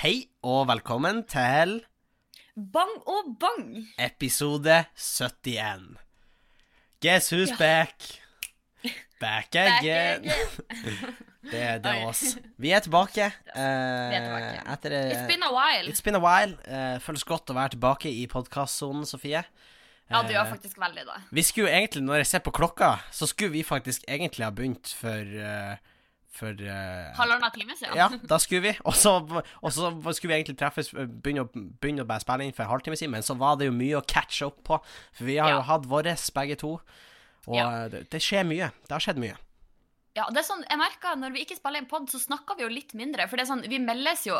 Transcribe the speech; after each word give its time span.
Hei 0.00 0.30
og 0.46 0.64
velkommen 0.70 1.22
til 1.28 1.80
Bang 2.72 2.92
og 3.08 3.34
bang! 3.40 3.66
episode 4.00 4.84
71. 4.96 5.98
Guess 7.02 7.32
who's 7.32 7.50
Ja. 7.52 7.56
back? 7.58 8.20
Back 9.20 9.54
again. 9.54 10.22
det, 11.52 11.84
det 11.84 11.92
er 11.92 12.06
oss. 12.06 12.38
Vi 12.56 12.70
er 12.70 12.80
tilbake. 12.80 13.28
Vi 13.54 14.16
er 14.16 14.24
tilbake. 14.24 14.72
Etter, 14.72 14.96
uh, 14.96 15.10
It's 15.10 15.20
eh, 15.20 15.28
been 15.28 15.42
a 15.42 15.52
while. 15.52 15.88
It's 15.92 16.04
been 16.04 16.16
a 16.16 16.22
while. 16.24 16.56
Uh, 16.64 16.96
føles 17.00 17.24
godt 17.24 17.52
å 17.52 17.56
være 17.60 17.76
tilbake 17.76 18.08
i 18.12 18.26
podkastsonen, 18.26 19.04
Sofie. 19.08 19.44
Ja, 20.10 20.22
det 20.22 20.32
gjør 20.34 20.46
Eh, 20.48 20.50
faktisk 20.56 20.80
veldig 20.80 21.04
det. 21.06 21.20
Vi 21.30 21.42
skulle 21.42 21.68
jo 21.68 21.76
egentlig, 21.76 22.02
når 22.02 22.24
jeg 22.24 22.26
ser 22.26 22.38
på 22.48 22.50
klokka, 22.50 22.96
så 23.12 23.26
skulle 23.26 23.52
vi 23.52 23.62
faktisk 23.62 24.08
egentlig 24.08 24.44
ha 24.44 24.50
begynt 24.50 24.96
for 24.96 25.20
eh, 25.44 25.76
For 26.30 26.54
uh, 26.54 27.10
Halvannen 27.18 27.50
time 27.52 27.74
siden. 27.74 27.96
Ja, 27.98 28.06
da 28.30 28.36
skulle 28.38 28.62
vi. 28.68 28.72
Og 28.86 28.94
så, 28.94 29.16
skulle 30.14 30.30
vi 30.30 30.36
egentlig 30.38 30.58
treffes, 30.60 30.92
eh, 30.94 31.08
begynne 31.10 31.42
å, 31.42 31.50
begynne 31.82 32.04
å 32.04 32.08
bare 32.08 32.22
spille 32.22 32.46
inn 32.46 32.54
for 32.54 32.62
en 32.64 32.70
halvtime 32.70 32.94
siden, 32.98 33.10
men 33.16 33.24
så 33.26 33.34
var 33.38 33.56
det 33.58 33.66
jo 33.66 33.74
mye 33.74 33.98
å 33.98 34.04
catche 34.06 34.46
opp 34.46 34.60
på. 34.68 34.78
For 35.18 35.26
vi 35.26 35.40
har 35.42 35.50
jo 35.56 35.64
hatt 35.66 35.88
våres 35.90 36.28
begge 36.36 36.56
to. 36.62 36.76
Og 37.48 37.56
Ja. 37.58 37.64
eh, 37.82 37.88
det, 37.90 38.04
det 38.14 38.20
skjer 38.22 38.46
mye. 38.46 38.70
Det 38.86 38.94
har 38.94 39.02
skjedd 39.02 39.18
mye. 39.18 39.34
Ja, 40.18 40.28
det 40.30 40.40
er 40.42 40.46
sånn, 40.46 40.64
jeg 40.66 40.78
merker 40.80 41.14
Når 41.18 41.30
vi 41.36 41.44
ikke 41.44 41.54
spiller 41.58 41.78
inn 41.82 41.86
pod, 41.90 42.08
så 42.10 42.18
snakker 42.18 42.58
vi 42.58 42.64
jo 42.64 42.70
litt 42.70 42.94
mindre. 42.98 43.26
For 43.30 43.38
det 43.38 43.44
er 43.46 43.50
sånn, 43.50 43.66
vi 43.70 43.78
meldes 43.82 44.24
jo, 44.26 44.38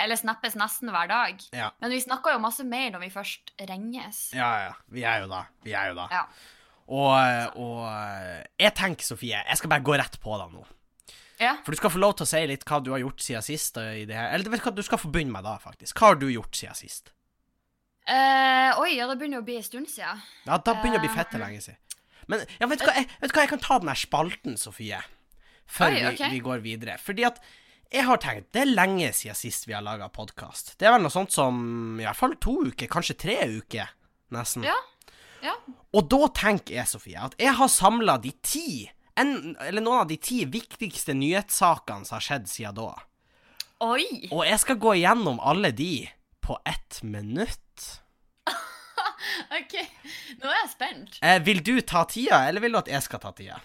eller 0.00 0.16
snappes 0.16 0.56
nesten 0.60 0.88
hver 0.92 1.08
dag. 1.12 1.44
Ja. 1.56 1.70
Men 1.84 1.92
vi 1.94 2.00
snakker 2.00 2.32
jo 2.36 2.42
masse 2.42 2.64
mer 2.64 2.90
når 2.96 3.04
vi 3.04 3.12
først 3.12 3.52
ringes. 3.68 4.24
Ja, 4.36 4.50
ja. 4.70 4.74
Vi 4.92 5.04
er 5.04 5.22
jo 5.24 5.30
da. 5.32 5.44
Vi 5.64 5.76
er 5.76 5.92
jo 5.92 6.00
da. 6.00 6.08
Ja. 6.16 6.24
Og, 6.90 7.12
eh, 7.20 7.46
og 7.60 7.84
eh, 7.92 8.44
jeg 8.64 8.74
tenker, 8.80 9.04
Sofie, 9.12 9.44
jeg 9.44 9.60
skal 9.60 9.70
bare 9.76 9.84
gå 9.84 10.00
rett 10.00 10.16
på 10.24 10.36
deg 10.40 10.56
nå. 10.56 10.64
Ja. 11.40 11.54
For 11.64 11.72
du 11.72 11.80
skal 11.80 11.94
få 11.94 12.02
lov 12.02 12.18
til 12.18 12.26
å 12.26 12.30
si 12.30 12.42
litt 12.50 12.66
hva 12.68 12.82
du 12.84 12.90
har 12.92 13.00
gjort 13.00 13.24
siden 13.24 13.44
sist. 13.44 13.78
I 13.80 14.04
det 14.08 14.16
her. 14.16 14.34
Eller 14.34 14.52
vet 14.52 14.60
du 14.60 14.68
hva, 14.68 14.74
du 14.76 14.84
skal 14.84 15.00
få 15.00 15.10
begynne 15.12 15.32
med 15.32 15.46
da, 15.48 15.56
faktisk. 15.62 15.96
Hva 15.96 16.12
har 16.12 16.20
du 16.20 16.28
gjort 16.28 16.58
siden 16.58 16.76
sist? 16.76 17.14
Uh, 18.10 18.74
oi, 18.82 18.96
ja, 18.96 19.06
det 19.06 19.16
begynner 19.20 19.40
å 19.40 19.46
bli 19.46 19.60
en 19.60 19.64
stund 19.64 19.88
siden. 19.90 20.20
Ja, 20.48 20.58
da 20.58 20.74
begynner 20.74 20.98
det 20.98 21.02
å 21.02 21.06
bli 21.06 21.12
Eh, 21.12 21.16
fette 21.16 21.40
lenge 21.40 21.62
siden. 21.64 21.80
Men 22.30 22.44
ja, 22.58 22.68
vet 22.70 22.82
du 22.82 22.86
hva, 22.86 22.94
jeg, 22.98 23.08
vet 23.22 23.32
du 23.32 23.36
hva, 23.36 23.44
jeg 23.44 23.52
kan 23.52 23.62
ta 23.62 23.78
den 23.82 23.90
her 23.90 23.98
spalten, 23.98 24.58
Sofie, 24.60 25.00
før 25.70 25.96
Oi, 25.96 26.12
vi, 26.14 26.30
vi 26.36 26.42
går 26.44 26.62
videre. 26.64 26.96
Fordi 27.02 27.26
at 27.26 27.40
jeg 27.90 28.06
har 28.06 28.20
tenkt, 28.22 28.52
det 28.54 28.62
er 28.62 28.70
lenge 28.70 29.08
siden 29.16 29.38
sist 29.38 29.66
vi 29.66 29.74
har 29.74 29.82
laga 29.82 30.10
podkast. 30.14 30.76
Det 30.78 30.86
er 30.86 30.94
vel 30.94 31.02
noe 31.06 31.14
sånt 31.14 31.34
som 31.34 31.58
i 31.98 32.06
hvert 32.06 32.18
fall 32.18 32.36
to 32.42 32.60
uker, 32.68 32.90
kanskje 32.90 33.18
tre 33.18 33.38
uker, 33.50 33.90
nesten. 34.36 34.66
Ja. 34.68 34.76
Ja. 35.42 35.56
Og 35.96 36.06
da 36.12 36.28
tenker 36.36 36.76
jeg, 36.76 36.86
Sofie, 36.90 37.18
at 37.18 37.34
jeg 37.40 37.56
har 37.58 37.70
samla 37.72 38.18
de 38.22 38.34
ti, 38.46 38.84
en, 39.20 39.32
eller 39.66 39.84
noen 39.84 40.02
av 40.04 40.10
de 40.10 40.16
ti 40.20 40.42
viktigste 40.48 41.14
nyhetssakene 41.18 42.08
som 42.08 42.16
har 42.18 42.24
skjedd 42.26 42.48
siden 42.50 42.76
da. 42.80 42.90
Oi! 43.86 44.28
Og 44.32 44.42
jeg 44.48 44.60
skal 44.60 44.78
gå 44.82 44.94
igjennom 44.98 45.40
alle 45.40 45.70
de 45.76 45.92
på 46.44 46.58
ett 46.68 47.00
minutt. 47.06 47.86
OK, 49.58 49.74
nå 50.40 50.50
er 50.50 50.58
jeg 50.62 50.70
spent. 50.74 51.18
Eh, 51.24 51.38
vil 51.46 51.62
du 51.64 51.74
ta 51.80 52.04
tida, 52.10 52.42
eller 52.48 52.64
vil 52.64 52.74
du 52.76 52.80
at 52.82 52.90
jeg 52.92 53.06
skal 53.06 53.22
ta 53.22 53.32
tida? 53.36 53.60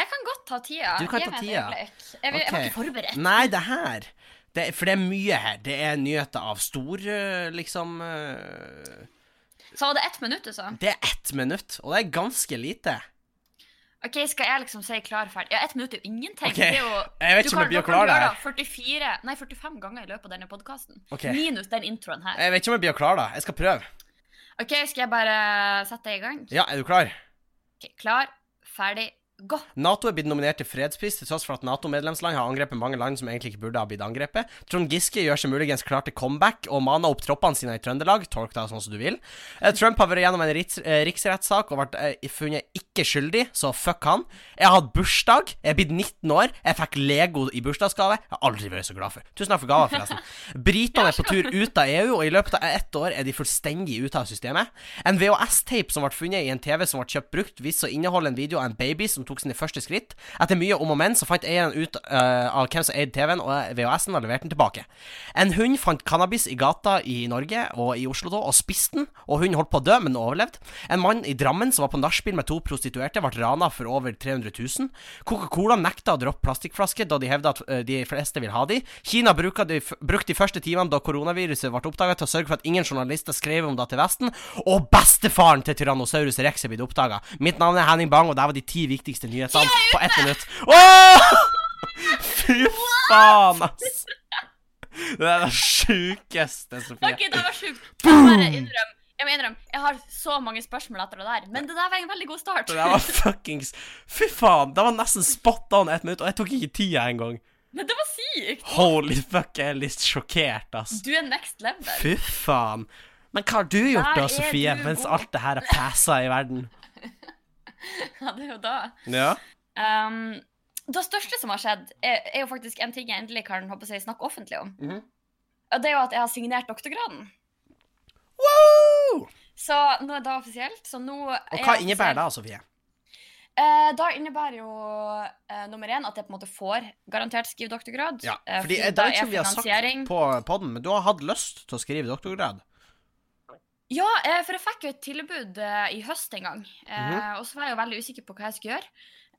Jeg 0.00 0.08
kan 0.08 0.26
godt 0.28 0.44
ta 0.48 0.58
tida. 0.64 0.92
Du 1.00 1.06
kan 1.10 1.20
Gi 1.20 1.28
ta 1.28 1.40
tida. 1.42 1.64
Jeg, 1.76 1.88
vil- 1.90 2.22
jeg 2.22 2.32
var 2.34 2.64
ikke 2.64 2.76
forberedt. 2.78 3.18
Nei, 3.20 3.42
det 3.52 3.64
her 3.66 4.06
det, 4.56 4.64
For 4.74 4.88
det 4.88 4.94
er 4.96 5.02
mye 5.02 5.40
her. 5.44 5.58
Det 5.62 5.76
er 5.86 5.98
nyheter 6.00 6.46
av 6.52 6.58
stor 6.62 7.02
eh, 7.06 7.50
liksom 7.54 8.00
uh... 8.02 9.04
Så 9.74 9.86
var 9.86 9.94
det 9.94 10.02
ett 10.08 10.16
minutt, 10.24 10.46
du 10.48 10.54
sa? 10.56 10.70
Det 10.82 10.88
er 10.90 10.98
ett 11.06 11.30
minutt, 11.38 11.76
og 11.84 11.92
det 11.94 12.00
er 12.00 12.08
ganske 12.16 12.56
lite. 12.58 12.96
OK, 14.00 14.16
skal 14.32 14.48
jeg 14.48 14.60
liksom 14.62 14.82
si 14.84 14.96
klar, 15.04 15.28
ferdig? 15.28 15.52
Ja, 15.52 15.58
ett 15.66 15.74
minutt 15.76 15.92
er 15.92 16.00
jo 16.00 16.08
ingenting. 16.08 16.48
Ok, 16.48 16.56
Det 16.56 16.68
er 16.70 16.78
jo, 16.80 17.00
jeg 17.20 17.36
vet 17.36 17.44
ikke 17.46 17.56
om 17.58 17.62
jeg 17.66 17.72
blir 17.74 17.82
klar 17.84 18.06
der. 18.08 18.14
kan 18.14 18.22
gjøre 18.22 18.54
det 18.56 18.64
det 18.64 18.68
44, 18.72 19.10
nei 19.28 19.34
45 19.36 19.80
ganger 19.82 20.06
i 20.06 20.08
løpet 20.08 20.24
av 20.24 20.32
denne 20.32 20.48
podkasten. 20.48 21.02
Okay. 21.12 21.34
Minus 21.36 21.68
den 21.68 21.84
introen 21.84 22.24
her. 22.24 22.38
Jeg 22.40 22.54
vet 22.54 22.62
ikke 22.62 22.72
om 22.72 22.76
jeg 22.78 22.84
blir 22.86 22.96
klar, 22.96 23.20
da. 23.20 23.26
Jeg 23.36 23.44
skal 23.44 23.58
prøve. 23.60 23.90
OK, 24.60 24.72
skal 24.88 25.04
jeg 25.04 25.10
bare 25.12 25.36
sette 25.88 26.08
deg 26.08 26.16
i 26.16 26.24
gang? 26.24 26.40
Ja, 26.52 26.64
er 26.64 26.80
du 26.80 26.84
klar? 26.88 27.12
Ok, 27.76 27.90
klar, 28.00 28.32
ferdig, 28.64 29.10
gå. 29.48 29.58
Nato 29.80 30.08
er 30.08 30.14
blitt 30.16 30.28
nominert 30.28 30.58
til 30.60 30.68
fredspris 30.68 31.18
til 31.20 31.28
tross 31.28 31.46
for 31.46 31.56
at 31.56 31.64
Nato-medlemsland 31.66 32.36
har 32.36 32.48
angrepet 32.48 32.78
mange 32.78 32.98
land 33.00 33.18
som 33.20 33.30
egentlig 33.30 33.54
ikke 33.54 33.64
burde 33.66 33.80
ha 33.80 33.88
blitt 33.88 34.04
angrepet. 34.04 34.50
Trond 34.70 34.90
Giske 34.92 35.22
gjør 35.24 35.40
seg 35.40 35.52
muligens 35.52 35.84
klar 35.86 36.04
til 36.06 36.14
comeback 36.16 36.68
og 36.70 36.82
maner 36.86 37.12
opp 37.12 37.22
troppene 37.24 37.58
sine 37.58 37.76
i 37.78 37.82
Trøndelag. 37.82 38.26
Tolk 38.32 38.54
det 38.56 38.66
sånn 38.70 38.82
som 38.82 38.94
du 38.94 38.98
vil. 39.00 39.18
Eh, 39.60 39.74
Trump 39.76 40.00
har 40.00 40.10
vært 40.10 40.24
gjennom 40.24 40.44
en 40.44 40.52
eh, 40.52 41.02
riksrettssak 41.08 41.72
og 41.72 41.82
vært 41.84 41.98
eh, 42.00 42.30
funnet 42.30 42.68
ikke 42.76 43.06
skyldig, 43.06 43.46
så 43.56 43.72
fuck 43.76 44.06
han. 44.08 44.26
Jeg 44.58 44.68
har 44.68 44.76
hatt 44.78 44.92
bursdag. 44.96 45.54
Jeg 45.60 45.72
er 45.72 45.78
blitt 45.78 45.94
19 45.94 46.34
år. 46.36 46.54
Jeg 46.64 46.78
fikk 46.80 46.98
Lego 47.00 47.46
i 47.54 47.62
bursdagsgave. 47.64 48.18
Jeg 48.20 48.36
har 48.36 48.44
aldri 48.50 48.72
vært 48.72 48.90
så 48.90 48.96
glad 48.96 49.14
for. 49.14 49.26
Tusen 49.34 49.54
takk 49.54 49.64
for 49.64 49.72
gava, 49.72 49.88
forresten. 49.92 50.20
Britene 50.70 51.12
er 51.12 51.16
på 51.16 51.26
tur 51.28 51.50
ut 51.50 51.80
av 51.80 51.94
EU, 51.94 52.16
og 52.18 52.24
i 52.26 52.32
løpet 52.34 52.58
av 52.58 52.66
ett 52.68 53.00
år 53.00 53.16
er 53.16 53.26
de 53.26 53.36
fullstendig 53.36 54.00
ute 54.04 54.20
av 54.20 54.28
systemet. 54.30 54.70
En 55.08 55.18
VHS-tape 55.20 55.94
som 55.94 56.04
ble 56.06 56.12
funnet 56.14 56.46
i 56.46 56.52
en 56.52 56.62
TV 56.62 56.86
som 56.88 57.02
ble 57.02 57.08
kjøpt 57.10 57.32
brukt, 57.34 57.64
viste 57.64 57.88
å 57.88 57.92
inneholde 57.92 58.32
en 58.32 58.38
video 58.38 58.60
av 58.60 58.68
en 58.70 58.76
baby 58.78 59.08
som 59.10 59.26
tok 59.30 59.42
sine 59.44 59.56
første 59.56 59.82
skritt. 59.84 60.16
Etter 60.42 60.58
mye 60.58 60.76
om 60.76 60.92
og 60.92 60.98
men 61.00 61.16
så 61.18 61.28
fant 61.28 61.46
eieren 61.46 61.74
ut 61.76 61.96
uh, 62.10 62.50
av 62.50 62.68
hvem 62.70 62.86
som 62.86 62.96
eide 62.96 63.14
TV-en 63.14 63.42
og 63.44 63.50
VHS-en, 63.78 64.16
og 64.16 64.24
leverte 64.24 64.46
den 64.46 64.54
tilbake. 64.54 64.86
En 65.38 65.54
hund 65.56 65.78
fant 65.80 66.02
cannabis 66.06 66.48
i 66.50 66.56
gata 66.58 66.98
i 67.06 67.22
Norge 67.30 67.66
og 67.80 67.94
i 67.98 68.06
Oslo 68.10 68.32
da, 68.32 68.42
og 68.42 68.56
spiste 68.56 69.00
den, 69.00 69.08
og 69.26 69.42
hunden 69.42 69.58
holdt 69.58 69.72
på 69.72 69.80
å 69.80 69.86
dø, 69.86 69.98
men 70.02 70.18
overlevde. 70.18 70.60
En 70.90 71.02
mann 71.02 71.22
i 71.28 71.36
Drammen 71.38 71.72
som 71.74 71.86
var 71.86 71.92
på 71.94 72.00
nachspiel 72.02 72.36
med 72.36 72.48
to 72.50 72.58
prostituerte, 72.64 73.22
ble 73.22 73.32
rana 73.38 73.70
for 73.72 73.88
over 73.90 74.14
300 74.14 74.52
000. 74.56 74.90
Coca-Cola 75.28 75.78
nekta 75.80 76.16
å 76.16 76.20
droppe 76.20 76.44
plastikkflasker 76.46 77.08
da 77.08 77.20
de 77.20 77.30
hevda 77.30 77.54
at 77.54 77.62
uh, 77.66 77.80
de 77.86 78.02
fleste 78.08 78.42
vil 78.42 78.52
ha 78.54 78.66
de. 78.68 78.80
Kina 79.06 79.34
brukte 79.36 79.66
de, 79.68 79.80
brukte 80.00 80.32
de 80.32 80.38
første 80.38 80.62
timene 80.64 80.90
da 80.90 81.00
koronaviruset 81.04 81.70
ble 81.70 81.82
oppdaga 81.90 82.16
til 82.18 82.26
å 82.26 82.30
sørge 82.30 82.50
for 82.50 82.58
at 82.58 82.66
ingen 82.68 82.86
journalister 82.86 83.36
skrev 83.36 83.68
om 83.68 83.78
det 83.78 83.88
til 83.90 84.00
Vesten. 84.00 84.32
Og 84.66 84.88
bestefaren 84.92 85.64
til 85.66 85.78
Tyrannosaurus 85.78 86.40
rex 86.44 86.64
er 86.64 86.72
blitt 86.72 86.84
oppdaga. 86.84 87.20
Mitt 87.42 87.60
navn 87.60 87.78
er 87.78 87.88
Henning 87.88 88.10
Bang, 88.12 88.30
og 88.30 88.36
det 88.38 88.46
var 88.48 88.56
de 88.56 88.64
ti 88.64 88.86
viktigste 88.90 89.19
nyhetene 89.28 89.82
på 89.92 90.00
ett 90.00 90.16
minutt. 90.22 90.46
Åh! 90.66 91.34
Fy 92.20 92.64
faen, 93.08 93.62
ass! 93.66 94.06
Det 95.18 95.26
er 95.26 95.44
det 95.44 95.52
sjukeste, 95.54 96.80
Sofie. 96.84 97.12
OK, 97.12 97.26
det 97.32 97.42
var 97.42 97.54
sjukt. 97.56 97.92
Jeg 98.04 98.16
må 98.16 98.32
innrømme. 98.38 98.96
Jeg 99.20 99.28
må 99.28 99.32
innrømme, 99.34 99.58
jeg 99.68 99.80
har 99.84 99.96
så 100.08 100.38
mange 100.40 100.62
spørsmål 100.64 101.02
etter 101.04 101.20
det 101.20 101.26
der, 101.28 101.48
men 101.52 101.66
det 101.68 101.74
der 101.76 101.90
var 101.92 101.98
en 102.00 102.08
veldig 102.08 102.26
god 102.30 102.40
start. 102.40 102.70
Det 102.70 102.76
var 102.78 103.02
fuckings 103.04 103.74
Fy 104.08 104.30
faen, 104.32 104.72
det 104.72 104.84
var 104.86 104.94
nesten 104.96 105.26
spot 105.26 105.76
on 105.76 105.90
ett 105.92 106.06
minutt, 106.08 106.22
og 106.24 106.30
jeg 106.30 106.38
tok 106.38 106.54
ikke 106.56 106.70
tida 106.80 107.04
engang. 107.12 107.36
Men 107.76 107.86
det 107.86 107.98
var 107.98 108.08
sykt! 108.08 108.64
Holy 108.78 109.18
fuck, 109.20 109.52
jeg 109.60 109.74
er 109.74 109.78
litt 109.78 110.00
sjokkert, 110.08 110.72
ass. 110.80 110.96
Du 111.04 111.12
er 111.12 111.26
next 111.28 111.60
level. 111.60 111.84
Fy 112.00 112.16
faen. 112.16 112.88
Men 113.36 113.44
hva 113.44 113.60
har 113.60 113.68
du 113.70 113.78
gjort 113.78 114.16
da, 114.16 114.24
Sofie, 114.32 114.72
mens 114.80 115.04
alt 115.06 115.28
det 115.36 115.44
her 115.44 115.60
er 115.60 115.68
passa 115.68 116.16
i 116.24 116.30
verden? 116.32 116.64
Ja, 118.20 118.32
det 118.36 118.46
er 118.46 118.52
jo 118.54 118.60
da. 118.62 118.76
Ja. 119.10 119.30
Um, 119.78 120.38
det 120.90 121.02
største 121.06 121.38
som 121.40 121.52
har 121.54 121.60
skjedd, 121.62 121.92
er, 122.02 122.22
er 122.32 122.42
jo 122.44 122.50
faktisk 122.50 122.80
en 122.82 122.92
ting 122.94 123.10
jeg 123.12 123.22
endelig 123.22 123.44
kan 123.46 123.68
håpe 123.70 123.88
jeg, 123.88 124.02
snakke 124.04 124.26
offentlig 124.26 124.58
om. 124.60 124.74
Mhm. 124.80 125.02
Og 125.70 125.82
det 125.82 125.90
er 125.90 125.94
jo 125.94 126.02
at 126.02 126.14
jeg 126.16 126.20
har 126.24 126.30
signert 126.32 126.66
doktorgraden. 126.70 127.28
Woo! 128.40 129.28
Så 129.54 129.76
nå 130.02 130.16
er 130.16 130.24
det 130.24 130.32
offisielt. 130.32 130.82
Så 130.88 130.98
nå 130.98 131.20
Og 131.28 131.62
hva 131.62 131.76
innebærer 131.78 132.16
det, 132.18 132.24
Sofie? 132.34 132.58
Eh, 133.60 133.90
da 133.98 134.06
innebærer 134.16 134.60
jo 134.60 134.70
eh, 135.50 135.66
nummer 135.68 135.90
én 135.90 136.06
at 136.06 136.16
jeg 136.16 136.24
på 136.26 136.32
en 136.32 136.36
måte 136.38 136.48
får 136.48 136.86
garantert 137.12 137.50
skrive 137.50 137.72
doktorgrad. 137.74 138.22
Ja, 138.24 138.38
Eh, 138.46 138.62
fordi 138.64 138.78
fordi 138.80 138.94
det 138.96 139.04
er 139.04 139.12
ikke 139.12 139.24
som 139.26 139.30
vi 139.30 139.40
har 139.40 139.50
sagt 139.50 140.08
på 140.08 140.20
podden, 140.48 140.72
men 140.74 140.82
du 140.82 140.90
har 140.90 141.04
hatt 141.04 141.22
lyst 141.22 141.66
til 141.68 141.76
å 141.76 141.82
skrive 141.82 142.08
doktorgrad. 142.08 142.62
Ja, 143.90 144.06
eh, 144.24 144.42
for 144.46 144.54
jeg 144.54 144.62
fikk 144.62 144.84
jo 144.86 144.92
et 144.92 145.00
tilbud 145.02 145.58
eh, 145.58 145.86
i 145.96 146.02
høst 146.06 146.34
en 146.38 146.46
gang. 146.46 146.60
mm 146.86 147.10
-hmm. 147.10 147.38
Og 147.38 147.46
så 147.46 147.58
var 147.58 147.64
jeg 147.64 147.70
jo 147.70 147.82
veldig 147.82 147.98
usikker 147.98 148.22
på 148.22 148.34
hva 148.34 148.44
jeg 148.44 148.54
skulle 148.54 148.74
gjøre. 148.74 148.90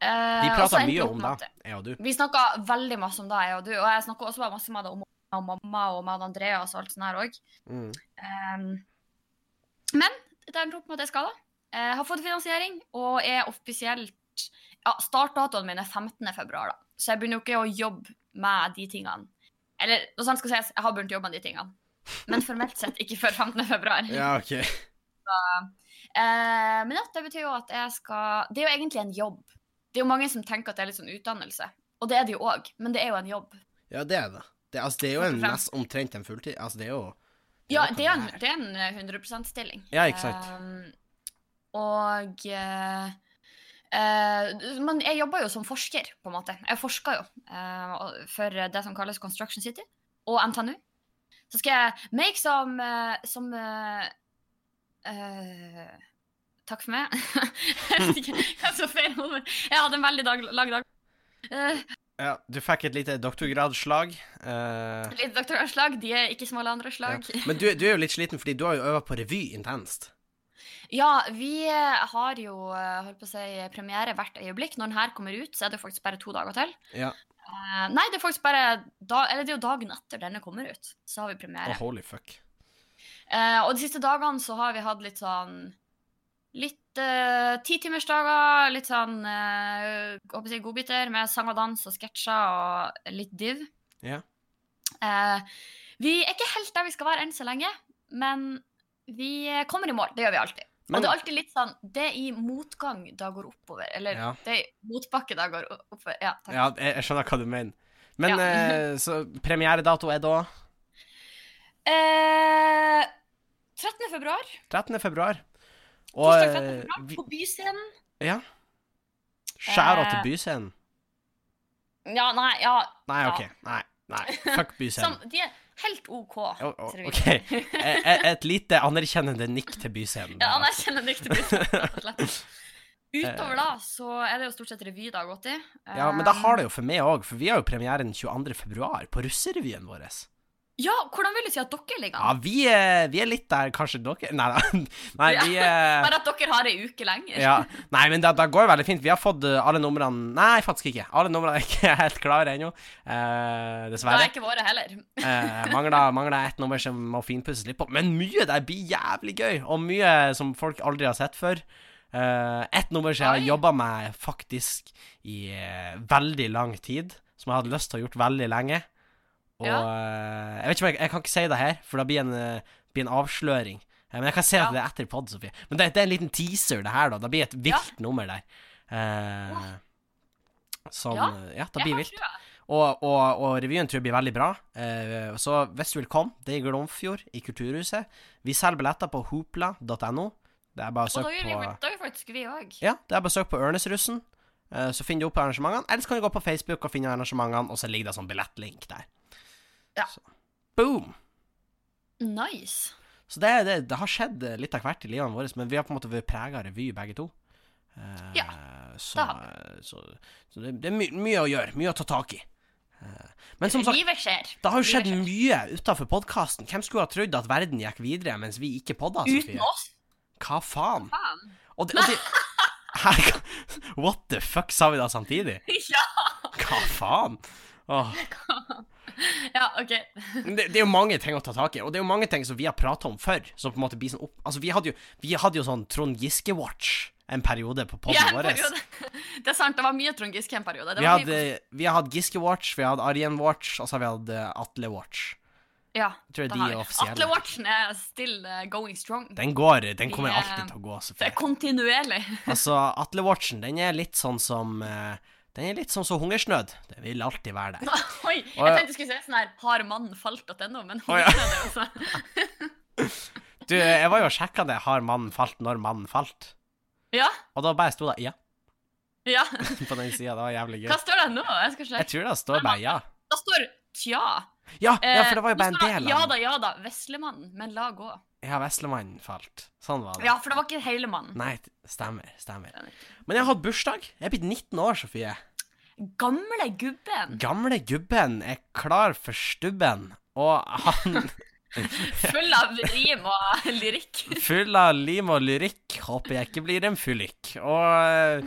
Vi 0.02 0.50
prata 0.58 0.86
mye 0.86 1.04
om 1.04 1.22
det, 1.22 1.48
jeg 1.66 1.76
og 1.78 1.86
du. 1.86 1.96
Vi 2.00 2.14
snakka 2.14 2.40
veldig 2.66 3.00
masse 3.00 3.22
om 3.22 3.30
det, 3.30 3.38
jeg 3.48 3.56
og 3.56 3.66
du. 3.66 3.72
Og 3.72 3.88
jeg 3.94 4.04
snakka 4.04 4.26
også 4.26 4.50
masse 4.50 4.72
med 4.72 4.84
det 4.84 4.92
om 4.92 5.04
og 5.32 5.44
mamma 5.48 5.84
og 5.96 6.04
med 6.04 6.26
Andreas 6.26 6.74
og 6.76 6.82
alt 6.82 6.94
sånt 6.94 7.06
her 7.06 7.20
òg. 7.24 7.38
Mm. 7.72 7.92
Um, 8.20 8.68
men 9.94 10.18
det 10.48 10.56
er 10.56 10.66
en 10.66 10.74
tro 10.74 10.82
på 10.86 10.98
at 10.98 11.04
jeg 11.06 11.12
skal 11.12 11.30
da. 11.30 11.36
Jeg 11.72 11.96
har 11.96 12.08
fått 12.08 12.24
finansiering 12.24 12.80
og 13.00 13.22
er 13.24 13.48
offisielt 13.48 14.16
ja, 14.82 14.96
Startdatoen 15.00 15.68
min 15.68 15.80
er 15.80 15.88
15. 15.88 16.34
februar, 16.36 16.74
da. 16.74 16.76
Så 16.98 17.14
jeg 17.14 17.22
begynner 17.22 17.40
jo 17.40 17.44
ikke 17.46 17.62
å 17.62 17.70
jobbe 17.70 18.16
med 18.44 18.76
de 18.76 18.88
tingene. 18.92 19.30
Eller 19.82 20.04
noe 20.18 20.26
sånt 20.28 20.42
skal 20.42 20.56
sies, 20.56 20.72
jeg 20.76 20.84
har 20.84 20.94
begynt 20.96 21.14
å 21.14 21.18
jobbe 21.18 21.30
med 21.30 21.38
de 21.38 21.44
tingene. 21.46 21.74
Men 22.32 22.44
formelt 22.46 22.78
sett 22.80 22.98
ikke 23.02 23.18
før 23.22 23.36
15. 23.46 23.66
februar. 23.70 24.08
Ja, 24.12 24.36
OK. 24.40 24.52
Eh, 26.12 26.80
men 26.88 26.96
ja, 26.98 27.04
det 27.14 27.24
betyr 27.24 27.46
jo 27.46 27.52
at 27.56 27.70
jeg 27.72 27.92
skal 27.96 28.50
Det 28.52 28.64
er 28.64 28.66
jo 28.68 28.72
egentlig 28.74 29.00
en 29.00 29.14
jobb. 29.16 29.38
Det 29.92 30.02
er 30.02 30.04
jo 30.04 30.10
mange 30.10 30.28
som 30.32 30.44
tenker 30.44 30.74
at 30.74 30.80
det 30.80 30.84
er 30.84 30.90
litt 30.90 31.00
sånn 31.00 31.12
utdannelse. 31.14 31.68
Og 32.02 32.10
det 32.12 32.18
er 32.18 32.28
det 32.28 32.36
jo 32.36 32.42
òg, 32.44 32.72
men 32.82 32.96
det 32.96 33.04
er 33.04 33.12
jo 33.14 33.20
en 33.20 33.30
jobb. 33.30 33.56
Ja, 33.94 34.04
det 34.08 34.18
er 34.18 34.30
det. 34.34 34.42
Det, 34.72 34.80
altså, 34.80 35.04
det 35.04 35.10
er 35.10 35.18
jo 35.18 35.26
en 35.28 35.42
nest 35.44 35.74
omtrent 35.76 36.16
en 36.16 36.26
fulltid. 36.28 36.56
Altså, 36.56 36.80
det 36.80 36.88
er 36.88 36.94
jo 36.96 37.02
Ja, 37.72 37.86
det 37.96 38.06
er 38.08 38.14
en, 38.16 38.28
det 38.40 38.48
er 38.50 38.56
en 38.58 38.76
eh, 38.76 38.96
100 38.98 39.20
%-stilling. 39.20 39.84
Ja, 39.92 40.08
ikke 40.12 40.24
sant. 40.24 40.96
og 41.80 42.46
eh, 42.48 43.12
eh, 43.96 44.80
Men 44.84 45.04
jeg 45.04 45.20
jobber 45.20 45.44
jo 45.46 45.52
som 45.52 45.68
forsker, 45.68 46.12
på 46.24 46.32
en 46.32 46.36
måte. 46.40 46.58
Jeg 46.68 46.80
forsker 46.80 47.20
jo 47.20 47.26
eh, 47.52 48.26
for 48.32 48.64
det 48.76 48.84
som 48.84 48.96
kalles 48.96 49.20
Construction 49.20 49.64
City, 49.64 49.86
og 50.28 50.40
NTNU. 50.52 50.76
Så 51.52 51.60
skal 51.60 51.76
jeg 51.76 52.12
make 52.16 52.40
som, 52.40 52.78
uh, 52.80 53.18
som 53.28 53.50
uh, 53.52 54.06
uh, 55.12 55.90
Takk 56.70 56.86
for 56.86 56.94
meg. 56.94 57.18
jeg 57.92 58.06
vet 58.06 58.22
ikke 58.22 58.38
hva 58.38 58.70
som 58.78 58.86
er 58.86 58.94
feil. 58.94 59.18
Jeg 59.68 59.76
hadde 59.76 59.98
en 59.98 60.06
veldig 60.06 60.24
dag, 60.28 60.46
lang 60.56 60.72
dag. 60.78 60.86
Ja, 62.22 62.36
du 62.48 62.60
fikk 62.64 62.86
et 62.88 62.96
lite 62.96 63.18
doktorgradsslag. 63.20 64.14
Uh... 64.46 65.10
litt 65.18 65.36
doktorgradsslag. 65.36 65.98
De 66.00 66.14
er 66.16 66.32
ikke 66.32 66.48
som 66.48 66.62
alle 66.62 66.72
andre 66.78 66.94
ja. 66.94 67.18
Men 67.50 67.60
du, 67.60 67.66
du 67.76 67.84
er 67.90 67.96
jo 67.98 68.02
litt 68.04 68.14
sliten 68.14 68.40
fordi 68.40 68.56
du 68.56 68.64
har 68.70 68.78
jo 68.78 68.88
øvd 68.94 69.08
på 69.10 69.18
revy 69.20 69.42
intenst. 69.58 70.12
Ja, 70.94 71.26
vi 71.34 71.66
har 71.68 72.40
jo 72.40 72.56
holdt 72.72 73.20
på 73.20 73.28
å 73.28 73.32
si, 73.34 73.44
premiere 73.74 74.16
hvert 74.16 74.40
øyeblikk. 74.40 74.78
Når 74.78 74.92
den 74.92 74.98
her 75.02 75.14
kommer 75.18 75.36
ut, 75.36 75.58
så 75.58 75.68
er 75.68 75.74
det 75.74 75.82
faktisk 75.82 76.06
bare 76.06 76.22
to 76.22 76.32
dager 76.36 76.56
til. 76.56 76.74
Ja. 76.96 77.12
Eh, 77.52 77.88
nei, 77.92 78.06
det 78.12 78.18
er 78.18 78.24
faktisk 78.24 78.44
bare 78.46 78.64
da, 79.00 79.26
Eller 79.28 79.44
det 79.44 79.52
er 79.52 79.58
jo 79.58 79.66
dagen 79.66 79.92
etter 79.92 80.22
denne 80.22 80.40
kommer 80.44 80.70
ut, 80.72 80.94
så 81.08 81.26
har 81.26 81.34
vi 81.34 81.42
premiere. 81.42 81.76
Oh, 81.76 81.90
holy 81.90 82.04
fuck. 82.06 82.38
Uh, 83.32 83.66
og 83.66 83.76
de 83.76 83.84
siste 83.84 84.02
dagene 84.04 84.42
så 84.44 84.56
har 84.60 84.76
vi 84.76 84.84
hatt 84.86 85.04
litt 85.04 85.22
sånn 85.22 85.72
Litt 86.60 87.00
uh, 87.00 87.62
titimersdager, 87.64 88.74
litt 88.76 88.90
sånn 88.90 89.22
uh, 89.24 90.18
håper 90.34 90.52
jeg, 90.52 90.64
godbiter 90.66 91.12
med 91.14 91.32
sang 91.32 91.48
og 91.48 91.56
dans 91.56 91.86
og 91.88 91.96
sketsjer 91.96 92.58
og 92.58 93.14
litt 93.16 93.32
div. 93.32 93.62
Ja. 94.04 94.18
Uh, 95.00 95.40
vi 96.04 96.18
er 96.26 96.34
ikke 96.34 96.50
helt 96.58 96.74
der 96.76 96.90
vi 96.90 96.92
skal 96.92 97.08
være 97.08 97.24
enn 97.24 97.32
så 97.32 97.48
lenge, 97.48 97.72
men 98.12 98.60
vi 99.08 99.48
kommer 99.72 99.88
i 99.88 99.96
mål. 99.96 100.12
Det 100.18 100.26
gjør 100.26 100.36
vi 100.36 100.42
alltid. 100.42 100.71
Men- 100.90 100.98
og 100.98 101.02
det 101.04 101.08
er 101.10 101.14
alltid 101.18 101.34
litt 101.36 101.52
sånn 101.54 101.76
Det 101.84 102.04
er 102.04 102.16
i 102.20 102.32
motgang 102.32 103.16
da 103.16 103.30
går 103.32 103.46
oppover. 103.52 103.86
Eller 103.96 104.14
Ja. 104.14 104.36
det 104.44 104.52
er 104.52 104.64
i 104.64 104.66
motbakke 104.92 105.36
da 105.36 105.48
går 105.48 105.66
oppover. 105.92 106.16
Ja, 106.22 106.34
takk. 106.44 106.54
Ja, 106.54 106.70
jeg, 106.78 106.96
jeg 106.96 107.04
skjønner 107.04 107.24
hva 107.30 107.38
du 107.40 107.46
mener. 107.46 107.74
Men 108.18 108.30
Ja. 108.30 108.38
eh, 108.38 108.96
så 108.98 109.26
premieredato 109.42 110.12
er 110.12 110.20
da 110.20 110.46
Eh, 111.86 113.06
13. 113.76 114.10
februar. 114.12 114.44
13. 114.70 115.00
februar. 115.00 115.40
Og 116.14 116.28
Torsdag 116.34 116.54
13. 116.54 116.68
eh, 116.70 116.82
februar 116.82 117.08
vi, 117.08 117.16
på 117.16 117.24
Byscenen. 117.32 117.92
Ja. 118.22 118.40
Skjæra 119.58 120.04
til 120.10 120.20
Eh, 120.20 120.24
Byscenen. 120.24 120.74
Ja, 122.06 122.32
nei, 122.34 122.58
ja 122.62 122.84
Nei, 123.08 123.22
ja. 123.24 123.30
OK. 123.34 123.42
Nei. 123.64 123.82
nei. 124.10 124.26
Fuck 124.58 124.72
Som, 124.74 124.78
Byscenen. 124.80 125.30
de 125.30 125.38
er 125.38 125.52
helt 125.84 126.08
OK. 126.10 126.36
Det 126.60 126.72
ut. 126.72 127.12
OK. 127.12 127.22
Et, 127.28 127.76
et- 127.82 128.26
et 128.32 128.48
lite 128.50 128.80
anerkjennende 128.84 129.48
nikk 129.52 129.74
til 129.82 129.92
Byscenen. 129.96 130.38
Ja, 130.42 130.56
anerkjennende 130.60 131.12
nikk 131.12 131.22
til 131.26 131.36
Byscenen, 131.36 132.02
slett. 132.02 132.42
Utover 133.12 133.58
da, 133.60 133.66
så 133.84 134.06
er 134.24 134.38
det 134.40 134.46
jo 134.48 134.52
stort 134.56 134.70
sett 134.72 134.84
revydag 134.88 135.28
80. 135.34 135.58
Ja, 135.98 136.06
men 136.16 136.24
da 136.24 136.32
har 136.32 136.56
det 136.56 136.64
jo 136.70 136.70
for 136.72 136.88
meg 136.88 137.02
òg, 137.04 137.26
for 137.28 137.36
vi 137.42 137.50
har 137.52 137.60
jo 137.60 137.66
premiere 137.68 138.06
den 138.06 138.14
22. 138.16 138.54
februar 138.56 139.04
på 139.12 139.24
russerevyen 139.26 139.84
vår. 139.90 140.06
Ja, 140.82 140.94
hvordan 141.14 141.36
vil 141.36 141.46
du 141.48 141.52
si 141.54 141.60
at 141.62 141.72
dere 141.74 142.00
ligger 142.02 142.22
Ja, 142.22 142.32
an? 142.34 142.40
vi 142.44 142.56
er, 142.70 143.10
vi 143.12 143.22
er 143.22 143.30
litt 143.30 143.46
der, 143.52 143.72
kanskje 143.76 144.00
dere 144.04 144.32
Nei 144.38 144.48
da. 144.54 144.62
Nei, 145.22 145.30
vi 145.44 145.58
er 145.62 146.06
Bare 146.06 146.20
at 146.22 146.30
dere 146.30 146.50
har 146.52 146.70
ei 146.70 146.76
uke 146.86 147.08
lenger? 147.08 147.38
ja. 147.46 147.56
Nei, 147.94 148.06
men 148.14 148.24
det, 148.24 148.32
det 148.40 148.48
går 148.56 148.70
veldig 148.72 148.88
fint. 148.88 149.04
Vi 149.04 149.12
har 149.12 149.20
fått 149.20 149.46
eh, 149.48 149.60
alle 149.60 149.82
numrene 149.84 150.32
Nei, 150.38 150.62
faktisk 150.66 150.92
ikke. 150.94 151.08
Alle 151.18 151.32
numrene 151.34 151.60
er 151.60 151.68
ikke 151.68 151.94
helt 152.04 152.20
klare 152.24 152.56
ennå. 152.56 152.72
Uh, 153.06 153.90
dessverre. 153.94 154.18
Det 154.18 154.28
er 154.28 154.32
ikke 154.32 154.44
våre 154.44 154.66
heller. 154.66 154.98
uh, 155.22 155.72
mangler, 155.74 156.00
mangler 156.16 156.38
et 156.50 156.62
nummer 156.62 156.82
som 156.82 156.98
må 157.14 157.22
finpusses 157.26 157.68
litt 157.68 157.80
på. 157.80 157.88
Men 157.94 158.14
mye 158.18 158.48
der 158.50 158.64
blir 158.66 158.92
jævlig 158.92 159.36
gøy, 159.42 159.62
og 159.66 159.82
mye 159.84 160.12
som 160.38 160.54
folk 160.58 160.82
aldri 160.86 161.10
har 161.10 161.18
sett 161.18 161.38
før. 161.38 161.62
Uh, 162.12 162.64
et 162.76 162.90
nummer 162.92 163.16
som 163.16 163.30
jeg 163.30 163.44
har 163.44 163.52
jobba 163.54 163.72
med 163.76 164.16
faktisk 164.20 164.92
i 165.24 165.46
uh, 165.56 166.00
veldig 166.12 166.50
lang 166.52 166.74
tid, 166.84 167.16
som 167.40 167.52
jeg 167.52 167.62
hadde 167.62 167.76
lyst 167.76 167.92
til 167.92 168.02
å 168.02 168.06
gjort 168.06 168.20
veldig 168.20 168.50
lenge. 168.52 168.82
Og 169.62 169.68
Ja. 169.70 169.78
eh, 169.78 170.58
jeg 170.62 170.68
vet 170.72 170.78
ikke 170.78 170.86
om 170.88 170.92
jeg, 170.92 171.00
jeg 171.00 171.10
kan 171.14 171.22
ikke 171.24 171.34
si 171.36 171.48
det 171.54 171.58
her, 171.62 171.78
for 171.86 172.02
da 172.02 172.04
blir 172.10 172.20
en, 172.24 172.34
eh, 172.34 172.62
blir 172.94 173.06
en 173.08 173.14
avsløring. 173.22 173.80
Eh, 174.12 174.18
men 174.20 174.24
jeg 174.32 174.34
kan 174.40 174.44
si 174.44 174.58
at 174.58 174.74
det 174.74 174.82
er 174.82 174.90
etter 174.90 175.06
pod, 175.12 175.30
Sofie. 175.30 175.52
Men 175.70 175.78
det, 175.80 175.94
det 175.94 176.02
er 176.02 176.08
en 176.10 176.14
liten 176.16 176.30
teaser, 176.34 176.82
det 176.84 176.92
her, 176.92 177.10
da. 177.14 177.18
Det 177.22 177.30
blir 177.32 177.44
et 177.46 177.54
vilt 177.70 178.00
nummer 178.04 178.26
der. 178.28 178.42
Eh, 178.92 179.76
som 180.92 181.16
Ja. 181.16 181.66
Det 181.72 181.84
blir 181.84 181.96
vilt. 182.02 182.14
Og, 182.72 183.04
og, 183.04 183.42
og 183.44 183.56
revyen 183.62 183.88
tror 183.88 184.00
jeg 184.00 184.06
blir 184.06 184.16
veldig 184.16 184.34
bra. 184.34 184.50
Eh, 184.80 185.36
så 185.38 185.66
hvis 185.76 185.92
du 185.94 186.00
vil 186.00 186.08
komme, 186.08 186.32
det 186.46 186.56
er 186.56 186.60
i 186.62 186.66
Glomfjord, 186.66 187.24
i 187.36 187.42
Kulturhuset. 187.44 188.06
Vi 188.48 188.54
selger 188.54 188.78
billetter 188.80 189.08
på 189.12 189.26
hoopla.no. 189.28 190.32
Det 190.74 190.86
er 190.86 190.92
bare 190.96 191.10
å 191.10 191.12
søke 191.12 191.28
på 191.44 191.64
da 191.82 191.90
gjør 191.92 192.00
faktisk 192.00 192.30
vi 192.32 192.46
òg. 192.48 192.78
Ja, 192.82 192.94
det 193.10 193.18
er 193.18 193.22
bare 193.22 193.28
å 193.32 193.36
søke 193.36 193.52
på 193.52 193.60
Ørnesrussen. 193.60 194.22
eh, 194.72 194.92
så 194.96 195.04
finner 195.04 195.26
du 195.26 195.28
opp 195.28 195.36
arrangementene. 195.42 195.84
Ellers 195.92 196.06
kan 196.08 196.16
du 196.18 196.24
gå 196.24 196.32
på 196.32 196.42
Facebook 196.42 196.86
og 196.86 196.92
finne 196.94 197.12
arrangementene, 197.12 197.70
og 197.70 197.78
så 197.78 197.90
ligger 197.92 198.06
det 198.12 198.16
sånn 198.16 198.28
billettlink 198.30 198.88
der. 198.88 199.04
Ja. 200.02 200.08
Så. 200.12 200.22
Boom! 200.80 201.14
Nice. 202.22 202.94
Så 203.32 203.40
det, 203.40 203.52
det, 203.66 203.76
det 203.90 203.98
har 204.02 204.10
skjedd 204.12 204.44
litt 204.60 204.74
av 204.76 204.84
hvert 204.86 205.06
i 205.08 205.12
livene 205.14 205.34
våre, 205.36 205.50
men 205.56 205.70
vi 205.72 205.78
har 205.80 205.86
på 205.88 205.94
en 205.94 205.98
måte 206.02 206.10
vært 206.12 206.28
prega 206.30 206.60
av 206.60 206.66
revy, 206.68 206.90
begge 206.96 207.16
to. 207.18 207.30
Eh, 207.96 208.26
Ja, 208.42 208.48
så, 209.00 209.18
det 209.20 209.26
har 209.30 209.80
så, 209.88 210.02
så 210.52 210.64
det, 210.64 210.74
det 210.84 210.92
er 210.92 210.98
my 210.98 211.08
mye 211.16 211.44
å 211.46 211.50
gjøre, 211.50 211.78
mye 211.80 211.94
å 211.94 211.96
ta 211.98 212.06
tak 212.12 212.36
i. 212.36 212.42
Eh, 213.02 213.48
men 213.64 213.72
som 213.74 213.86
sagt, 213.88 213.98
det 214.62 214.74
har 214.74 214.84
jo 214.84 214.90
skjedd 214.92 215.08
mye 215.24 215.62
utafor 215.78 216.10
podkasten. 216.12 216.68
Hvem 216.70 216.84
skulle 216.86 217.06
ha 217.08 217.12
trodd 217.12 217.40
at 217.40 217.48
verden 217.50 217.82
gikk 217.82 218.04
videre 218.04 218.36
mens 218.42 218.60
vi 218.62 218.76
ikke 218.82 218.98
podda? 219.00 219.24
Uten 219.30 219.64
oss? 219.64 219.88
Hva 220.44 220.60
faen? 220.66 221.08
Faen. 221.14 221.48
Og 221.80 221.90
det, 221.90 221.98
og 221.98 222.12
det 222.12 222.20
What 224.04 224.28
the 224.30 224.42
fuck, 224.44 224.74
sa 224.76 224.92
vi 224.92 225.00
da 225.00 225.08
samtidig? 225.10 225.62
Ja! 225.88 226.06
Hva 226.60 226.82
faen? 227.00 227.40
Åh. 227.92 228.12
Ja, 229.58 229.70
OK. 229.82 229.94
Det, 230.58 230.68
det 230.72 230.80
er 230.80 230.84
jo 230.84 230.90
mange 230.90 231.18
ting 231.22 231.38
å 231.38 231.42
ta 231.44 231.54
tak 231.56 231.78
i, 231.78 231.84
og 231.86 231.94
det 231.94 232.00
er 232.00 232.06
jo 232.06 232.10
mange 232.10 232.30
ting 232.32 232.46
som 232.48 232.58
vi 232.60 232.68
har 232.70 232.78
prata 232.78 233.10
om 233.10 233.18
før. 233.22 233.44
Som 233.56 233.76
på 233.76 233.82
en 233.82 233.86
måte 233.86 234.00
blir 234.00 234.14
sånn 234.14 234.24
opp 234.26 234.36
Altså, 234.48 234.62
vi 234.64 234.72
hadde 234.74 234.92
jo, 234.92 235.00
vi 235.24 235.34
hadde 235.40 235.60
jo 235.62 235.66
sånn 235.68 235.88
Trond 235.92 236.20
Giske-watch 236.22 237.12
en 237.32 237.44
periode 237.46 237.86
på 237.88 237.98
poden 237.98 238.20
ja, 238.20 238.32
vår. 238.36 238.50
Det 239.44 239.54
er 239.54 239.56
sant, 239.56 239.78
det 239.78 239.86
var 239.86 239.96
mye 239.96 240.12
Trond 240.18 240.36
Giske 240.36 240.58
en 240.60 240.66
periode. 240.68 240.98
Det 240.98 241.04
Vi 241.04 241.08
var 241.08 241.22
hadde, 241.22 241.60
vi 241.72 241.88
har 241.88 241.96
hatt 242.02 242.10
Giske-watch, 242.14 242.74
vi 242.78 242.84
har 242.84 242.98
hatt 242.98 243.04
Arjen-watch, 243.06 243.78
og 243.80 243.88
så 243.88 243.96
har 243.96 244.04
vi 244.04 244.10
hatt 244.10 244.34
eh, 244.36 244.50
Atle-watch. 244.66 245.30
Ja, 245.96 246.14
det 246.28 246.48
de 246.54 246.60
har 246.60 246.72
er 246.72 246.88
vi. 246.88 247.10
Atle 247.10 247.28
Watchen 247.28 247.66
er 247.68 247.94
still 248.00 248.46
uh, 248.46 248.64
going 248.72 248.96
strong. 248.96 249.28
Den 249.36 249.54
går, 249.56 249.94
den 250.00 250.12
kommer 250.12 250.30
Vi, 250.30 250.36
eh, 250.36 250.44
alltid 250.44 250.72
til 250.72 250.78
å 250.78 250.84
gå, 250.86 251.00
Det 251.20 251.28
er 251.28 251.36
kontinuerlig. 251.36 252.22
Altså, 252.48 252.78
Atle-watchen, 253.04 253.60
den 253.64 253.80
er 253.80 253.96
litt 253.96 254.16
sånn 254.16 254.40
som 254.40 254.80
eh, 254.88 255.20
Den 255.58 255.68
er 255.68 255.80
litt 255.82 255.92
sånn 255.92 256.06
som 256.08 256.22
hungersnød. 256.22 256.72
Det 256.88 257.02
vil 257.04 257.24
alltid 257.26 257.56
være 257.58 257.80
der. 257.82 258.04
Oi, 258.30 258.38
jeg 258.40 258.76
tenkte 258.78 258.88
du 258.88 258.96
skulle 258.96 259.10
si 259.18 259.26
sånn 259.26 259.36
her 259.36 259.50
Har 259.64 259.84
mannen 259.88 260.16
falt.no, 260.16 260.84
men 260.88 261.04
hun 261.08 261.20
gjør 261.20 261.40
det 261.40 261.48
er 261.48 261.66
også. 261.66 261.88
Du, 263.70 263.76
jeg 263.78 264.10
var 264.12 264.20
jo 264.20 264.26
og 264.28 264.34
sjekka 264.36 264.66
det. 264.68 264.76
Har 264.84 265.04
mannen 265.06 265.32
falt 265.32 265.62
når 265.64 265.78
mannen 265.80 266.08
falt? 266.10 266.54
Ja, 267.16 267.30
Og 267.56 267.64
da 267.64 267.72
bare 267.78 267.94
sto 267.96 268.10
det 268.10 268.18
ja 268.24 268.34
ja. 269.30 269.44
på 269.90 269.96
den 269.96 270.12
sida. 270.12 270.34
Det 270.36 270.42
var 270.42 270.54
jævlig 270.56 270.80
gøy. 270.82 270.90
Hva 270.90 270.98
står 271.02 271.20
det 271.22 271.28
nå? 271.36 271.44
Jeg 271.46 271.74
skal 271.76 271.92
Jeg 271.94 272.10
tror 272.10 272.28
det 272.30 272.38
står 272.42 272.64
bare 272.66 272.82
ja. 272.82 272.96
Da 273.32 273.38
står 273.40 273.68
tja. 273.98 274.24
Ja, 274.82 274.96
ja 275.04 275.24
for 275.28 275.38
det 275.38 275.44
var 275.46 275.54
jo 275.54 275.58
Eh, 275.58 275.60
bare 275.62 275.68
en 275.68 275.80
del 275.82 275.92
av 275.92 276.02
det, 276.02 276.10
Ja 276.10 276.22
da, 276.32 276.38
ja 276.42 276.54
da. 276.64 276.72
Veslemannen, 276.82 277.52
men 277.60 277.74
la 277.76 277.90
gå. 277.96 278.10
Ja, 278.42 278.58
Veslemannen 278.64 279.20
falt. 279.22 279.68
Sånn 279.84 280.02
var 280.06 280.18
det. 280.18 280.26
Ja, 280.26 280.34
for 280.42 280.50
det 280.50 280.58
var 280.58 280.66
ikke 280.66 280.82
hele 280.82 281.10
mannen. 281.10 281.36
Nei, 281.38 281.54
stemmer. 281.90 282.26
Stemmer. 282.42 282.74
Men 283.28 283.38
jeg 283.38 283.46
har 283.46 283.54
hatt 283.54 283.62
bursdag. 283.62 284.08
Jeg 284.18 284.28
er 284.28 284.34
blitt 284.34 284.48
19 284.48 284.82
år, 284.82 284.98
Sofie. 284.98 285.36
Gamle 286.22 286.68
gubben. 286.82 287.38
Gamle 287.42 287.78
gubben 287.86 288.40
er 288.42 288.58
klar 288.74 289.14
for 289.14 289.38
stubben, 289.38 290.10
og 290.40 290.66
han 290.66 291.30
Full 291.72 292.52
av 292.52 292.74
rim 292.92 293.28
og 293.32 293.68
lyrikk. 293.78 294.26
full 294.48 294.76
av 294.76 294.92
lim 294.98 295.30
og 295.32 295.40
lyrikk. 295.46 296.02
Håper 296.04 296.36
jeg 296.36 296.50
ikke 296.50 296.64
blir 296.66 296.88
en 296.90 296.98
fyllik. 297.00 297.54
Og 297.62 298.42
eh, 298.42 298.44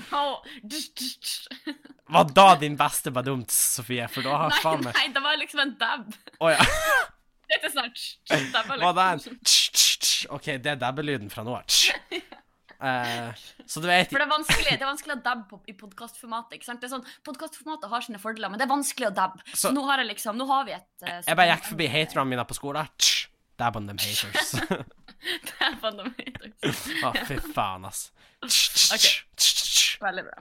var 2.12 2.28
da 2.36 2.48
din 2.60 2.76
beste 2.76 3.14
badumts, 3.14 3.56
Sofie? 3.78 4.04
For 4.12 4.26
da 4.26 4.42
har 4.42 4.58
faen 4.60 4.84
meg 4.84 4.92
nei, 4.98 5.06
det 5.14 5.24
var 5.24 5.40
liksom 5.40 5.64
en 5.64 5.72
dab. 5.80 6.10
Å 6.42 6.52
ja. 6.52 6.68
Det 7.54 7.60
er 7.68 7.70
snart. 7.70 8.00
Det 8.26 8.60
var 8.66 8.80
Var 8.80 8.94
det 8.96 9.04
en 9.14 9.20
OK, 10.30 10.46
det 10.62 10.72
er 10.74 10.80
dabbelyden 10.80 11.30
fra 11.32 11.44
nå 11.46 11.56
av. 11.58 11.66
Tsk. 11.68 12.14
Eh, 12.84 13.44
så 13.70 13.80
du 13.80 13.86
vet 13.88 14.10
For 14.10 14.20
det 14.20 14.26
er 14.26 14.32
vanskelig, 14.32 14.72
det 14.74 14.82
er 14.82 14.90
vanskelig 14.90 15.14
å 15.14 15.22
dabbe 15.24 15.60
i 15.70 15.74
podkastformatet. 15.78 16.56
ikke 16.58 16.68
sant? 16.68 16.82
Det 16.82 16.88
er 16.88 16.94
sånn, 16.96 17.06
Podkastformatet 17.24 17.88
har 17.92 18.04
sine 18.04 18.20
fordeler, 18.20 18.50
men 18.52 18.60
det 18.60 18.66
er 18.66 18.72
vanskelig 18.72 19.08
å 19.08 19.14
dabbe. 19.14 19.44
Så, 19.54 19.72
nå 19.74 19.84
har 19.88 20.02
jeg 20.02 20.10
liksom, 20.10 20.36
nå 20.40 20.46
har 20.50 20.66
vi 20.68 20.74
et 20.76 21.06
uh, 21.06 21.20
Jeg 21.22 21.38
bare 21.38 21.54
gikk 21.54 21.70
forbi 21.70 21.88
haterne 21.92 22.26
mine 22.34 22.44
på 22.48 22.58
skolen. 22.58 22.90
Tsk. 22.98 23.30
Dab 23.62 23.76
on 23.78 23.86
them 23.86 24.00
haters. 24.02 24.50
Det 24.50 25.54
er 25.62 25.76
haters. 25.78 26.80
Å, 27.06 27.12
fy 27.30 27.38
faen, 27.54 27.86
ass. 27.88 28.08
Tsk, 28.44 28.74
tsk, 28.74 28.94
Ok. 28.96 29.08
tsk, 29.38 29.60
tsk, 29.62 29.98
Veldig 30.04 30.24
bra. 30.26 30.38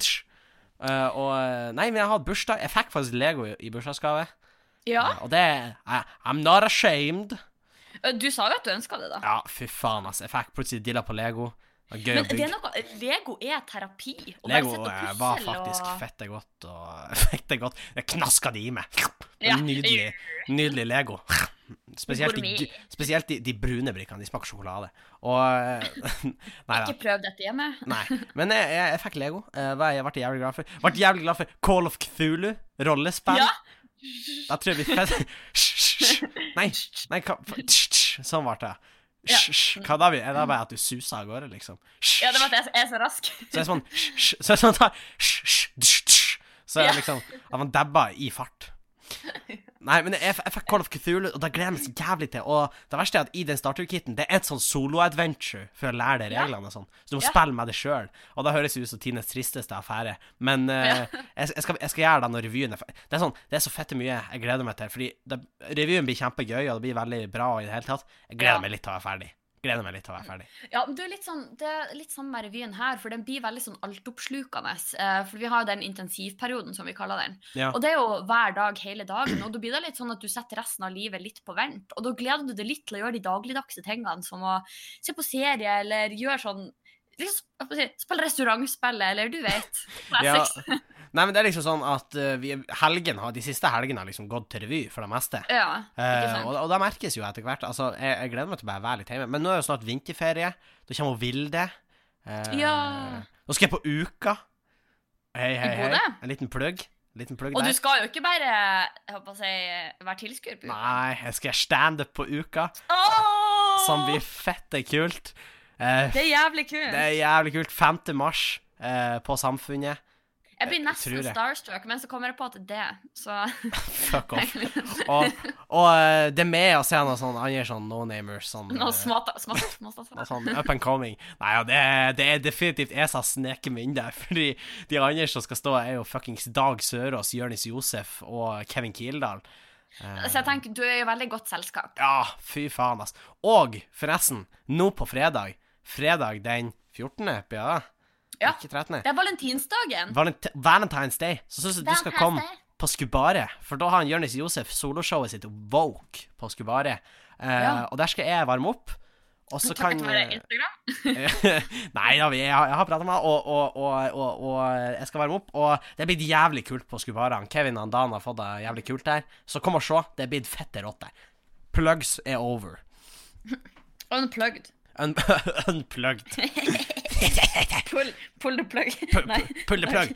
Eh, 0.83 1.19
og 1.21 1.75
Nei, 1.77 1.85
men 1.93 2.01
jeg 2.01 2.07
har 2.09 2.15
hatt 2.17 2.25
bursdag. 2.27 2.63
Jeg 2.65 2.73
fikk 2.73 2.89
faktisk 2.91 3.15
Lego 3.15 3.45
i, 3.47 3.53
i 3.61 3.69
bursdagsgave. 3.71 4.25
Ja, 4.89 5.13
og 5.23 5.29
det 5.31 5.45
I'm 5.87 6.41
not 6.43 6.65
ashamed. 6.67 7.37
Du 8.19 8.27
sa 8.31 8.49
jo 8.51 8.57
at 8.59 8.65
du 8.67 8.71
ønska 8.73 8.97
det, 8.99 9.09
da. 9.13 9.19
Ja, 9.23 9.35
fy 9.47 9.67
faen, 9.71 10.07
ass. 10.09 10.19
Jeg 10.25 10.31
fikk 10.33 10.49
plutselig 10.57 10.83
dilla 10.83 11.03
på 11.07 11.15
Lego. 11.15 11.51
Det 11.93 11.99
var 11.99 12.01
gøy 12.03 12.15
Men 12.15 12.25
å 12.25 12.27
det 12.33 12.43
er 12.43 12.51
noe, 12.51 12.81
Lego 12.99 13.33
er 13.43 13.63
terapi. 13.69 14.13
Å 14.41 14.47
bare 14.47 14.53
Lego 14.57 14.71
sitte 14.73 14.83
og 14.83 14.91
eh, 14.91 15.15
var 15.19 15.41
faktisk 15.45 15.87
og- 15.87 15.99
fette 16.01 16.27
godt, 16.31 16.67
og 16.71 17.17
fette 17.29 17.57
godt. 17.61 17.81
Jeg 17.95 18.07
knaska 18.15 18.51
det 18.55 18.63
i 18.65 18.71
meg. 18.75 19.03
Ja. 19.43 19.57
Nydelig, 19.61 20.07
nydelig 20.49 20.85
Lego. 20.89 21.19
Spesielt, 21.97 22.35
de, 22.43 22.65
spesielt 22.91 23.27
de, 23.29 23.37
de 23.45 23.53
brune 23.55 23.93
brikkene. 23.95 24.19
De 24.23 24.27
smaker 24.27 24.49
sjokolade. 24.51 24.89
Og 25.23 25.39
eh, 25.39 25.85
Nei 26.67 26.79
da. 26.79 26.81
Ikke 26.89 26.97
prøv 27.05 27.21
dette 27.23 27.45
hjemme. 27.45 27.69
Nei. 27.87 28.03
Men 28.39 28.51
jeg, 28.55 28.67
jeg, 28.73 28.89
jeg 28.95 29.03
fikk 29.05 29.19
Lego. 29.21 29.43
Hva 29.53 29.93
jeg 29.95 30.07
ble 30.09 30.25
jævlig 30.25 30.43
glad 30.43 30.57
for. 30.59 30.75
Ble 30.83 30.93
jævlig 31.05 31.23
glad 31.27 31.39
for 31.39 31.55
Call 31.69 31.87
of 31.91 31.99
Cthulhu. 32.03 32.51
Rollespill. 32.83 33.39
Ja. 33.43 33.51
Da 34.49 34.57
tror 34.59 34.73
jeg 34.73 34.81
vi 34.83 34.97
fett 34.97 35.13
Nei, 36.57 36.65
nei 37.13 37.19
hva 37.23 37.37
Sånn 38.21 38.43
ble 38.45 38.57
det. 38.61 38.75
Ja. 39.31 39.37
Hva 39.87 39.97
da? 39.97 40.09
Er 40.11 40.33
det 40.35 40.47
bare 40.51 40.61
at 40.65 40.69
du 40.69 40.75
suser 40.77 41.21
av 41.21 41.25
gårde, 41.29 41.47
liksom? 41.53 41.77
Ja, 42.21 42.31
det 42.35 42.41
var 42.43 42.51
at 42.51 42.67
jeg 42.67 42.83
er 42.83 42.89
så 42.91 42.99
rask. 42.99 43.29
Så 43.39 43.55
er 43.55 43.61
det 43.61 43.67
sånn 43.69 43.83
Så 44.19 44.51
er 44.51 44.57
det 44.57 44.61
sånn 44.65 44.75
at 44.75 44.93
Så 46.67 46.79
er 46.81 46.83
det 46.83 46.91
Ja. 46.91 46.95
liksom 46.99 47.21
At 47.53 47.59
man 47.59 47.71
dabber 47.71 48.11
i 48.17 48.29
fart. 48.29 48.72
Nei, 49.87 49.97
men 50.05 50.13
jeg, 50.15 50.35
jeg 50.39 50.53
fikk 50.55 50.65
Call 50.71 50.79
of 50.83 50.87
Cthulhu, 50.93 51.27
og 51.33 51.41
det 51.43 51.49
gleder 51.51 51.71
jeg 51.71 51.75
meg 51.75 51.83
så 51.83 51.93
jævlig 51.99 52.29
til. 52.31 52.45
Og 52.47 52.75
det 52.91 52.99
verste 53.01 53.19
er 53.19 53.25
at 53.27 53.33
i 53.35 53.43
den 53.49 53.57
starter-kitten, 53.59 54.15
det 54.15 54.25
er 54.29 54.37
et 54.39 54.47
sånn 54.47 54.61
solo-adventure 54.63 55.65
for 55.75 55.91
å 55.91 55.97
lære 55.99 56.21
deg 56.23 56.35
reglene 56.37 56.69
og 56.69 56.75
sånn. 56.75 56.87
Så 57.03 57.11
du 57.11 57.17
må 57.17 57.23
Ja. 57.25 57.33
spille 57.33 57.57
med 57.57 57.67
det 57.67 57.75
sjøl. 57.75 58.07
Og 58.37 58.45
det 58.47 58.53
høres 58.55 58.77
ut 58.77 58.87
som 58.93 58.99
Tines 59.03 59.27
tristeste 59.27 59.75
affære. 59.75 60.15
Men 60.39 60.69
eh, 60.73 61.03
jeg, 61.35 61.51
jeg, 61.55 61.63
skal, 61.67 61.77
jeg 61.81 61.89
skal 61.93 62.05
gjøre 62.05 62.21
det 62.25 62.31
når 62.37 62.47
revyen 62.47 62.73
er 62.77 62.83
ferdig. 62.85 62.95
Det 63.09 63.19
er 63.19 63.23
sånn, 63.25 63.35
det 63.51 63.59
er 63.59 63.65
så 63.67 63.75
fette 63.75 63.99
mye 63.99 64.15
jeg 64.31 64.43
gleder 64.45 64.63
meg 64.69 64.79
til. 64.79 64.93
Fordi 64.95 65.11
det, 65.33 65.41
revyen 65.83 66.07
blir 66.07 66.15
kjempegøy, 66.23 66.63
og 66.69 66.77
det 66.79 66.81
blir 66.87 66.99
veldig 67.01 67.21
bra 67.35 67.49
i 67.59 67.67
det 67.67 67.73
hele 67.75 67.89
tatt. 67.91 68.07
Jeg 68.29 68.39
gleder 68.39 68.55
Ja. 68.55 68.63
meg 68.63 68.71
litt 68.77 68.83
til 68.87 68.93
å 68.93 68.99
være 69.01 69.07
ferdig. 69.11 69.31
Gleder 69.63 69.85
meg 69.85 69.93
litt 69.95 70.03
til 70.03 70.11
å 70.11 70.17
være 70.17 70.27
ferdig. 70.27 70.45
Ja, 70.73 70.81
men 70.83 70.95
det 70.97 71.05
er 71.05 71.11
litt 71.13 71.23
sånn, 71.23 71.43
det 71.59 71.69
er 71.71 71.93
litt 71.95 72.11
sånn 72.11 72.27
med 72.31 72.43
revyen 72.43 72.73
her, 72.75 72.97
for 72.99 73.13
den 73.13 73.21
blir 73.23 73.43
veldig 73.45 73.61
sånn 73.63 73.77
altoppslukende. 73.87 74.73
Eh, 74.99 75.19
for 75.29 75.39
vi 75.39 75.47
har 75.53 75.63
jo 75.63 75.69
den 75.69 75.85
intensivperioden, 75.87 76.75
som 76.75 76.89
vi 76.89 76.95
kaller 76.97 77.21
den. 77.23 77.37
Ja. 77.55 77.69
Og 77.71 77.79
det 77.83 77.93
er 77.93 77.95
jo 78.01 78.19
hver 78.27 78.57
dag 78.57 78.81
hele 78.83 79.07
dagen, 79.07 79.39
og 79.45 79.53
da 79.55 79.61
blir 79.63 79.71
det 79.71 79.85
litt 79.85 80.01
sånn 80.01 80.11
at 80.11 80.19
du 80.19 80.27
setter 80.27 80.59
resten 80.59 80.83
av 80.83 80.91
livet 80.91 81.23
litt 81.23 81.39
på 81.47 81.55
vent. 81.55 81.95
Og 81.95 82.03
da 82.03 82.11
gleder 82.19 82.43
du 82.49 82.51
deg 82.57 82.67
litt 82.67 82.83
til 82.89 82.99
å 82.99 83.03
gjøre 83.05 83.15
de 83.15 83.23
dagligdagse 83.23 83.85
tingene, 83.87 84.27
som 84.27 84.43
å 84.43 84.59
se 84.67 85.15
på 85.15 85.23
serie, 85.23 85.79
eller 85.85 86.11
gjøre 86.19 86.43
sånn 86.43 86.65
liksom, 87.21 87.45
hva 87.59 87.67
skal 87.69 87.81
jeg 87.83 87.91
si, 87.93 88.03
Spille 88.05 88.23
restaurantspill, 88.25 89.01
eller 89.11 89.29
du 89.33 89.39
vet. 89.43 89.83
Ja. 90.25 90.39
Nei, 91.13 91.27
men 91.27 91.33
det 91.35 91.43
er 91.43 91.45
liksom 91.45 91.61
sånn 91.61 91.83
at 91.85 92.15
eh, 92.17 92.31
vi, 92.41 92.55
helgen 92.79 93.19
har, 93.21 93.33
de 93.35 93.41
siste 93.45 93.69
helgene 93.69 94.01
har 94.01 94.07
liksom 94.09 94.25
gått 94.31 94.47
til 94.49 94.63
revy 94.65 94.79
for 94.89 95.05
det 95.05 95.11
meste. 95.11 95.43
Ja, 95.53 95.67
Eh, 95.93 96.39
og, 96.41 96.55
og 96.63 96.71
det 96.71 96.79
merkes 96.81 97.13
jo 97.19 97.21
etter 97.27 97.45
hvert. 97.45 97.61
Altså, 97.67 97.91
jeg, 98.01 98.15
jeg 98.23 98.31
gleder 98.33 98.49
meg 98.49 98.57
til 98.63 98.65
å 98.65 98.71
bare 98.71 98.81
være 98.87 99.01
litt 99.03 99.11
hjemme. 99.13 99.27
Men 99.29 99.45
nå 99.45 99.51
er 99.51 99.59
det 99.59 99.61
jo 99.61 99.67
snart 99.67 99.85
vinterferie. 99.85 100.49
Da 100.89 100.97
kommer 100.97 101.19
Vilde. 101.21 101.67
Eh, 102.25 102.55
Ja. 102.63 102.73
Nå 103.45 103.53
skal 103.53 103.67
jeg 103.67 103.73
på 103.75 103.83
Uka. 103.85 104.33
Hei, 105.37 105.51
hei, 105.57 105.69
hei. 105.83 106.01
En 106.23 106.29
liten 106.33 106.49
plugg. 106.49 106.81
Liten 107.17 107.37
plugg 107.37 107.53
Og 107.59 107.61
du 107.67 107.69
skal 107.77 107.99
jo 108.01 108.07
ikke 108.09 108.21
bare 108.25 108.49
jeg 108.49 109.13
håper 109.13 109.35
å 109.35 109.37
si, 109.37 109.49
være 110.01 110.17
tilskuer 110.23 110.55
på 110.57 110.65
uka. 110.65 110.73
Nei, 110.73 111.11
jeg 111.27 111.35
skal 111.37 111.53
standup 111.59 112.09
på 112.17 112.25
Uka, 112.25 112.63
Oh! 112.89 113.75
som 113.85 114.05
blir 114.07 114.21
fette 114.25 114.81
kult. 114.89 115.35
Eh, 115.83 116.07
Det 116.15 116.23
er 116.23 116.31
jævlig 116.31 116.65
kult. 116.69 116.91
det 116.95 117.03
er 117.09 117.13
jævlig 117.19 117.53
kult. 117.59 117.71
5. 117.71 118.01
mars 118.15 118.47
eh, 118.79 119.19
på 119.25 119.35
Samfunnet. 119.39 119.99
Jeg 120.63 120.69
blir 120.69 120.79
nesten 120.85 121.15
jeg. 121.17 121.33
starstruck, 121.33 121.83
men 121.89 121.99
så 121.99 122.07
kommer 122.07 122.29
jeg 122.29 122.37
på 122.39 122.45
at 122.45 122.53
det 122.69 122.77
er 122.79 122.93
det. 122.93 123.09
Så 123.19 123.33
Fuck 124.13 124.31
off. 124.37 124.53
Og, 125.11 125.25
og 125.67 125.87
uh, 125.89 126.29
det 126.31 126.39
er 126.39 126.47
med 126.47 126.77
å 126.77 126.83
se 126.87 126.95
noen 127.03 127.17
sånn 127.19 127.35
andre 127.35 127.65
sånn 127.67 127.89
no-namers. 127.89 128.47
Sånn, 128.47 128.69
Nå 128.71 128.87
smata, 128.95 129.33
smata, 129.43 129.67
smata. 129.75 130.23
sånn 130.29 130.47
up 130.55 130.69
and 130.71 130.79
coming. 130.79 131.17
Nei, 131.41 131.49
ja, 131.57 131.63
det, 131.67 131.81
det 132.21 132.27
er 132.35 132.39
definitivt 132.45 132.93
jeg 132.95 133.09
som 133.11 133.19
har 133.49 133.59
meg 133.75 133.83
inn 133.89 133.97
der. 133.97 134.15
Fordi 134.21 134.45
de 134.93 135.01
andre 135.03 135.27
som 135.27 135.43
skal 135.43 135.59
stå, 135.59 135.73
er 135.81 135.91
jo 135.97 136.05
fuckings 136.07 136.47
Dag 136.55 136.79
Sørås, 136.85 137.33
Jonis 137.35 137.65
Josef 137.67 138.21
og 138.23 138.63
Kevin 138.71 138.95
Kildahl. 138.95 139.43
Eh, 139.99 140.23
Så 140.29 140.39
jeg 140.39 140.47
tenker, 140.47 140.71
du 140.79 140.83
er 140.85 141.01
jo 141.01 141.09
veldig 141.11 141.27
godt 141.33 141.51
selskap. 141.51 141.91
ja, 141.99 142.23
fy 142.39 142.69
faen, 142.71 143.03
ass. 143.03 143.11
Og 143.43 143.81
forresten, 143.91 144.45
nå 144.71 144.93
på 144.95 145.09
fredag, 145.11 145.57
fredag 145.83 146.41
den 146.43 146.71
14., 146.95 147.29
blir? 147.49 147.83
Ja. 148.41 148.53
Ikke 148.57 148.67
13. 148.71 149.01
Det 149.03 149.11
er 149.11 149.15
valentinsdagen. 149.17 150.15
Valent 150.15 150.47
Valentine's 150.55 151.19
Day. 151.21 151.39
Så 151.47 151.61
syns 151.67 151.81
jeg 151.83 151.87
du 151.87 151.95
skal 152.01 152.15
komme 152.17 152.43
på 152.81 152.89
Skubare. 152.89 153.47
For 153.63 153.79
da 153.79 153.91
har 153.91 154.03
han 154.03 154.09
Jonis 154.11 154.35
Josef 154.35 154.71
soloshowet 154.73 155.31
sitt 155.35 155.45
Woke 155.45 156.27
på 156.39 156.49
Skubare. 156.51 156.97
Uh, 157.39 157.47
Ja. 157.47 157.71
Og 157.91 157.97
der 157.99 158.11
skal 158.11 158.27
jeg 158.29 158.47
varme 158.49 158.69
opp. 158.73 158.91
Og 159.53 159.61
så 159.61 159.75
kan. 159.77 159.99
Nei 161.97 162.13
da, 162.17 162.29
jeg 162.33 162.49
har, 162.49 162.71
har 162.73 162.85
prata 162.89 163.03
med 163.05 163.13
deg. 163.13 163.25
og, 163.27 163.47
og, 163.47 163.77
og, 163.77 164.45
og, 164.47 164.59
jeg 164.97 165.09
skal 165.09 165.23
varme 165.25 165.37
opp. 165.37 165.51
Og 165.53 165.89
det 165.97 166.05
er 166.05 166.09
blitt 166.09 166.25
jævlig 166.25 166.63
kult 166.65 166.87
på 166.89 166.99
Skubara. 167.01 167.41
Kevin 167.51 167.77
og 167.77 167.91
Dan 167.93 168.15
har 168.15 168.23
fått 168.23 168.39
det 168.39 168.49
jævlig 168.65 168.85
kult 168.87 169.05
der. 169.05 169.27
Så 169.45 169.61
kom 169.63 169.77
og 169.77 169.85
se. 169.85 170.01
Det 170.17 170.25
er 170.25 170.31
blitt 170.33 170.49
fette 170.49 170.81
rått 170.85 171.03
der. 171.05 171.27
Plugs 171.73 172.17
er 172.25 172.41
over. 172.41 172.79
Unplugged. 174.13 174.71
Un 174.99 175.15
unplugged. 175.67 176.27
Pull, 177.93 178.09
pull 178.39 178.57
the 178.57 178.63
plug. 178.63 178.89
Pull, 179.11 179.23
Pull 179.67 179.81
the 179.81 179.87
plug. 179.87 180.09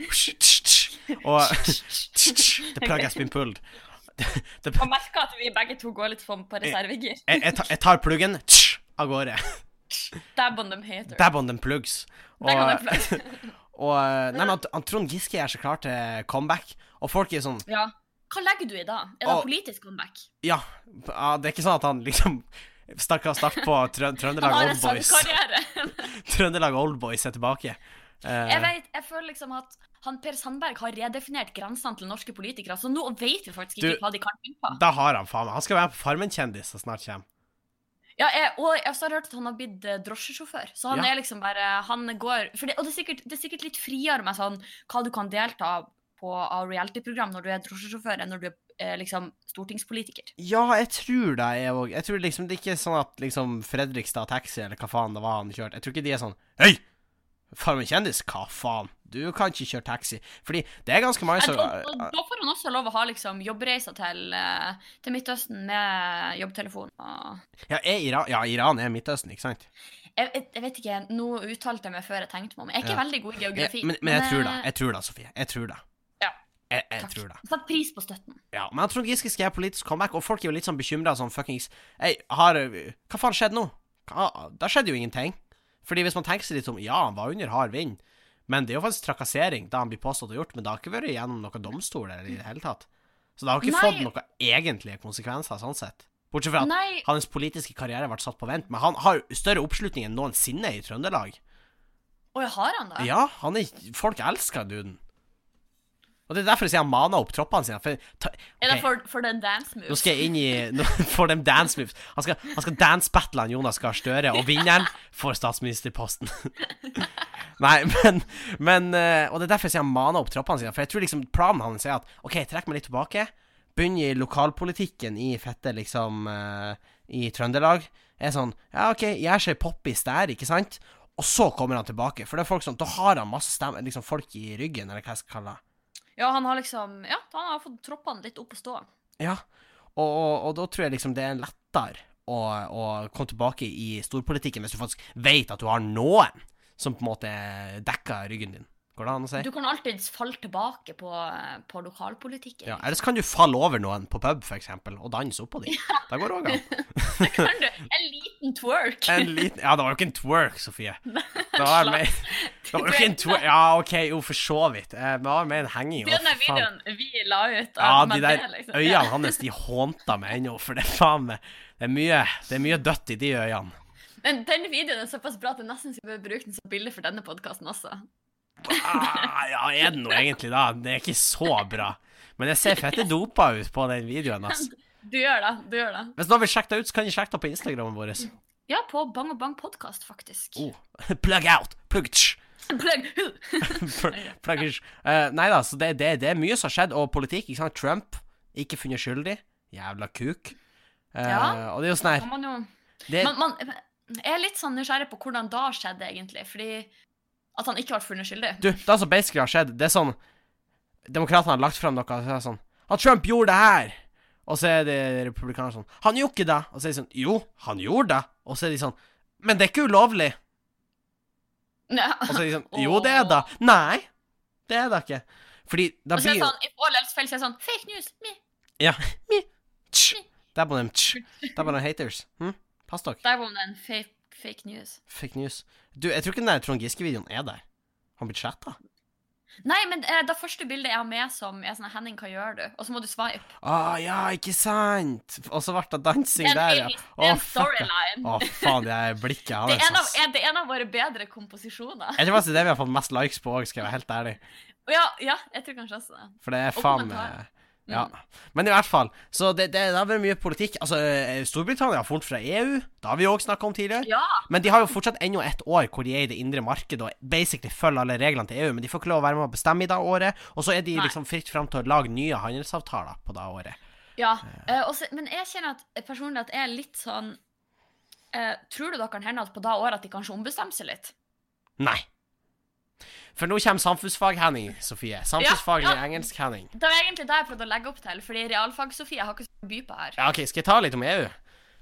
Og 1.25 1.41
The 2.75 2.81
plug 2.85 3.01
has 3.01 3.15
been 3.15 3.29
pulled. 3.29 3.59
Og 4.81 4.87
merker 4.89 5.21
at 5.23 5.35
vi 5.37 5.51
begge 5.53 5.75
to 5.81 5.91
går 5.93 6.07
litt 6.15 6.23
på, 6.25 6.35
på 6.49 6.59
reservegir. 6.63 7.13
Jeg, 7.27 7.41
jeg, 7.43 7.53
tar, 7.59 7.67
jeg 7.69 7.79
tar 7.83 7.99
pluggen 8.01 8.37
av 8.97 9.11
gårde. 9.11 9.35
Dab 10.37 10.57
on 10.59 10.71
them 10.73 10.81
haters. 10.83 11.17
Dab 11.19 11.35
on 11.37 11.47
them 11.47 11.59
plugs. 11.61 11.99
Og, 12.41 12.49
og 13.77 14.33
Nei, 14.33 14.41
men 14.41 14.55
at- 14.57 14.65
han 14.73 14.83
Trond 14.89 15.09
Giske 15.13 15.37
er 15.41 15.47
så 15.53 15.61
klar 15.61 15.77
til 15.85 16.25
comeback, 16.29 16.73
og 17.01 17.13
folk 17.13 17.33
er 17.33 17.45
sånn 17.45 17.61
Ja. 17.69 17.85
Hva 18.33 18.41
legger 18.43 18.67
du 18.67 18.73
i 18.75 18.83
da? 18.83 18.97
Er 19.21 19.25
det 19.29 19.35
Og- 19.37 19.45
politisk 19.45 19.85
comeback? 19.85 20.17
Ja, 20.43 20.57
ja, 21.07 21.37
det 21.37 21.45
er 21.47 21.53
ikke 21.55 21.63
sånn 21.63 21.77
at 21.77 21.85
han 21.87 22.01
liksom 22.03 22.41
Stakk 22.95 23.25
start 23.35 23.57
på 23.65 23.75
Trø 23.91 24.11
Trøndelag 24.15 24.53
Oldboys. 24.55 25.09
Trøndelag 26.33 26.75
Oldboys 26.79 27.25
er 27.27 27.33
tilbake. 27.35 27.75
Uh, 28.25 28.47
Jeg 28.49 28.61
vet, 28.63 28.87
jeg 28.95 29.03
føler 29.05 29.27
liksom 29.29 29.51
at 29.53 29.75
han 30.07 30.15
Per 30.23 30.33
Sandberg 30.39 30.79
har 30.81 30.95
redefinert 30.95 31.51
grensene 31.53 31.97
til 31.99 32.07
norske 32.09 32.33
politikere, 32.33 32.77
så 32.79 32.89
nå 32.89 33.03
vet 33.19 33.45
vi 33.45 33.53
faktisk 33.53 33.77
ikke 33.81 33.91
Du- 33.97 33.99
hva 34.01 34.11
de 34.11 34.21
kan 34.23 34.39
finne 34.41 34.57
på. 34.63 34.71
da 34.79 34.91
har 34.91 35.15
han 35.19 35.27
faen 35.29 35.49
Han 35.53 35.61
skal 35.61 35.77
være 35.77 35.91
på 35.93 35.99
Farmen-kjendis 36.01 36.71
så 36.73 36.79
snart 36.81 37.03
kommer. 37.05 37.25
Ja, 38.17 38.29
jeg, 38.33 38.53
og 38.57 38.73
jeg 38.73 38.95
har 38.95 39.09
hørt 39.13 39.27
at 39.29 39.33
han 39.37 39.45
har 39.45 39.53
blitt 39.53 39.85
eh, 39.85 39.99
drosjesjåfør. 40.01 40.71
Så 40.73 40.89
han 40.89 41.03
Ja. 41.03 41.11
er 41.11 41.15
liksom 41.21 41.39
bare 41.39 41.83
Han 41.85 42.07
går 42.17 42.49
det, 42.53 42.73
Og 42.79 42.85
det 42.85 42.89
er, 42.89 43.03
sikkert, 43.03 43.21
det 43.23 43.33
er 43.33 43.41
sikkert 43.49 43.63
litt 43.63 43.77
friere 43.77 44.23
med 44.23 44.33
sånn 44.35 44.57
hva 44.89 45.03
du 45.03 45.11
kan 45.11 45.29
delta 45.29 45.85
på 46.19 46.33
av 46.33 46.67
reality-program 46.67 47.29
når 47.31 47.43
du 47.43 47.49
er 47.49 47.59
drosjesjåfør, 47.59 48.21
enn 48.23 48.29
når 48.33 48.39
du 48.41 48.47
er 48.47 48.55
liksom 48.99 49.31
stortingspolitiker. 49.49 50.33
Ja, 50.37 50.65
jeg 50.77 50.89
tror 50.93 51.35
det, 51.39 51.47
jeg 51.63 51.73
òg. 51.73 51.89
Jeg 51.95 52.03
tror 52.05 52.19
liksom 52.21 52.47
det 52.47 52.57
er 52.57 52.61
ikke 52.61 52.77
sånn 52.77 52.99
at 52.99 53.17
liksom 53.23 53.63
Fredrikstad 53.65 54.27
Taxi, 54.29 54.61
eller 54.61 54.77
hva 54.77 54.87
faen 54.91 55.13
det 55.17 55.21
var 55.23 55.39
han 55.41 55.49
kjørte 55.51 55.73
Jeg 55.79 55.81
tror 55.87 55.93
ikke 55.95 56.03
de 56.05 56.13
er 56.13 56.21
sånn 56.21 56.35
Hei! 56.61 56.77
Farmen 57.55 57.87
kjendis? 57.87 58.19
Hva 58.27 58.43
faen? 58.51 58.89
Du 59.07 59.21
kan 59.31 59.53
ikke 59.53 59.63
kjøre 59.69 59.85
taxi. 59.87 60.17
Fordi 60.43 60.65
det 60.83 60.91
er 60.93 60.99
ganske 61.05 61.23
mange 61.25 61.39
Eh, 61.39 61.45
som 61.47 61.55
da 61.55 62.23
får 62.27 62.41
han 62.41 62.49
også 62.51 62.73
lov 62.75 62.89
å 62.89 62.91
ha 62.91 63.05
liksom 63.07 63.39
jobbreiser 63.41 63.95
til, 63.95 64.33
eh, 64.35 64.73
til 65.01 65.13
Midtøsten 65.15 65.61
med 65.69 66.41
jobbtelefon. 66.41 66.91
Ja, 67.71 67.79
Iran, 67.87 68.27
ja, 68.27 68.41
Iran 68.43 68.79
er 68.83 68.89
Midtøsten, 68.91 69.31
ikke 69.31 69.45
sant? 69.47 69.63
jeg, 70.17 70.27
jeg, 70.33 70.47
jeg 70.57 70.61
vet 70.65 70.77
ikke, 70.81 70.99
nå 71.15 71.27
uttalte 71.47 71.87
jeg 71.87 71.93
meg 71.95 72.03
før 72.03 72.19
jeg 72.25 72.29
tenkte 72.35 72.57
meg 72.59 72.65
om. 72.65 72.69
Jeg 72.73 72.81
er 72.81 72.83
ikke 72.83 72.97
Ja. 72.97 73.03
veldig 73.05 73.21
god 73.23 73.33
i 73.33 73.43
geografi. 73.45 73.83
men, 73.85 73.95
men 74.01 74.13
jeg 74.19 74.29
tror 74.29 74.43
det. 74.43 74.53
eh, 74.57 74.65
Jeg 74.67 74.75
tror 74.81 74.91
det, 74.97 75.03
Sofie. 75.07 75.31
Jeg 75.37 75.47
tror 75.47 75.67
det. 75.71 75.79
Jeg, 76.67 76.83
jeg 76.91 77.09
tror 77.13 77.27
det. 77.31 77.37
Sett 77.47 77.65
pris 77.67 77.89
på 77.95 78.03
støtten. 78.03 78.35
Ja, 78.51 78.65
men 78.73 78.83
jeg 78.83 78.91
tror 78.91 79.05
Giske 79.07 79.29
skal 79.31 79.45
gjøre 79.45 79.55
politisk 79.55 79.87
comeback, 79.87 80.17
og 80.19 80.23
folk 80.25 80.43
er 80.43 80.49
jo 80.49 80.55
litt 80.57 80.67
sånn 80.67 80.79
bekymra 80.79 81.13
sånn 81.15 81.31
fuckings 81.31 81.69
Hei, 82.01 82.17
har 82.27 82.59
Hva 82.59 83.19
faen 83.21 83.37
skjedde 83.37 83.55
nå? 83.55 83.69
Hva, 84.11 84.27
da 84.51 84.67
skjedde 84.71 84.91
jo 84.91 84.99
ingenting. 84.99 85.31
Fordi 85.87 86.03
hvis 86.03 86.17
man 86.17 86.27
tenker 86.27 86.47
seg 86.47 86.59
litt 86.59 86.67
om 86.71 86.81
Ja, 86.83 87.05
han 87.05 87.15
var 87.15 87.31
under 87.31 87.53
hard 87.53 87.71
vind, 87.75 88.01
men 88.51 88.67
det 88.67 88.75
er 88.75 88.79
jo 88.81 88.83
faktisk 88.83 89.07
trakassering, 89.07 89.71
da 89.71 89.83
han 89.83 89.91
blir 89.91 90.03
påstått 90.03 90.31
å 90.35 90.39
gjort, 90.39 90.53
men 90.55 90.63
det 90.63 90.71
har 90.71 90.83
ikke 90.83 90.93
vært 90.93 91.11
gjennom 91.11 91.39
noen 91.43 91.63
domstol 91.63 92.11
eller 92.11 92.27
i 92.27 92.35
det 92.39 92.47
hele 92.47 92.63
tatt. 92.63 92.85
Så 93.37 93.45
det 93.45 93.53
har 93.53 93.63
ikke 93.63 93.75
Nei. 93.75 93.81
fått 93.87 94.03
noen 94.03 94.29
egentlige 94.49 95.01
konsekvenser, 95.03 95.59
sånn 95.61 95.75
sett. 95.77 96.07
Bortsett 96.33 96.51
fra 96.51 96.65
at 96.65 96.71
Nei, 96.71 97.01
hans 97.07 97.27
politiske 97.31 97.75
karriere 97.77 98.07
ble 98.11 98.19
satt 98.19 98.39
på 98.39 98.47
vent, 98.49 98.67
men 98.71 98.83
han 98.83 98.97
har 99.03 99.19
jo 99.19 99.37
større 99.39 99.63
oppslutning 99.63 100.07
enn 100.07 100.15
noensinne 100.17 100.73
i 100.75 100.83
Trøndelag. 100.83 101.37
jeg 102.37 102.51
har 102.55 102.73
han 102.79 102.89
da? 102.91 103.03
Ja, 103.07 103.27
han 103.39 103.55
er 103.55 103.67
Folk 103.95 104.19
elsker 104.19 104.67
duden. 104.67 104.97
Og 106.27 106.35
det 106.35 106.41
er 106.41 106.47
derfor 106.49 106.67
jeg 106.67 106.73
sier 106.73 106.83
han 106.83 106.91
maner 106.91 107.21
opp 107.23 107.29
troppene 107.35 107.63
sine. 107.63 107.79
For, 107.83 107.95
ta, 108.19 108.31
Er 108.59 108.73
det 108.73 108.77
for, 108.83 108.99
for 109.07 109.23
den 109.23 109.39
dance 109.43 109.77
moves? 109.77 109.87
Nå 109.87 109.97
skal 109.99 110.17
jeg 110.17 110.27
inn 110.27 110.35
i 110.35 110.47
nå 110.75 110.83
For 111.15 111.31
dem 111.31 111.43
dance 111.47 111.79
moves. 111.79 111.95
Han 112.17 112.25
skal, 112.25 112.35
han 112.51 112.65
skal 112.65 112.75
dance-battle 112.81 113.45
han 113.45 113.53
Jonas 113.55 113.79
Gahr 113.79 113.95
Støre, 113.95 114.33
og 114.35 114.43
vinneren 114.49 114.87
får 115.15 115.37
statsministerposten. 115.39 116.27
Nei, 117.63 117.77
men, 117.93 118.19
men 118.59 118.91
eh, 118.97 119.31
Og 119.31 119.39
det 119.39 119.47
er 119.47 119.53
derfor 119.55 119.69
jeg 119.69 119.77
sier 119.77 119.85
han 119.85 119.93
maner 119.95 120.19
opp 120.19 120.33
troppene 120.33 120.61
sine. 120.61 120.73
For 120.75 120.83
jeg 120.83 120.91
tror 120.91 121.05
liksom 121.07 121.23
planen 121.31 121.63
hans 121.63 121.87
er 121.87 121.95
at 121.95 122.11
OK, 122.27 122.41
trekk 122.51 122.67
meg 122.67 122.81
litt 122.81 122.89
tilbake. 122.89 123.23
Begynn 123.77 123.95
i 124.01 124.11
lokalpolitikken 124.17 125.15
i 125.21 125.31
fette, 125.39 125.71
liksom 125.77 126.27
eh, 126.33 126.91
I 127.15 127.31
Trøndelag. 127.31 127.87
Er 128.17 128.33
sånn 128.33 128.51
Ja, 128.73 128.89
OK, 128.91 129.05
gjør 129.21 129.43
seg 129.47 129.59
poppis 129.61 130.03
der, 130.03 130.33
ikke 130.33 130.49
sant? 130.49 130.79
Og 131.17 131.25
så 131.25 131.47
kommer 131.55 131.79
han 131.79 131.87
tilbake. 131.87 132.27
For 132.27 132.37
det 132.37 132.43
er 132.45 132.51
folk 132.51 132.65
sånn 132.65 132.77
Da 132.79 132.89
har 132.97 133.21
han 133.21 133.29
masse 133.31 133.53
stemme, 133.53 133.81
liksom 133.85 134.05
folk 134.05 134.35
i 134.37 134.57
ryggen, 134.59 134.89
eller 134.91 135.05
hva 135.05 135.15
jeg 135.15 135.23
skal 135.23 135.39
kalle 135.39 135.55
det. 135.55 135.63
Ja, 136.17 136.31
han 136.33 136.45
har 136.49 136.57
liksom 136.57 137.03
Ja, 137.05 137.19
han 137.33 137.51
har 137.53 137.63
fått 137.63 137.81
troppene 137.85 138.25
litt 138.25 138.39
opp 138.41 138.55
å 138.55 138.59
stå. 138.59 138.77
Ja, 139.21 139.37
og, 139.95 140.07
og, 140.07 140.33
og 140.49 140.55
da 140.57 140.67
tror 140.69 140.87
jeg 140.87 140.97
liksom 140.97 141.13
det 141.17 141.25
er 141.25 141.39
lettere 141.39 142.05
å, 142.27 142.37
komme 143.13 143.31
tilbake 143.31 143.67
i 143.67 144.01
storpolitikken 144.03 144.65
hvis 144.65 144.75
du 144.75 144.81
faktisk 144.81 145.03
vet 145.15 145.51
at 145.53 145.61
du 145.61 145.69
har 145.69 145.83
noen 145.83 146.43
som 146.77 146.93
på 146.93 147.05
en 147.05 147.09
måte 147.11 147.29
dekker 147.85 148.27
ryggen 148.29 148.57
din. 148.57 148.67
Går 148.97 149.05
det 149.05 149.11
an 149.13 149.25
å 149.27 149.29
si? 149.29 149.39
Du 149.45 149.51
kan 149.53 149.65
alltids 149.69 150.07
falle 150.09 150.33
tilbake 150.41 150.95
på, 150.97 151.09
på 151.69 151.81
lokalpolitikken. 151.85 152.65
Ja, 152.71 152.79
Eller 152.81 152.97
så 152.97 153.05
kan 153.05 153.13
du 153.17 153.21
falle 153.21 153.59
over 153.61 153.77
noen 153.83 154.07
på 154.09 154.17
pub, 154.23 154.41
eksempel, 154.55 154.95
og 154.97 155.11
danse 155.13 155.43
oppå 155.43 155.61
dem. 155.61 155.75
Det 156.09 156.17
går 156.17 156.33
òg 156.39 156.49
an. 156.49 156.63
Da 157.17 157.27
kan 157.33 157.47
du, 157.61 157.65
en 157.67 158.03
liten 158.13 158.51
twerk. 158.57 159.05
En 159.09 159.29
liten 159.37 159.61
Ja, 159.61 159.71
det 159.77 159.85
var 159.85 159.93
jo 159.93 159.97
ikke 159.97 160.07
en 160.09 160.15
twerk, 160.17 160.57
Sofie. 160.61 160.95
Det 161.57 161.65
var 161.65 161.87
med, 161.89 162.09
Det 162.67 162.73
var 162.75 162.83
jo 162.85 162.93
ikke 162.93 163.05
en 163.07 163.15
twerk 163.17 163.45
Ja, 163.47 163.61
OK, 163.79 163.93
jo, 164.11 164.19
for 164.25 164.37
så 164.37 164.59
vidt. 164.75 164.93
Eh, 164.93 165.15
Det 165.17 165.25
var 165.29 165.47
mer 165.49 165.63
en 165.65 165.71
henging. 165.73 166.05
Den 166.09 166.27
videoen 166.41 166.77
vi 166.99 167.23
la 167.29 167.39
ut 167.53 167.79
Ja, 167.81 167.93
de 168.05 168.19
der 168.21 168.37
det, 168.43 168.51
liksom. 168.53 168.75
øynene 168.77 169.13
hans, 169.13 169.39
de 169.41 169.49
hånta 169.53 170.17
meg 170.21 170.35
ennå, 170.39 170.57
for 170.61 170.77
det 170.77 170.85
faen 170.89 171.31
Det 171.33 171.85
er 171.87 171.93
mye, 171.93 172.21
det 172.49 172.57
er 172.59 172.63
mye 172.65 172.77
dødt 172.81 173.13
i 173.13 173.19
de 173.25 173.33
øynene. 173.45 173.83
Men 174.25 174.41
den 174.49 174.69
videoen 174.73 175.01
er 175.05 175.09
såpass 175.09 175.37
bra 175.41 175.53
at 175.53 175.61
jeg 175.61 175.69
nesten 175.69 175.93
skulle 175.97 176.17
bruke 176.21 176.45
den 176.49 176.57
som 176.57 176.69
bilde 176.69 176.91
for 176.93 177.05
denne 177.05 177.21
podkasten 177.25 177.69
også. 177.69 177.93
Ah, 178.67 179.45
ja, 179.51 179.61
er 179.71 179.93
det 179.95 180.01
nå 180.01 180.11
egentlig 180.11 180.51
da? 180.51 180.71
Det 180.75 180.91
er 180.91 181.01
ikke 181.01 181.17
så 181.17 181.53
bra. 181.69 181.93
Men 182.37 182.51
jeg 182.53 182.61
ser 182.61 182.79
fette 182.79 183.05
dopa 183.09 183.51
ut 183.57 183.69
på 183.73 183.87
den 183.93 184.09
videoen, 184.09 184.49
ass. 184.49 184.67
Du 185.07 185.15
gjør 185.15 185.39
det. 185.39 185.51
du 185.71 185.77
gjør 185.77 185.93
det. 185.95 186.01
Hvis 186.17 186.27
noen 186.27 186.41
vil 186.41 186.49
sjekke 186.51 186.67
det 186.73 186.77
ut, 186.81 186.87
så 186.89 186.95
kan 186.97 187.05
de 187.07 187.11
sjekke 187.15 187.31
det 187.31 187.39
på 187.39 187.47
Instagrammen 187.47 187.93
vår. 187.95 188.09
Ja, 188.67 188.81
på 188.89 189.05
Bang 189.15 189.29
og 189.31 189.37
Bang 189.39 189.53
podkast, 189.55 190.03
faktisk. 190.03 190.57
Oh. 190.59 190.75
Plug 191.23 191.47
out! 191.47 191.77
Plug 191.87 192.09
tsch. 192.11 192.35
Plug. 192.81 193.07
Plug 194.43 194.63
tsch. 194.65 194.81
Eh, 195.07 195.29
nei 195.31 195.47
da, 195.53 195.61
så 195.63 195.79
det, 195.79 195.93
det, 196.01 196.09
det 196.25 196.33
er 196.33 196.39
mye 196.39 196.57
som 196.59 196.67
har 196.67 196.75
skjedd, 196.75 196.95
og 196.97 197.07
politikk, 197.15 197.47
ikke 197.47 197.61
sant. 197.61 197.77
Trump, 197.79 198.19
ikke 198.59 198.81
funnet 198.81 198.99
skyldig. 198.99 199.37
Jævla 199.77 200.11
kuk. 200.11 200.51
Uh, 201.15 201.23
Ja. 201.23 201.45
Og 201.71 201.79
det 201.79 201.87
er 201.87 201.93
jo 201.93 201.99
sånn 202.01 202.11
her 202.11 202.25
man 202.27 202.43
jo 202.43 202.51
det, 203.07 203.23
man, 203.23 203.37
man, 203.39 203.71
er 204.27 204.41
litt 204.41 204.59
sånn 204.59 204.75
nysgjerrig 204.75 205.07
på 205.11 205.19
hvordan 205.23 205.47
da 205.53 205.69
skjedde, 205.75 206.09
egentlig. 206.11 206.43
Fordi 206.49 206.83
at 207.57 207.69
han 207.69 207.79
ikke 207.81 207.95
ble 207.95 208.01
funnet 208.05 208.29
skyldig. 208.29 208.51
Du, 208.61 208.71
det 208.71 208.97
som 209.01 209.09
basically 209.09 209.41
har 209.41 209.51
skjedd, 209.51 209.75
det 209.77 209.87
er 209.87 209.93
sånn 209.93 210.15
Demokratene 211.07 211.55
har 211.55 211.61
lagt 211.63 211.79
frem 211.79 211.95
noe 211.95 212.03
så 212.03 212.19
er 212.19 212.33
det 212.35 212.43
sånn 212.43 212.59
At 212.91 213.03
Trump 213.03 213.27
gjorde 213.27 213.53
det 213.53 213.59
her! 213.61 213.93
Og 214.47 214.59
så 214.59 214.69
er 214.71 214.83
det 214.87 214.97
republikanerne 215.27 215.75
sånn 215.75 215.87
Han 216.05 216.19
gjorde 216.19 216.35
ikke 216.35 216.49
det! 216.49 216.59
Og 216.71 216.81
så 216.81 216.87
er 216.87 216.91
de 216.91 216.97
sånn 216.99 217.09
Jo, 217.21 217.37
han 217.67 217.81
gjorde 217.83 218.09
det! 218.13 218.19
Og 218.47 218.59
så 218.59 218.67
er 218.67 218.75
de 218.75 218.81
sånn 218.81 218.95
Men 219.47 219.59
det 219.59 219.67
er 219.67 219.71
ikke 219.73 219.87
ulovlig! 219.87 220.29
Ja. 221.95 222.09
Og 222.19 222.33
så 222.33 222.41
er 222.41 222.45
de 222.45 222.53
sånn 222.57 222.83
Jo, 222.83 222.99
det 223.03 223.15
er 223.15 223.27
det! 223.31 223.41
Nei! 223.63 224.01
Det 224.67 224.75
er 224.75 224.89
det 224.91 225.03
ikke. 225.05 225.21
Fordi 225.71 225.85
da 226.03 226.17
Og 226.17 226.23
så 226.23 226.31
er 226.31 226.35
blir 226.35 226.43
det 226.43 226.49
sånn, 226.49 226.65
I 226.67 226.87
all 226.87 226.99
else 227.01 227.21
er 227.23 227.29
det 227.31 227.41
sånn 227.45 227.57
Fake 227.63 227.91
news! 227.91 228.11
Me. 228.25 228.33
Ja. 228.83 228.93
Me! 229.31 229.41
Tsch. 229.95 230.19
Det 230.57 230.63
er 230.63 230.69
på 230.69 230.77
dem 230.79 230.89
tsch. 230.91 231.21
Det 231.43 231.53
er 231.53 231.63
på 231.63 231.71
dem 231.71 231.83
haters. 231.85 232.23
Hm? 232.41 232.55
Pass 232.89 233.03
dere. 233.05 233.19
Der 233.23 233.35
er 233.37 233.51
det 233.53 233.63
en 233.67 233.75
fake, 233.77 234.09
fake 234.41 234.67
news. 234.69 234.99
Fake 235.09 235.39
news. 235.39 235.63
Du, 235.93 236.09
jeg 236.11 236.23
tror 236.23 236.35
ikke 236.35 236.43
den 236.43 236.51
der 236.53 236.63
Trond 236.63 236.83
Giske-videoen 236.83 237.27
er 237.33 237.45
der. 237.47 237.65
Han 238.21 238.29
blir 238.29 238.37
chatta. 238.37 238.75
Nei, 239.65 239.79
men 239.89 240.03
eh, 240.05 240.19
det 240.27 240.35
første 240.37 240.67
bildet 240.69 240.91
jeg 240.91 240.99
har 240.99 241.07
med 241.07 241.31
som 241.33 241.63
er 241.65 241.73
sånn 241.77 241.89
Henning, 241.89 242.17
hva 242.19 242.29
gjør 242.29 242.57
du? 242.59 242.63
Og 242.77 242.85
så 242.85 242.93
må 242.93 243.01
du 243.01 243.07
swipe. 243.09 243.41
Å 243.65 243.95
ja, 244.03 244.19
ikke 244.35 244.53
sant! 244.53 245.39
Og 245.49 245.63
så 245.65 245.73
ble 245.73 245.81
det 245.95 245.99
dansing 246.05 246.49
Det 246.51 246.53
er 246.53 246.59
der, 246.59 246.81
ja. 246.83 246.91
det 247.17 247.25
er 247.25 247.33
en 247.33 247.39
Å, 247.39 247.45
storyline. 247.47 248.21
Å, 248.21 248.37
faen, 248.59 248.85
det 248.85 248.97
er 249.07 249.17
blikket 249.21 249.55
Det 249.71 249.79
hans. 249.81 249.87
en 249.89 249.97
av, 249.97 250.11
er 250.21 250.33
det 250.35 250.43
en 250.51 250.61
av 250.61 250.69
våre 250.69 250.85
bedre 250.93 251.25
komposisjoner. 251.31 252.19
Jeg 252.19 252.29
tror 252.29 252.37
faktisk 252.37 252.53
det 252.53 252.59
det 252.59 252.65
vi 252.67 252.73
har 252.75 252.79
fått 252.83 252.95
mest 252.99 253.15
likes 253.17 253.41
på 253.41 253.55
òg, 253.57 253.65
skal 253.69 253.81
jeg 253.81 253.87
være 253.89 253.97
helt 253.99 254.17
ærlig. 254.21 254.39
Ja, 254.87 255.01
ja, 255.19 255.33
jeg 255.51 255.65
tror 255.65 255.75
kanskje 255.81 255.97
også 255.97 256.13
det. 256.15 256.25
For 256.45 256.55
det 256.55 256.59
er 256.63 256.75
faen 256.77 257.09
meg 257.09 257.56
Ja. 257.87 258.03
Men 258.51 258.67
i 258.67 258.71
hvert 258.73 258.87
fall. 258.87 259.09
Så 259.31 259.53
det, 259.55 259.69
det, 259.71 259.81
det 259.93 259.97
har 259.97 260.07
vært 260.09 260.23
mye 260.23 260.37
politikk. 260.39 260.75
Altså, 260.83 260.99
eh, 260.99 261.43
Storbritannia 261.47 262.01
har 262.01 262.07
fulgt 262.07 262.27
fra 262.27 262.39
EU. 262.39 262.81
Det 262.83 263.09
har 263.09 263.19
vi 263.19 263.27
òg 263.29 263.43
snakka 263.43 263.69
om 263.69 263.75
tidligere. 263.75 264.03
Ja, 264.11 264.23
Men 264.51 264.63
de 264.63 264.71
har 264.73 264.83
jo 264.83 264.89
fortsatt 264.91 265.19
ennå 265.23 265.41
et 265.43 265.63
år 265.65 265.87
hvor 265.87 266.07
de 266.07 266.15
er 266.17 266.25
i 266.25 266.31
det 266.31 266.39
indre 266.41 266.63
markedet 266.65 267.05
og 267.07 267.13
basically 267.21 267.71
følger 267.73 268.03
alle 268.03 268.19
reglene 268.19 268.49
til 268.49 268.59
EU. 268.65 268.75
Men 268.75 268.83
de 268.83 268.91
får 268.91 269.03
ikke 269.03 269.13
lov 269.13 269.23
å 269.23 269.27
være 269.27 269.39
med 269.39 269.47
å 269.47 269.53
bestemme 269.55 269.87
i 269.87 269.91
det 269.91 269.99
året. 270.13 270.47
Og 270.55 270.67
så 270.67 270.75
er 270.75 270.83
de 270.87 270.97
Nei. 270.97 271.07
liksom 271.07 271.27
fritt 271.29 271.51
fram 271.53 271.69
til 271.71 271.81
å 271.81 271.91
lage 271.93 272.11
nye 272.11 272.41
handelsavtaler 272.43 273.23
på 273.23 273.37
det 273.37 273.47
året. 273.61 273.87
ja. 274.17 274.33
uh, 274.65 274.83
også, 274.89 275.11
men 275.13 275.29
jeg 275.29 275.45
kjenner 275.45 275.75
at 275.77 276.05
personlig 276.07 276.41
at 276.41 276.53
jeg 276.53 276.63
er 276.63 276.71
litt 276.73 276.97
sånn 276.97 277.35
uh, 278.33 278.55
Tror 278.73 278.91
du 278.91 278.97
det 278.97 279.09
kan 279.13 279.21
hende 279.21 279.43
at 279.45 279.53
på 279.53 279.61
det 279.61 279.75
året 279.77 279.99
at 279.99 280.07
de 280.07 280.09
kanskje 280.09 280.33
ombestemmer 280.33 280.73
seg 280.73 280.89
litt? 280.89 281.11
Nei. 281.85 281.99
For 283.37 283.49
nå 283.49 283.59
kommer 283.61 283.83
samfunnsfag-Henning, 283.83 284.71
Sofie. 284.81 285.19
Samfunnsfaglig 285.29 285.85
Ja, 285.85 285.97
ja. 285.99 286.05
engelsk-Henning. 286.07 286.69
Det 286.73 286.81
var 286.81 287.03
egentlig 287.03 287.27
det 287.29 287.35
jeg 287.37 287.47
prøvde 287.51 287.67
å 287.67 287.69
legge 287.69 287.91
opp 287.91 287.99
til, 288.01 288.23
fordi 288.25 288.45
realfag-Sofie 288.53 289.21
har 289.21 289.35
ikke 289.35 289.45
så 289.45 289.53
mye 289.61 289.71
by 289.73 289.81
på 289.85 289.99
her. 289.99 290.17
Ja, 290.17 290.29
OK, 290.31 290.41
skal 290.49 290.63
jeg 290.63 290.67
ta 290.69 290.79
litt 290.81 290.97
om 290.97 291.05
EU? 291.05 291.27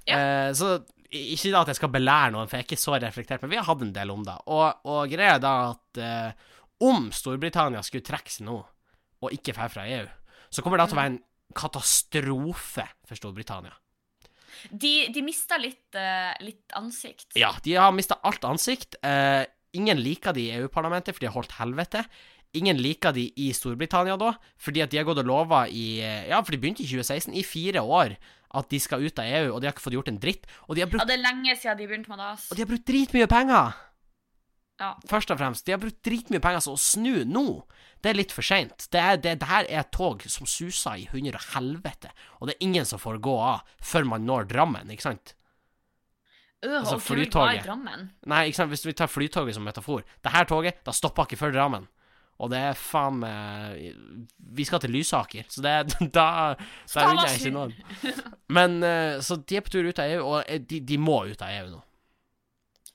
Ja. 0.06 0.18
Eh, 0.18 0.50
så 0.58 0.74
ikke 1.16 1.52
da 1.54 1.62
at 1.62 1.72
jeg 1.72 1.78
skal 1.78 1.92
belære 1.94 2.34
noen, 2.34 2.50
for 2.50 2.58
jeg 2.58 2.66
er 2.66 2.68
ikke 2.68 2.80
så 2.82 2.98
reflektert, 3.00 3.44
men 3.44 3.54
vi 3.54 3.60
har 3.60 3.66
hatt 3.68 3.86
en 3.86 3.94
del 3.96 4.12
om 4.12 4.26
det. 4.26 4.36
Og, 4.52 4.84
og 4.90 5.08
greia 5.12 5.38
er 5.38 5.42
da 5.42 5.54
at 5.70 6.02
eh, 6.02 6.52
om 6.84 7.08
Storbritannia 7.14 7.80
skulle 7.86 8.04
trekke 8.04 8.32
seg 8.32 8.48
nå, 8.50 8.58
og 9.24 9.32
ikke 9.32 9.56
dra 9.56 9.70
fra 9.72 9.86
EU, 9.88 10.04
så 10.52 10.62
kommer 10.62 10.82
det 10.82 10.90
til 10.90 10.98
å 10.98 11.00
være 11.00 11.14
en 11.14 11.22
katastrofe 11.56 12.84
for 13.06 13.18
Storbritannia. 13.18 13.72
De, 14.70 15.06
de 15.12 15.22
mista 15.24 15.58
litt, 15.60 15.88
uh, 15.96 16.32
litt 16.44 16.72
ansikt. 16.78 17.28
Ja, 17.38 17.52
de 17.62 17.76
har 17.76 17.92
mista 17.94 18.16
alt 18.26 18.44
ansikt. 18.48 18.96
Eh, 19.04 19.44
ingen 19.76 20.00
liker 20.02 20.34
de 20.36 20.48
i 20.48 20.56
EU-parlamentet, 20.60 21.14
for 21.14 21.22
de 21.24 21.28
har 21.30 21.36
holdt 21.36 21.56
helvete. 21.60 22.04
Ingen 22.56 22.78
liker 22.80 23.12
de 23.16 23.26
i 23.42 23.50
Storbritannia 23.56 24.16
da, 24.20 24.32
fordi 24.62 24.82
at 24.84 24.92
de 24.92 25.00
har 25.00 25.06
gått 25.08 25.20
og 25.20 25.28
lova 25.28 25.66
i 25.68 26.00
eh, 26.00 26.28
Ja, 26.30 26.40
for 26.42 26.54
de 26.54 26.60
begynte 26.62 26.84
i 26.84 26.88
2016, 26.88 27.34
i 27.36 27.44
fire 27.44 27.82
år, 27.84 28.14
at 28.56 28.70
de 28.72 28.78
skal 28.80 29.04
ut 29.04 29.18
av 29.20 29.26
EU, 29.28 29.50
og 29.52 29.60
de 29.60 29.68
har 29.68 29.74
ikke 29.74 29.84
fått 29.84 29.96
gjort 29.98 30.08
en 30.12 30.20
dritt. 30.22 30.46
Og 30.68 30.76
de 30.78 30.84
har 30.84 30.88
brukt 30.88 31.04
Ja, 31.04 31.08
det 31.10 31.18
er 31.18 31.24
lenge 31.26 31.56
siden 31.58 31.80
de 31.82 31.88
begynte 31.90 32.12
med 32.12 32.22
det. 32.22 32.30
ass. 32.32 32.46
Og 32.50 32.56
de 32.56 32.64
har 32.64 32.70
brukt 32.72 32.88
dritmye 32.88 33.28
penger! 33.28 33.76
Ja. 34.80 34.90
Først 35.08 35.30
og 35.32 35.38
fremst. 35.40 35.64
De 35.64 35.72
har 35.72 35.80
brukt 35.80 36.02
dritmye 36.04 36.40
penger, 36.44 36.60
så 36.64 36.74
å 36.76 36.80
snu 36.80 37.24
nå, 37.28 37.46
det 38.04 38.12
er 38.12 38.18
litt 38.18 38.32
for 38.32 38.44
seint. 38.44 38.88
Det, 38.92 39.02
det, 39.24 39.38
det 39.40 39.48
her 39.48 39.64
er 39.68 39.82
et 39.82 39.92
tog 39.94 40.20
som 40.30 40.48
suser 40.48 41.00
i 41.00 41.08
hundre 41.12 41.40
og 41.40 41.48
helvete, 41.54 42.12
og 42.40 42.48
det 42.48 42.56
er 42.56 42.66
ingen 42.68 42.88
som 42.88 43.00
får 43.00 43.20
gå 43.24 43.36
av 43.40 43.64
før 43.80 44.08
man 44.12 44.28
når 44.28 44.48
Drammen, 44.52 44.92
ikke 44.92 45.08
sant? 45.08 45.35
Øh, 46.64 46.78
Altså, 46.80 46.94
og 46.94 47.02
flytoget. 47.02 47.64
Drammen. 47.66 48.10
Nei, 48.26 48.46
ikke 48.46 48.56
sant, 48.56 48.72
hvis 48.72 48.86
vi 48.86 48.92
tar 48.96 49.10
Flytoget 49.10 49.54
som 49.54 49.62
metafor. 49.66 50.02
Det 50.24 50.32
her 50.32 50.44
toget, 50.44 50.80
da 50.86 50.92
stopper 50.92 51.24
ikke 51.28 51.36
før 51.36 51.52
Drammen. 51.52 51.86
Og 52.38 52.50
det 52.52 52.58
er 52.60 52.74
faen 52.76 53.16
meg 53.22 53.94
Vi 54.56 54.64
skal 54.68 54.80
til 54.80 54.92
Lysaker, 54.92 55.46
så 55.48 55.62
det 55.64 55.70
er 55.72 55.84
da 56.16 56.26
vil 56.56 57.22
jeg 57.24 57.40
ikke 57.40 57.54
noen. 57.54 57.72
Men 58.52 58.82
eh, 58.84 59.20
Så 59.24 59.38
de 59.40 59.56
er 59.56 59.64
på 59.64 59.72
tur 59.72 59.88
ut 59.88 59.98
av 60.02 60.10
EU, 60.12 60.24
og 60.24 60.42
eh, 60.44 60.60
de, 60.60 60.80
de 60.84 60.98
må 61.00 61.22
ut 61.30 61.42
av 61.42 61.54
EU 61.54 61.70
nå. 61.72 61.80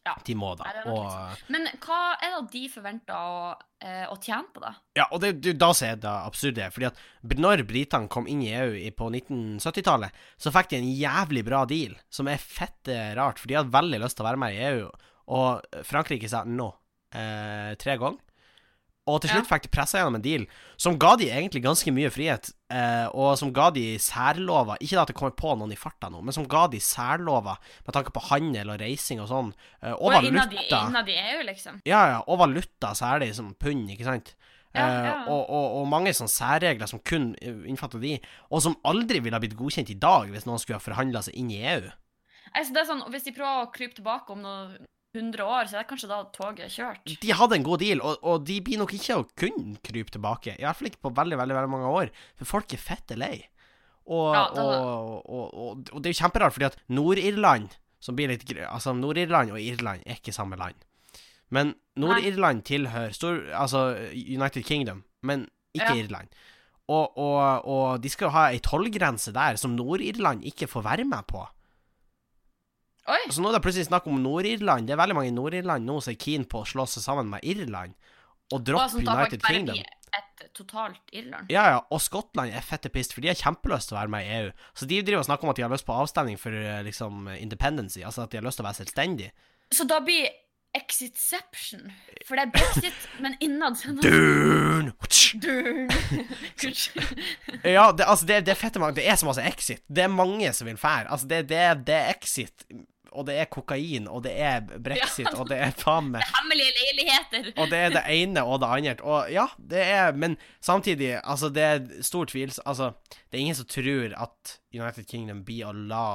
Ja. 0.07 0.15
De 0.25 0.33
må 0.33 0.55
da. 0.57 0.65
Nei, 0.65 0.81
Og 0.89 1.51
Men 1.53 1.67
hva 1.83 1.99
er 2.17 2.33
det 2.33 2.55
de 2.55 2.63
forventer 2.73 3.13
å, 3.13 3.51
eh, 3.85 4.07
å 4.09 4.15
tjene 4.17 4.49
på 4.53 4.63
da? 4.63 4.71
Ja, 4.97 5.05
og 5.11 5.21
det, 5.21 5.35
du, 5.45 5.51
da 5.53 5.69
ser 5.77 5.93
jeg 5.93 6.01
det 6.05 6.13
absurde. 6.13 6.69
Fordi 6.73 6.89
at 6.89 7.37
når 7.37 7.61
britene 7.69 8.09
kom 8.09 8.25
inn 8.31 8.41
i 8.41 8.49
EU 8.55 8.89
på 8.97 9.11
1970-tallet, 9.13 10.17
så 10.41 10.53
fikk 10.55 10.73
de 10.73 10.79
en 10.81 10.89
jævlig 10.89 11.45
bra 11.45 11.61
deal, 11.69 11.93
som 12.09 12.31
er 12.31 12.41
fette 12.41 12.97
rart, 13.19 13.37
for 13.37 13.51
de 13.51 13.59
hadde 13.59 13.75
veldig 13.77 14.01
lyst 14.01 14.17
til 14.17 14.25
å 14.25 14.29
være 14.31 14.41
med 14.41 14.57
i 14.57 14.65
EU, 14.71 14.89
og 15.37 15.85
Frankrike 15.87 16.29
sa 16.31 16.41
no 16.49 16.71
eh, 17.13 17.77
tre 17.77 17.99
ganger. 18.01 18.17
Og 19.09 19.17
til 19.23 19.31
slutt 19.31 19.47
fikk 19.49 19.63
de 19.65 19.71
pressa 19.73 19.97
gjennom 19.97 20.19
en 20.19 20.23
deal 20.23 20.43
som 20.79 20.97
ga 21.01 21.15
de 21.17 21.31
egentlig 21.33 21.63
ganske 21.63 21.89
mye 21.93 22.11
frihet, 22.13 22.51
eh, 22.69 23.07
og 23.17 23.33
som 23.39 23.49
ga 23.53 23.71
de 23.73 23.95
særlover 24.01 24.77
Ikke 24.77 24.99
da 24.99 25.05
at 25.07 25.09
det 25.09 25.15
kommer 25.17 25.33
på 25.37 25.55
noen 25.57 25.73
i 25.73 25.79
farta 25.79 26.11
nå, 26.13 26.21
men 26.21 26.35
som 26.35 26.45
ga 26.49 26.67
de 26.69 26.77
særlover 26.83 27.57
med 27.57 27.95
tanke 27.95 28.13
på 28.13 28.21
handel 28.29 28.69
og 28.69 28.77
reising 28.81 29.23
og 29.23 29.31
sånn. 29.31 29.49
Eh, 29.81 29.95
og, 29.95 30.11
og 30.11 30.17
valuta. 30.19 30.83
Innad 30.85 31.09
i 31.09 31.17
EU, 31.17 31.41
liksom. 31.49 31.81
Ja, 31.89 32.03
ja. 32.13 32.21
Og 32.27 32.41
valuta 32.43 32.93
særlig, 32.97 33.31
som 33.37 33.55
pund, 33.57 33.89
ikke 33.89 34.05
sant. 34.05 34.35
Ja, 34.75 34.85
ja. 34.85 35.15
Eh, 35.15 35.31
og, 35.33 35.49
og, 35.49 35.65
og, 35.81 35.89
mange 35.91 36.13
sånne 36.15 36.31
særregler 36.31 36.87
som 36.87 37.01
kun 37.03 37.33
innfatter 37.41 37.99
de, 37.99 38.15
og 38.53 38.61
som 38.63 38.77
aldri 38.87 39.19
ville 39.19 39.35
ha 39.35 39.41
blitt 39.41 39.57
godkjent 39.59 39.91
i 39.91 39.97
dag 39.99 40.29
hvis 40.31 40.45
noen 40.47 40.61
skulle 40.61 40.77
ha 40.77 40.85
forhandla 40.85 41.25
seg 41.25 41.41
inn 41.41 41.51
i 41.51 41.59
EU. 41.73 41.89
Altså, 42.51 42.73
det 42.75 42.81
er 42.83 42.89
sånn, 42.89 43.05
Hvis 43.11 43.25
de 43.27 43.33
prøver 43.35 43.65
å 43.65 43.71
krype 43.73 43.97
tilbake 43.97 44.33
om 44.33 44.45
noe 44.45 44.81
100 45.11 45.43
år, 45.43 45.67
så 45.67 45.75
det 45.75 45.81
er 45.81 45.89
kanskje 45.89 46.09
da 46.11 46.21
toget 46.31 46.65
er 46.65 46.71
kjørt. 46.71 47.15
De 47.21 47.33
hadde 47.35 47.57
en 47.57 47.65
god 47.67 47.81
deal, 47.83 48.03
og, 48.05 48.21
og 48.23 48.45
de 48.47 48.61
blir 48.63 48.79
nok 48.79 48.93
ikke 48.95 49.17
å 49.19 49.25
kunne 49.37 49.75
krype 49.83 50.13
tilbake. 50.15 50.55
I 50.55 50.63
hvert 50.63 50.79
fall 50.79 50.91
ikke 50.91 51.03
på 51.07 51.13
veldig, 51.17 51.39
veldig, 51.41 51.57
veldig 51.57 51.71
mange 51.73 51.91
år, 51.99 52.13
for 52.39 52.53
folk 52.55 52.75
er 52.75 52.83
fette 52.83 53.17
lei. 53.19 53.35
Og, 54.07 54.31
ja, 54.35 54.45
det, 54.55 54.63
og, 54.63 55.19
og, 55.27 55.83
og 55.91 55.99
det 56.01 56.09
er 56.09 56.15
jo 56.15 56.21
kjemperart, 56.23 56.55
fordi 56.55 56.69
at 56.71 56.79
Nord-Irland 56.91 57.75
som 58.01 58.17
blir 58.17 58.31
litt 58.31 58.47
Altså, 58.65 58.95
Nord-Irland 58.97 59.53
og 59.53 59.61
Irland 59.61 60.01
er 60.05 60.17
ikke 60.17 60.33
samme 60.35 60.57
land. 60.59 60.79
Men 61.53 61.75
Nord-Irland 61.99 62.63
tilhører 62.65 63.13
stor, 63.15 63.43
altså 63.53 63.91
United 64.15 64.63
Kingdom, 64.65 65.03
men 65.21 65.45
ikke 65.75 65.93
ja. 65.93 66.05
Irland. 66.05 66.31
Og, 66.91 67.17
og, 67.17 67.67
og, 67.67 68.01
de 68.03 68.09
skal 68.11 68.27
jo 68.27 68.35
ha 68.35 68.47
ei 68.51 68.61
tollgrense 68.63 69.33
der 69.35 69.59
som 69.59 69.75
Nord-Irland 69.77 70.43
ikke 70.47 70.67
får 70.71 70.87
være 70.87 71.05
med 71.07 71.27
på. 71.29 71.43
Oi! 73.09 73.21
Så 73.33 73.41
nå 73.41 73.49
er 73.49 73.57
det 73.57 73.63
plutselig 73.65 73.87
snakk 73.89 74.05
om 74.09 74.19
Nord-Irland. 74.21 74.85
Det 74.85 74.93
er 74.93 75.01
veldig 75.01 75.17
mange 75.17 75.31
i 75.31 75.35
Nord-Irland 75.35 75.87
nå 75.87 75.97
som 76.03 76.13
er 76.13 76.19
keen 76.21 76.45
på 76.49 76.61
å 76.61 76.67
slå 76.69 76.85
seg 76.89 77.05
sammen 77.05 77.31
med 77.31 77.45
Irland 77.47 77.97
og 78.51 78.63
droppe 78.67 78.99
United 79.01 79.41
Kingdom. 79.47 79.79
et 80.11 80.41
totalt 80.57 81.13
Irland. 81.15 81.49
Ja, 81.53 81.63
ja, 81.71 81.79
og 81.89 82.01
Skottland 82.03 82.51
er 82.51 82.65
fette 82.65 82.91
pissed, 82.91 83.15
for 83.15 83.23
de 83.23 83.31
har 83.31 83.39
kjempelyst 83.39 83.89
til 83.89 83.95
å 83.95 84.01
være 84.01 84.11
med 84.11 84.27
i 84.27 84.33
EU. 84.41 84.51
Så 84.75 84.87
de 84.89 84.99
driver 85.01 85.23
og 85.23 85.29
snakker 85.29 85.47
om 85.47 85.53
at 85.53 85.61
de 85.61 85.65
har 85.65 85.71
lyst 85.71 85.87
på 85.87 85.95
avstemning 85.95 86.39
for 86.41 86.55
eh, 86.55 86.81
liksom 86.83 87.29
independency, 87.37 88.03
altså 88.03 88.25
at 88.25 88.33
de 88.33 88.41
har 88.41 88.45
lyst 88.45 88.59
til 88.59 88.65
å 88.65 88.69
være 88.69 88.81
selvstendige. 88.81 89.31
Så 89.71 89.87
da 89.87 90.01
blir 90.03 90.27
Exitception. 90.77 91.91
For 92.27 92.37
det 92.39 92.45
er 92.45 92.51
brexit, 92.53 93.07
men 93.19 93.33
innad 93.43 93.75
er 93.81 93.97
Dun! 94.05 94.91
Dun. 95.43 95.89
Ja, 97.65 97.91
det, 97.91 98.05
altså, 98.07 98.25
det, 98.29 98.45
det 98.47 98.53
er 98.53 98.59
fette 98.59 98.79
mange 98.79 98.95
Det 98.95 99.07
er 99.09 99.17
så 99.19 99.27
masse 99.27 99.43
exit. 99.43 99.83
Det 99.87 100.05
er 100.05 100.13
mange 100.13 100.53
som 100.55 100.69
vil 100.69 100.79
fære. 100.79 101.09
Altså, 101.11 101.27
det, 101.27 101.41
det, 101.49 101.59
det 101.87 101.95
er 101.97 102.13
exit, 102.15 102.63
og 103.11 103.25
det 103.27 103.35
er 103.41 103.49
kokain, 103.51 104.07
og 104.07 104.23
det 104.23 104.31
er 104.39 104.61
brexit, 104.79 105.27
Ja. 105.27 105.33
og 105.35 105.49
det 105.49 105.57
er 105.59 105.73
faen 105.75 106.07
meg 106.13 106.23
Hemmelige 106.37 106.71
leiligheter. 106.77 107.49
Og 107.59 107.67
det 107.73 107.79
er 107.81 107.95
det 107.97 108.03
ene 108.15 108.43
og 108.47 108.61
det 108.63 108.69
andre. 108.77 108.95
Og 109.03 109.31
ja, 109.31 109.47
det 109.59 109.81
er 109.83 110.13
Men 110.15 110.37
samtidig, 110.63 111.17
altså, 111.23 111.49
det 111.49 111.63
er 111.63 111.81
stor 112.01 112.25
tvil 112.31 112.53
Altså, 112.65 112.93
det 113.27 113.37
er 113.37 113.43
ingen 113.43 113.59
som 113.59 113.67
tror 113.67 114.15
at 114.15 114.55
United 114.73 115.03
Kingdom 115.11 115.43
blir 115.43 115.67
å 115.67 115.73
la 115.75 116.05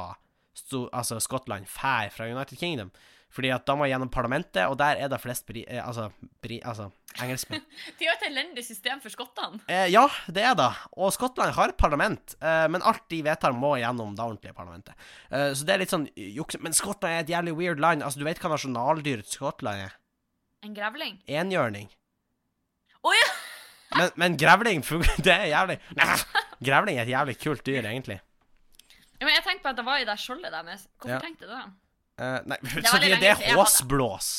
altså, 0.93 1.21
Skottland 1.21 1.69
fære 1.69 2.11
fra 2.11 2.25
United 2.33 2.57
Kingdom. 2.59 2.91
Fordi 3.35 3.51
at 3.53 3.67
da 3.69 3.75
må 3.77 3.85
jeg 3.85 3.93
gjennom 3.97 4.09
parlamentet, 4.13 4.63
og 4.71 4.79
der 4.81 4.97
er 5.03 5.09
det 5.13 5.19
flest 5.21 5.45
bri, 5.49 5.65
eh, 5.69 5.83
altså, 5.83 6.07
bri, 6.41 6.57
altså 6.65 6.87
engelskmenn. 7.21 7.65
De 7.99 8.07
har 8.09 8.15
et 8.17 8.25
elendig 8.31 8.63
system 8.65 9.01
for 9.03 9.13
skottene. 9.13 9.59
Eh, 9.69 9.89
ja, 9.93 10.05
det 10.33 10.45
er 10.47 10.55
det. 10.57 10.69
Og 10.97 11.13
Skottland 11.13 11.53
har 11.57 11.73
et 11.73 11.77
parlament, 11.81 12.37
eh, 12.41 12.65
men 12.73 12.85
alt 12.87 13.03
de 13.13 13.23
vedtar, 13.27 13.53
må 13.53 13.75
gjennom 13.81 14.15
det 14.17 14.25
ordentlige 14.25 14.57
parlamentet. 14.57 14.95
Eh, 15.31 15.51
så 15.59 15.67
det 15.69 15.75
er 15.75 15.83
litt 15.85 15.93
sånn 15.93 16.07
juks. 16.17 16.57
Men 16.65 16.77
Skottland 16.77 17.13
er 17.19 17.25
et 17.27 17.33
jævlig 17.35 17.57
weird 17.59 17.83
land. 17.83 18.03
Altså, 18.07 18.23
Du 18.23 18.25
vet 18.29 18.41
hva 18.41 18.53
nasjonaldyret 18.55 19.29
Skottland 19.29 19.85
er? 19.89 19.97
En 20.65 20.75
grevling. 20.75 21.19
Enhjørning. 21.29 21.91
Å 23.05 23.13
ja! 23.15 23.27
Men, 23.97 24.11
men 24.19 24.35
grevling 24.41 24.81
Det 25.25 25.31
er 25.31 25.45
jævlig 25.53 25.77
Grevling 26.65 26.97
er 26.99 27.05
et 27.05 27.13
jævlig 27.13 27.37
kult 27.39 27.63
dyr, 27.69 27.85
egentlig. 27.87 28.17
ja! 29.21 29.25
Men 29.27 29.35
jeg 29.37 29.45
tenkte 29.45 29.63
på 29.67 29.71
at 29.75 29.77
det 29.79 29.85
var 29.87 30.01
i 30.01 30.07
det 30.09 30.17
skjoldet 30.21 30.53
deres. 30.53 30.87
Hvorfor 30.97 31.15
Ja. 31.15 31.21
tenkte 31.23 31.47
du 31.47 31.53
det? 31.53 31.65
Eh, 32.17 32.39
nei, 32.49 32.57
det, 32.63 32.87
så 32.89 33.01
det, 33.03 33.17
det 33.21 33.33
er 33.35 33.57
håsblås 33.57 34.31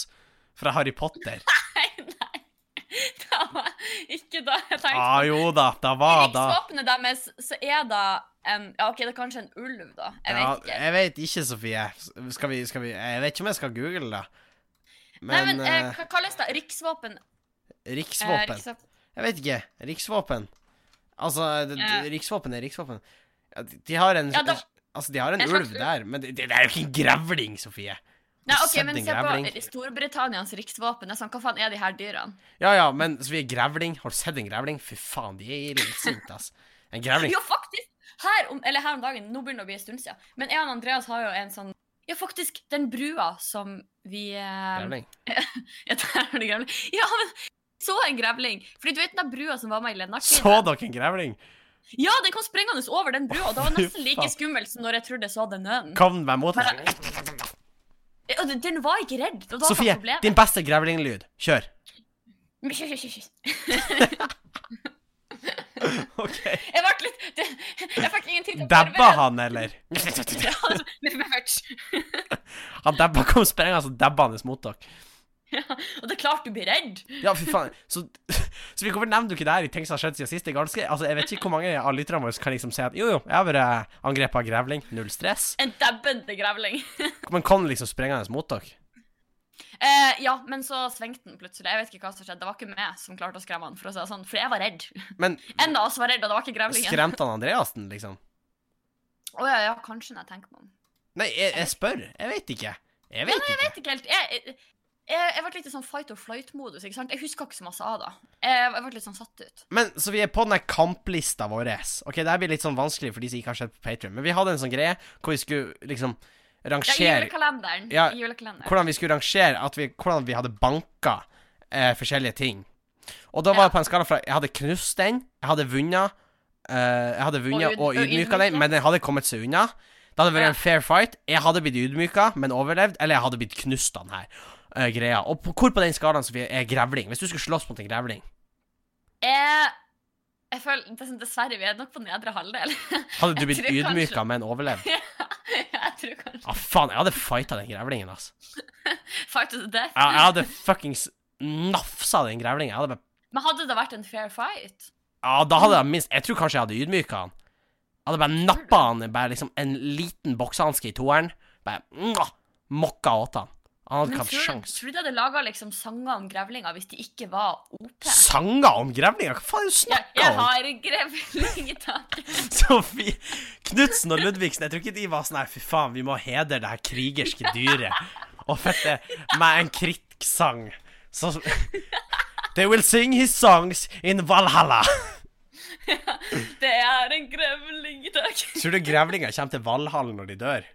fra 0.58 0.74
Harry 0.78 0.94
Potter. 0.98 1.44
Nei, 1.78 1.90
nei. 2.00 2.40
Det 2.88 3.40
var 3.54 3.68
ikke 4.10 4.40
da 4.42 4.56
jeg 4.72 4.80
tenkte. 4.82 4.98
Ah, 4.98 5.20
jo 5.28 5.52
da, 5.54 5.68
da 5.84 5.92
var 6.00 6.32
da 6.34 6.48
riksvåpenet 6.48 6.88
deres 6.88 7.28
så 7.46 7.58
er 7.62 7.84
det 7.86 8.06
um, 8.50 8.66
Ja, 8.80 8.88
OK, 8.88 9.04
det 9.04 9.12
er 9.12 9.18
kanskje 9.20 9.44
en 9.44 9.52
ulv, 9.62 9.84
da. 10.00 10.10
Jeg 10.26 10.34
ja, 10.34 10.40
vet 10.40 10.64
ikke. 10.64 10.78
Jeg 10.82 10.96
vet 10.96 11.22
ikke, 11.28 11.44
Sofie. 11.52 11.84
Skal 12.34 12.52
vi, 12.54 12.60
skal 12.72 12.86
vi 12.88 12.94
Jeg 12.96 13.22
vet 13.22 13.36
ikke 13.36 13.46
om 13.46 13.52
jeg 13.52 13.60
skal 13.60 13.76
google 13.76 14.10
det. 14.16 14.24
Nei, 15.22 15.28
Men, 15.30 15.52
men 15.52 15.62
eh, 15.68 15.76
eh, 15.76 15.92
hva 16.00 16.08
kalles 16.10 16.38
det? 16.40 16.48
Riksvåpen? 16.58 17.20
Eh, 17.84 17.94
riksvåpen. 18.00 18.66
Jeg 19.18 19.28
vet 19.28 19.44
ikke. 19.44 19.60
Riksvåpen. 19.92 20.50
Altså, 21.18 21.46
det, 21.70 21.78
riksvåpen 22.14 22.58
er 22.58 22.66
riksvåpen. 22.66 23.04
De, 23.58 23.80
de 23.90 24.02
har 24.02 24.18
en 24.20 24.34
Ja, 24.34 24.42
da- 24.46 24.58
Altså, 24.98 25.14
de 25.14 25.22
har 25.22 25.36
en 25.38 25.44
ulv 25.48 25.74
der, 25.74 26.06
men 26.06 26.24
det, 26.24 26.36
det 26.40 26.48
er 26.52 26.66
jo 26.66 26.72
ikke 26.74 26.86
en 26.86 26.94
grevling, 26.98 27.58
Sofie. 27.62 27.96
Nei, 28.48 28.56
ok, 28.64 28.76
men 28.88 28.98
se 29.04 29.12
på 29.12 29.62
Storbritannias 29.66 30.54
riksvåpen. 30.56 31.12
Sånn, 31.20 31.32
Hva 31.34 31.42
faen 31.44 31.58
er 31.60 31.74
de 31.74 31.80
her 31.82 31.96
dyrene? 32.00 32.38
Ja 32.64 32.72
ja, 32.78 32.86
men 32.96 33.18
Sofie, 33.20 33.44
grevling 33.50 33.98
Har 34.00 34.14
du 34.14 34.16
sett 34.16 34.40
en 34.40 34.48
grevling? 34.48 34.80
Fy 34.80 34.96
faen, 35.00 35.36
de 35.40 35.50
er 35.52 35.76
litt 35.82 36.00
sinte, 36.00 36.38
ass. 36.38 36.54
En 36.96 37.04
grevling 37.04 37.34
Jo, 37.34 37.42
faktisk! 37.44 37.90
Her 38.24 38.48
om, 38.54 38.62
eller 38.66 38.82
her 38.82 38.96
om 38.98 39.04
dagen, 39.04 39.28
nå 39.34 39.44
begynner 39.46 39.62
det 39.62 39.68
å 39.68 39.70
bli 39.70 39.76
en 39.78 39.84
stund 39.84 40.02
siden, 40.02 40.18
men 40.42 40.50
jeg 40.50 40.64
og 40.64 40.72
Andreas 40.74 41.10
har 41.12 41.28
jo 41.28 41.34
en 41.38 41.52
sånn 41.54 41.76
Ja, 42.08 42.16
faktisk, 42.18 42.64
den 42.72 42.88
brua 42.90 43.34
som 43.44 43.76
vi 44.08 44.32
eh, 44.40 44.80
Grevling. 44.80 45.06
Ja, 45.90 46.00
der 46.00 46.08
har 46.16 46.32
det 46.40 46.48
grevling. 46.48 46.72
Ja, 46.96 47.10
men 47.20 47.36
så 47.84 47.94
en 48.08 48.18
grevling. 48.18 48.64
Fordi 48.80 48.96
du 48.96 49.02
vet 49.04 49.14
den 49.20 49.30
brua 49.30 49.58
som 49.60 49.70
var 49.70 49.84
med 49.84 49.94
i 49.94 50.00
Så 50.00 50.02
Lennart-filmen? 50.06 50.66
dere 50.66 50.88
en 50.88 50.96
grevling? 50.96 51.36
Ja, 51.96 52.12
den 52.26 52.34
kom 52.36 52.44
sprengende 52.44 52.84
over 52.92 53.12
den 53.16 53.28
brua, 53.32 53.48
og 53.48 53.56
det 53.56 53.64
var 53.64 53.72
nesten 53.78 54.04
like 54.04 54.28
skummelt 54.34 54.68
som 54.68 54.84
når 54.84 54.98
jeg 55.00 55.04
trodde 55.08 55.24
jeg 55.30 55.32
så 55.32 55.46
den 55.52 55.64
nøden. 55.64 55.94
Kom 55.96 56.20
meg 56.28 56.40
mot 56.42 56.56
deg. 56.58 56.66
Ja, 58.28 58.44
den- 58.44 58.60
Den 58.60 58.82
var 58.84 58.98
ikke 59.06 59.18
redd. 59.24 59.40
Det 59.48 59.56
var 59.62 59.68
Sofie, 59.72 59.94
problemet. 59.96 60.22
din 60.22 60.36
beste 60.36 60.64
grevlinglyd. 60.68 61.24
Kjør. 61.40 61.64
OK. 66.18 66.38
Jeg 66.44 66.82
ble 66.84 66.94
litt 67.06 67.20
det, 67.38 67.46
Jeg 68.02 68.10
fikk 68.12 68.28
ingen 68.32 68.44
tid 68.48 68.56
til 68.58 68.64
å 68.66 68.68
Dabba 68.72 69.10
han, 69.20 69.40
eller? 69.40 69.76
han? 70.64 70.82
Han 72.88 72.98
dabba 72.98 73.24
kom 73.30 73.46
sprengende, 73.46 73.84
så 73.86 73.92
dabba 73.94 74.26
han 74.28 74.40
mot 74.50 74.62
dere. 74.66 74.76
Ja, 75.56 75.64
og 75.64 76.10
det 76.10 76.18
er 76.18 76.20
klart 76.20 76.44
du 76.44 76.52
blir 76.52 76.68
redd. 76.68 76.98
Ja, 77.24 77.32
fy 77.38 77.46
faen. 77.48 77.70
Så, 77.88 78.02
så 78.76 78.84
vi 78.84 78.92
hvorfor 78.92 79.08
nevner 79.08 79.32
du 79.32 79.36
ikke 79.38 79.46
det 79.48 79.54
her 79.56 79.68
i 79.68 79.72
ting 79.72 79.86
som 79.88 79.96
har 79.96 80.02
skjedd 80.04 80.18
siden 80.20 80.32
sist? 80.34 80.50
Ganske 80.52 80.84
Altså, 80.84 81.08
Jeg 81.08 81.16
vet 81.22 81.32
ikke 81.32 81.48
hvor 81.48 81.56
mange 81.56 81.72
av 81.80 81.94
lytterne 81.96 82.20
våre 82.26 82.36
kan 82.44 82.52
liksom 82.52 82.74
si 82.76 82.84
at 82.84 82.98
jo, 82.98 83.08
jo, 83.14 83.22
jeg 83.24 83.36
har 83.38 83.48
vært 83.48 83.96
angrepet 84.12 84.42
av 84.42 84.50
grevling. 84.50 84.84
Null 84.98 85.08
stress. 85.14 85.54
En 85.64 85.72
dabbende 85.80 86.36
grevling. 86.36 86.82
Men 87.34 87.46
kom 87.48 87.64
den 87.64 87.72
liksom 87.72 87.88
sprengende 87.88 88.28
mot 88.34 88.50
dere? 88.52 88.76
Eh, 89.78 90.24
ja, 90.24 90.34
men 90.50 90.64
så 90.66 90.88
svingte 90.90 91.30
den 91.30 91.38
plutselig. 91.38 91.70
Jeg 91.70 91.80
vet 91.82 91.92
ikke 91.94 92.08
hva 92.08 92.12
som 92.14 92.26
skjedde. 92.26 92.40
Det 92.42 92.48
var 92.50 92.56
ikke 92.58 92.70
meg 92.72 92.98
som 93.02 93.18
klarte 93.18 93.38
å 93.40 93.44
skremme 93.44 93.68
han, 93.70 93.78
for 93.78 93.90
å 93.90 93.94
si 93.94 94.00
det 94.02 94.08
sånn. 94.10 94.24
For 94.26 94.40
jeg 94.40 94.50
var 94.54 94.62
redd. 94.62 94.86
Men 95.22 95.38
En 95.62 95.78
av 95.78 95.90
oss 95.90 96.00
var 96.02 96.10
redd, 96.12 96.24
og 96.24 96.30
det 96.30 96.36
var 96.38 96.46
ikke 96.46 96.56
grevlingen. 96.58 96.90
skremte 96.90 97.26
han 97.26 97.38
Andreassen, 97.38 97.86
liksom? 97.92 98.18
Å 99.38 99.46
ja, 99.50 99.60
ja, 99.68 99.76
kanskje 99.86 100.16
når 100.16 100.24
jeg 100.26 100.32
tenker 100.34 100.54
meg 100.54 100.64
om. 100.64 100.72
Nei, 101.22 101.30
jeg, 101.34 101.54
jeg 101.58 101.72
spør. 101.74 102.02
Jeg 102.10 102.34
vet 102.34 102.54
ikke. 102.58 102.74
Jeg 103.14 103.30
vet 103.30 103.50
Jeg 103.50 103.60
vet 103.62 103.80
ikke 103.82 103.94
helt. 103.94 104.10
Jeg, 104.10 104.56
jeg, 105.08 105.28
jeg, 105.38 105.44
ble 105.46 105.62
litt 105.62 105.70
sånn 105.72 105.86
fight 105.88 106.10
or 106.12 106.18
flight-modus. 106.20 106.84
ikke 106.84 106.98
sant? 106.98 107.12
Jeg 107.14 107.22
husker 107.22 107.48
ikke 107.48 107.56
så 107.56 107.66
masse 107.68 107.84
av 107.86 108.02
det. 108.02 108.10
Jeg, 108.44 108.64
jeg 108.76 108.84
ble 108.84 108.92
litt 108.98 109.06
sånn 109.06 109.16
satt 109.16 109.44
ut. 109.44 109.62
Men 109.78 109.92
så 109.96 110.12
vi 110.12 110.20
er 110.24 110.32
på 110.34 110.44
den 110.44 110.60
kamplista 110.68 111.48
vår. 111.48 111.70
Ok, 112.10 112.20
det 112.20 112.28
her 112.28 112.42
blir 112.42 112.52
litt 112.52 112.66
sånn 112.66 112.76
vanskelig 112.76 113.14
for 113.16 113.24
de 113.24 113.30
som 113.32 113.40
ikke 113.40 113.54
har 113.54 113.60
sett 113.62 113.72
på 113.72 113.84
Patreon 113.88 114.18
Men 114.18 114.26
vi 114.26 114.36
hadde 114.36 114.56
en 114.56 114.60
sånn 114.60 114.74
greie 114.74 114.98
hvor 115.22 115.32
vi 115.32 115.40
skulle 115.40 115.88
liksom 115.94 116.18
rangere 116.68 116.98
Ja, 117.00 117.14
I 117.16 117.22
julekalenderen. 117.22 117.88
Ja, 117.94 118.10
I 118.12 118.20
julekalenderen. 118.20 118.68
Hvordan 118.68 118.90
vi 118.92 118.96
skulle 118.98 119.16
rangere 119.16 119.62
at 119.64 119.80
vi, 119.80 119.88
Hvordan 119.96 120.28
vi 120.28 120.36
hadde 120.36 120.52
banka 120.60 121.16
eh, 121.72 121.94
forskjellige 121.96 122.40
ting. 122.42 122.66
Og 123.32 123.48
da 123.48 123.56
var 123.56 123.70
Ja. 123.70 123.72
på 123.72 123.80
en 123.80 123.88
skala 123.88 124.10
fra 124.10 124.20
Jeg 124.26 124.36
hadde 124.36 124.52
knust 124.60 124.98
den, 125.00 125.24
jeg 125.40 125.52
hadde 125.54 125.68
vunnet 125.72 126.12
eh, 126.68 127.16
Jeg 127.16 127.24
hadde 127.30 127.44
vunnet 127.48 127.80
Og 127.80 127.94
og, 127.94 128.02
ydmyka 128.04 128.42
den, 128.44 128.60
men 128.60 128.76
den 128.76 128.84
hadde 128.84 129.00
kommet 129.00 129.24
seg 129.24 129.48
unna. 129.48 129.70
Det 130.18 130.26
hadde 130.26 130.36
vært 130.36 130.50
en 130.50 130.58
fair 130.58 130.82
fight. 130.82 131.16
Jeg 131.30 131.40
hadde 131.46 131.62
blitt 131.62 131.76
ydmyka, 131.78 132.32
men 132.36 132.52
overlevd. 132.52 132.98
Eller 133.00 133.16
jeg 133.16 133.22
hadde 133.22 133.38
blitt 133.38 133.56
knust 133.56 133.96
av 133.96 134.08
den 134.10 134.16
her 134.18 134.57
eh, 134.76 134.90
greia. 134.96 135.22
Og 135.26 135.42
på, 135.44 135.54
hvor 135.54 135.74
på 135.76 135.84
den 135.84 135.94
skalaen 135.96 136.26
Sofie, 136.26 136.48
er 136.50 136.66
grevling? 136.70 137.08
Hvis 137.12 137.20
du 137.24 137.28
skulle 137.28 137.44
slåss 137.44 137.68
mot 137.70 137.80
en 137.80 137.88
grevling, 137.90 138.24
Jeg, 139.24 139.70
jeg 140.54 140.62
føler 140.62 141.18
Dessverre, 141.20 141.58
vi 141.58 141.66
er 141.66 141.78
nok 141.78 141.94
på 141.94 142.04
nedre 142.04 142.32
halvdel. 142.36 142.74
hadde 143.22 143.36
du 143.40 143.46
blitt 143.50 143.64
ydmyka, 143.66 144.14
kanskje- 144.14 144.26
men 144.30 144.44
overlevd? 144.46 144.86
jeg 145.56 145.94
tror 146.02 146.16
kanskje 146.24 146.44
Ah, 146.48 146.54
faen, 146.54 146.92
jeg 146.94 147.00
hadde 147.02 147.16
fighta 147.16 147.58
den 147.58 147.72
grevlingen, 147.72 148.10
altså. 148.14 148.34
Fight 149.34 149.50
to 149.52 149.64
the 149.64 149.72
death. 149.72 149.94
Jeg, 149.96 150.14
jeg 150.14 150.26
hadde 150.28 150.44
fuckings 150.52 151.08
nafsa 151.42 152.24
den 152.28 152.40
grevlingen. 152.42 152.76
Hadde 152.78 152.96
bare 152.96 153.04
Men 153.34 153.44
hadde 153.44 153.66
det 153.70 153.76
vært 153.78 153.94
en 153.98 154.06
fair 154.08 154.30
fight? 154.34 154.92
Ja, 155.26 155.42
da 155.50 155.58
hadde 155.60 155.80
jeg 155.82 155.90
minst 155.92 156.12
Jeg 156.14 156.24
tror 156.24 156.38
kanskje 156.40 156.58
jeg 156.60 156.64
hadde 156.68 156.78
ydmyka 156.86 157.24
han. 157.26 157.32
Jeg 157.34 158.12
hadde 158.14 158.22
bare 158.22 158.38
nappa 158.48 158.78
han 158.86 159.02
bare 159.12 159.34
liksom 159.34 159.50
en 159.60 159.74
liten 159.98 160.38
boksehanske 160.40 160.92
i 160.92 160.96
toeren. 160.96 161.32
Bare 161.68 161.82
mwah, 161.92 162.30
mokka 162.72 163.14
åt 163.26 163.36
han. 163.42 163.50
Han 163.88 164.02
hadde 164.02 164.12
ikke 164.12 164.24
hatt 164.26 164.46
sjans. 164.46 164.74
tror 164.76 164.90
du 164.90 164.92
de 164.92 165.00
hadde 165.00 165.12
laga 165.16 165.42
liksom 165.46 165.70
sanger 165.72 166.18
om 166.18 166.26
grevlinger 166.28 166.74
hvis 166.76 166.90
de 166.92 166.98
ikke 167.00 167.30
var 167.32 167.62
OP? 167.72 168.08
Sanger 168.12 168.80
om 168.82 168.90
grevlinger? 168.96 169.38
Hva 169.38 169.46
faen 169.48 169.64
er 169.64 169.70
det 169.70 169.76
du 169.76 169.80
snakker 169.80 170.10
om? 170.12 170.18
jeg 170.18 170.28
jeg 170.28 170.40
har 170.42 170.66
grevling 170.88 171.70
i 171.72 171.76
taket. 171.86 172.34
Sofie 172.60 173.14
Knutsen 173.70 174.16
og 174.16 174.24
Ludvigsen, 174.26 174.66
jeg 174.66 174.74
tror 174.74 174.84
ikke 174.84 174.96
de 174.98 175.08
var 175.12 175.28
sånn 175.28 175.40
her 175.40 175.52
Fy 175.52 175.64
faen, 175.64 175.96
vi 175.96 176.04
må 176.04 176.18
hedre 176.20 176.60
det 176.60 176.72
her 176.72 176.82
krigerske 176.84 177.54
dyret. 177.56 177.96
Og 178.48 178.60
fette 178.60 178.98
med 179.40 179.62
en 179.64 179.72
krigssang. 179.72 180.68
Så 181.12 181.38
They 182.58 182.68
will 182.68 182.84
sing 182.84 183.14
his 183.14 183.36
songs 183.36 183.88
in 184.04 184.28
Valhalla. 184.28 184.82
Det 186.60 186.68
er 186.68 187.14
en 187.16 187.28
grevling 187.32 188.02
i 188.10 188.12
dag. 188.12 188.34
Tror 188.36 188.74
du 188.76 188.80
grevlinger 188.84 189.32
kommer 189.32 189.54
til 189.54 189.64
Valhall 189.64 190.12
når 190.18 190.34
de 190.34 190.36
dør? 190.42 190.68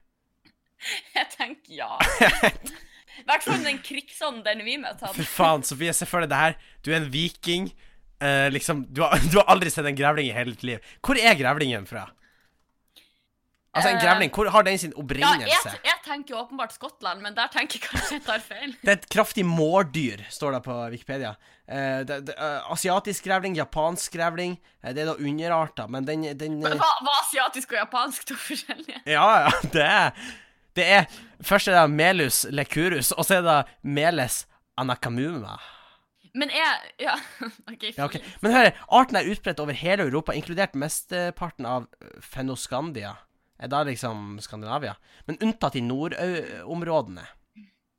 Jeg 1.12 1.26
tenker 1.36 1.76
ja. 1.76 1.90
I 3.20 3.26
hvert 3.28 3.44
fall 3.44 3.62
den 3.64 3.78
krigsånden 3.84 4.64
vi 4.64 4.78
møtte. 4.80 5.12
Fy 5.16 5.26
faen, 5.28 5.62
Sofie, 5.66 5.92
se 5.96 6.08
for 6.08 6.24
deg 6.24 6.32
det 6.32 6.40
her. 6.40 6.56
Du 6.82 6.90
er 6.92 7.00
en 7.02 7.10
viking. 7.12 7.68
Eh, 8.22 8.48
liksom, 8.54 8.86
du 8.88 9.02
har, 9.04 9.18
du 9.30 9.38
har 9.40 9.46
aldri 9.52 9.70
sett 9.70 9.86
en 9.88 9.98
grevling 9.98 10.30
i 10.30 10.34
hele 10.36 10.56
ditt 10.56 10.66
liv. 10.66 10.92
Hvor 11.04 11.18
er 11.20 11.38
grevlingen 11.38 11.86
fra? 11.90 12.08
Altså, 13.72 13.88
en 13.88 13.96
Eh, 13.96 14.02
grevling, 14.04 14.30
hvor 14.36 14.50
har 14.52 14.62
den 14.66 14.78
sin 14.78 14.92
opprinnelse? 15.00 15.48
Ja, 15.48 15.70
jeg, 15.72 15.78
jeg 15.88 16.00
tenker 16.04 16.34
jo 16.34 16.40
åpenbart 16.42 16.74
Skottland, 16.74 17.22
men 17.24 17.32
der 17.32 17.48
tenker 17.48 17.78
jeg 17.78 17.86
kanskje 17.86 18.18
jeg 18.18 18.24
tar 18.26 18.42
feil. 18.44 18.74
Det 18.82 18.90
er 18.92 18.98
et 18.98 19.06
kraftig 19.08 19.44
mårdyr, 19.48 20.26
står 20.28 20.58
det 20.58 20.60
på 20.66 20.76
Wikipedia. 20.92 21.30
Eh, 21.64 22.02
det, 22.04 22.18
det, 22.28 22.34
eh, 22.36 22.68
asiatisk 22.74 23.24
grevling, 23.24 23.56
japansk 23.56 24.12
grevling. 24.12 24.58
eh, 24.84 24.92
det 24.92 25.06
er 25.06 25.08
da 25.08 25.16
underarter, 25.16 25.88
men 25.88 26.04
den, 26.04 26.26
den 26.36 26.58
Men 26.60 26.76
Hva, 26.82 26.90
hva 27.00 27.14
asiatisk 27.22 27.72
og 27.72 27.78
japansk 27.80 28.28
to 28.28 28.36
forskjellige? 28.36 29.00
Ja, 29.08 29.24
ja, 29.46 29.54
det 29.78 29.86
er 29.88 30.12
Det 30.76 30.86
er 30.88 31.06
Først 31.42 31.68
er 31.68 31.74
det 31.74 31.90
Melus 31.90 32.44
lecurus, 32.54 33.10
og 33.12 33.26
så 33.26 33.40
er 33.40 33.42
det 33.42 33.58
Meles 33.82 34.44
anakamuma. 34.78 35.56
Men 36.34 36.50
er 36.54 36.78
Ja, 37.02 37.16
OK. 37.72 37.90
Ja, 37.96 38.06
okay. 38.06 38.22
Men 38.40 38.54
hør, 38.54 38.70
arten 38.88 39.18
er 39.18 39.28
utbredt 39.28 39.60
over 39.60 39.76
hele 39.76 40.06
Europa, 40.06 40.32
inkludert 40.32 40.78
mesteparten 40.78 41.66
av 41.66 41.90
Fenoskandia. 42.20 42.22
Fennoskandia. 42.30 43.12
Er 43.62 43.70
da 43.70 43.84
liksom 43.86 44.40
Skandinavia. 44.42 44.96
Men 45.28 45.38
unntatt 45.44 45.76
i 45.78 45.84
nordområdene. 45.86 47.24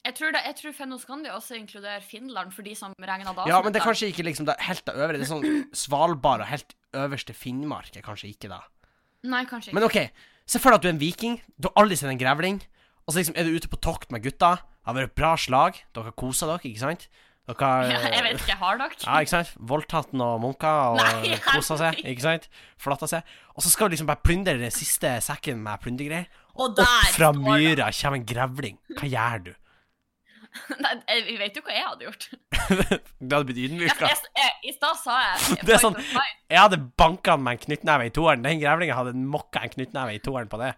Jeg 0.03 0.15
tror, 0.17 0.33
det, 0.35 0.41
jeg 0.43 0.57
tror 0.59 0.73
Fenoskandia 0.75 1.35
også 1.37 1.55
inkluderer 1.55 2.03
Finland, 2.03 2.51
for 2.51 2.67
de 2.67 2.73
som 2.75 2.91
regner 2.99 3.31
da 3.31 3.45
Ja, 3.47 3.61
men 3.63 3.71
det 3.71 3.79
er 3.79 3.87
kanskje 3.87 4.09
ikke 4.11 4.25
liksom 4.27 4.49
det 4.49 4.57
helt 4.59 4.83
det 4.83 4.95
øvre. 4.97 5.15
Det 5.15 5.23
er 5.23 5.31
sånn 5.31 5.69
Svalbard 5.71 6.43
og 6.43 6.49
helt 6.49 6.75
øverste 6.99 7.35
Finnmark 7.37 7.95
er 7.95 8.03
kanskje 8.03 8.33
ikke 8.33 8.51
da. 8.51 8.59
Nei, 9.23 9.45
kanskje 9.47 9.71
ikke. 9.71 9.77
Men 9.79 9.87
OK, 9.87 10.27
se 10.49 10.59
for 10.61 10.71
deg 10.73 10.79
at 10.79 10.85
du 10.85 10.89
er 10.91 10.95
en 10.95 11.01
viking. 11.01 11.39
Du 11.57 11.69
har 11.69 11.83
aldri 11.83 11.97
sett 11.99 12.11
en 12.11 12.19
grevling. 12.19 12.61
Og 13.03 13.13
så 13.13 13.19
liksom 13.19 13.35
er 13.39 13.47
du 13.47 13.57
ute 13.57 13.71
på 13.71 13.79
tokt 13.83 14.11
med 14.13 14.23
gutta. 14.23 14.55
Det 14.63 14.89
har 14.89 14.97
vært 14.97 15.11
et 15.11 15.19
bra 15.19 15.35
slag. 15.39 15.79
Dere 15.95 16.09
har 16.11 16.17
kosa 16.19 16.49
dere, 16.49 16.63
ikke 16.67 16.83
sant? 16.83 17.07
Dere 17.43 17.69
ja, 17.91 17.97
jeg 18.07 18.23
vet 18.23 18.37
ikke, 18.39 18.55
har 18.61 18.77
dere? 18.79 18.97
Ja, 19.03 19.17
ikke 19.23 19.33
sant? 19.33 19.49
Voldtatt 19.71 20.13
noen 20.15 20.43
munker 20.43 20.93
og 20.95 21.25
kosa 21.51 21.75
seg, 21.81 21.99
ikke 22.07 22.23
sant? 22.23 22.47
Flatta 22.79 23.09
seg. 23.11 23.33
Og 23.55 23.65
så 23.65 23.71
skal 23.73 23.89
du 23.89 23.95
liksom 23.97 24.07
bare 24.07 24.23
plyndre 24.23 24.55
den 24.61 24.71
siste 24.75 25.11
sekken 25.23 25.59
med 25.63 25.83
plyndergreier. 25.83 26.29
Og 26.55 26.75
der 26.77 26.87
Opp 26.87 27.11
fra 27.15 27.31
myra 27.35 27.89
kommer 27.95 28.19
en 28.21 28.27
grevling. 28.29 28.79
Hva 28.95 29.09
gjør 29.11 29.43
du? 29.49 29.53
Nei, 30.83 30.93
vi 31.27 31.35
vet 31.39 31.55
jo 31.57 31.61
hva 31.65 31.73
jeg 31.75 31.85
hadde 31.87 32.05
gjort. 32.07 32.25
Du 33.23 33.35
hadde 33.35 33.45
blitt 33.49 33.59
Ja, 33.61 33.69
ydmyka. 33.69 34.09
jeg, 34.09 34.31
jeg, 34.37 34.51
I 34.69 34.73
stad 34.75 34.99
sa 35.01 35.15
jeg 35.23 35.57
Det 35.67 35.75
er 35.77 35.81
sånn-. 35.83 35.97
Jeg 36.51 36.59
hadde 36.61 36.79
banka 36.99 37.37
med 37.41 37.57
en 37.57 37.63
knyttneve 37.67 38.09
i 38.09 38.13
toeren. 38.15 38.43
Den 38.45 38.59
grevlingen 38.61 38.95
hadde 38.99 39.13
mokka 39.17 39.63
en 39.65 39.73
knyttneve 39.73 40.17
i 40.17 40.21
toeren 40.23 40.51
på 40.51 40.59
det. 40.61 40.73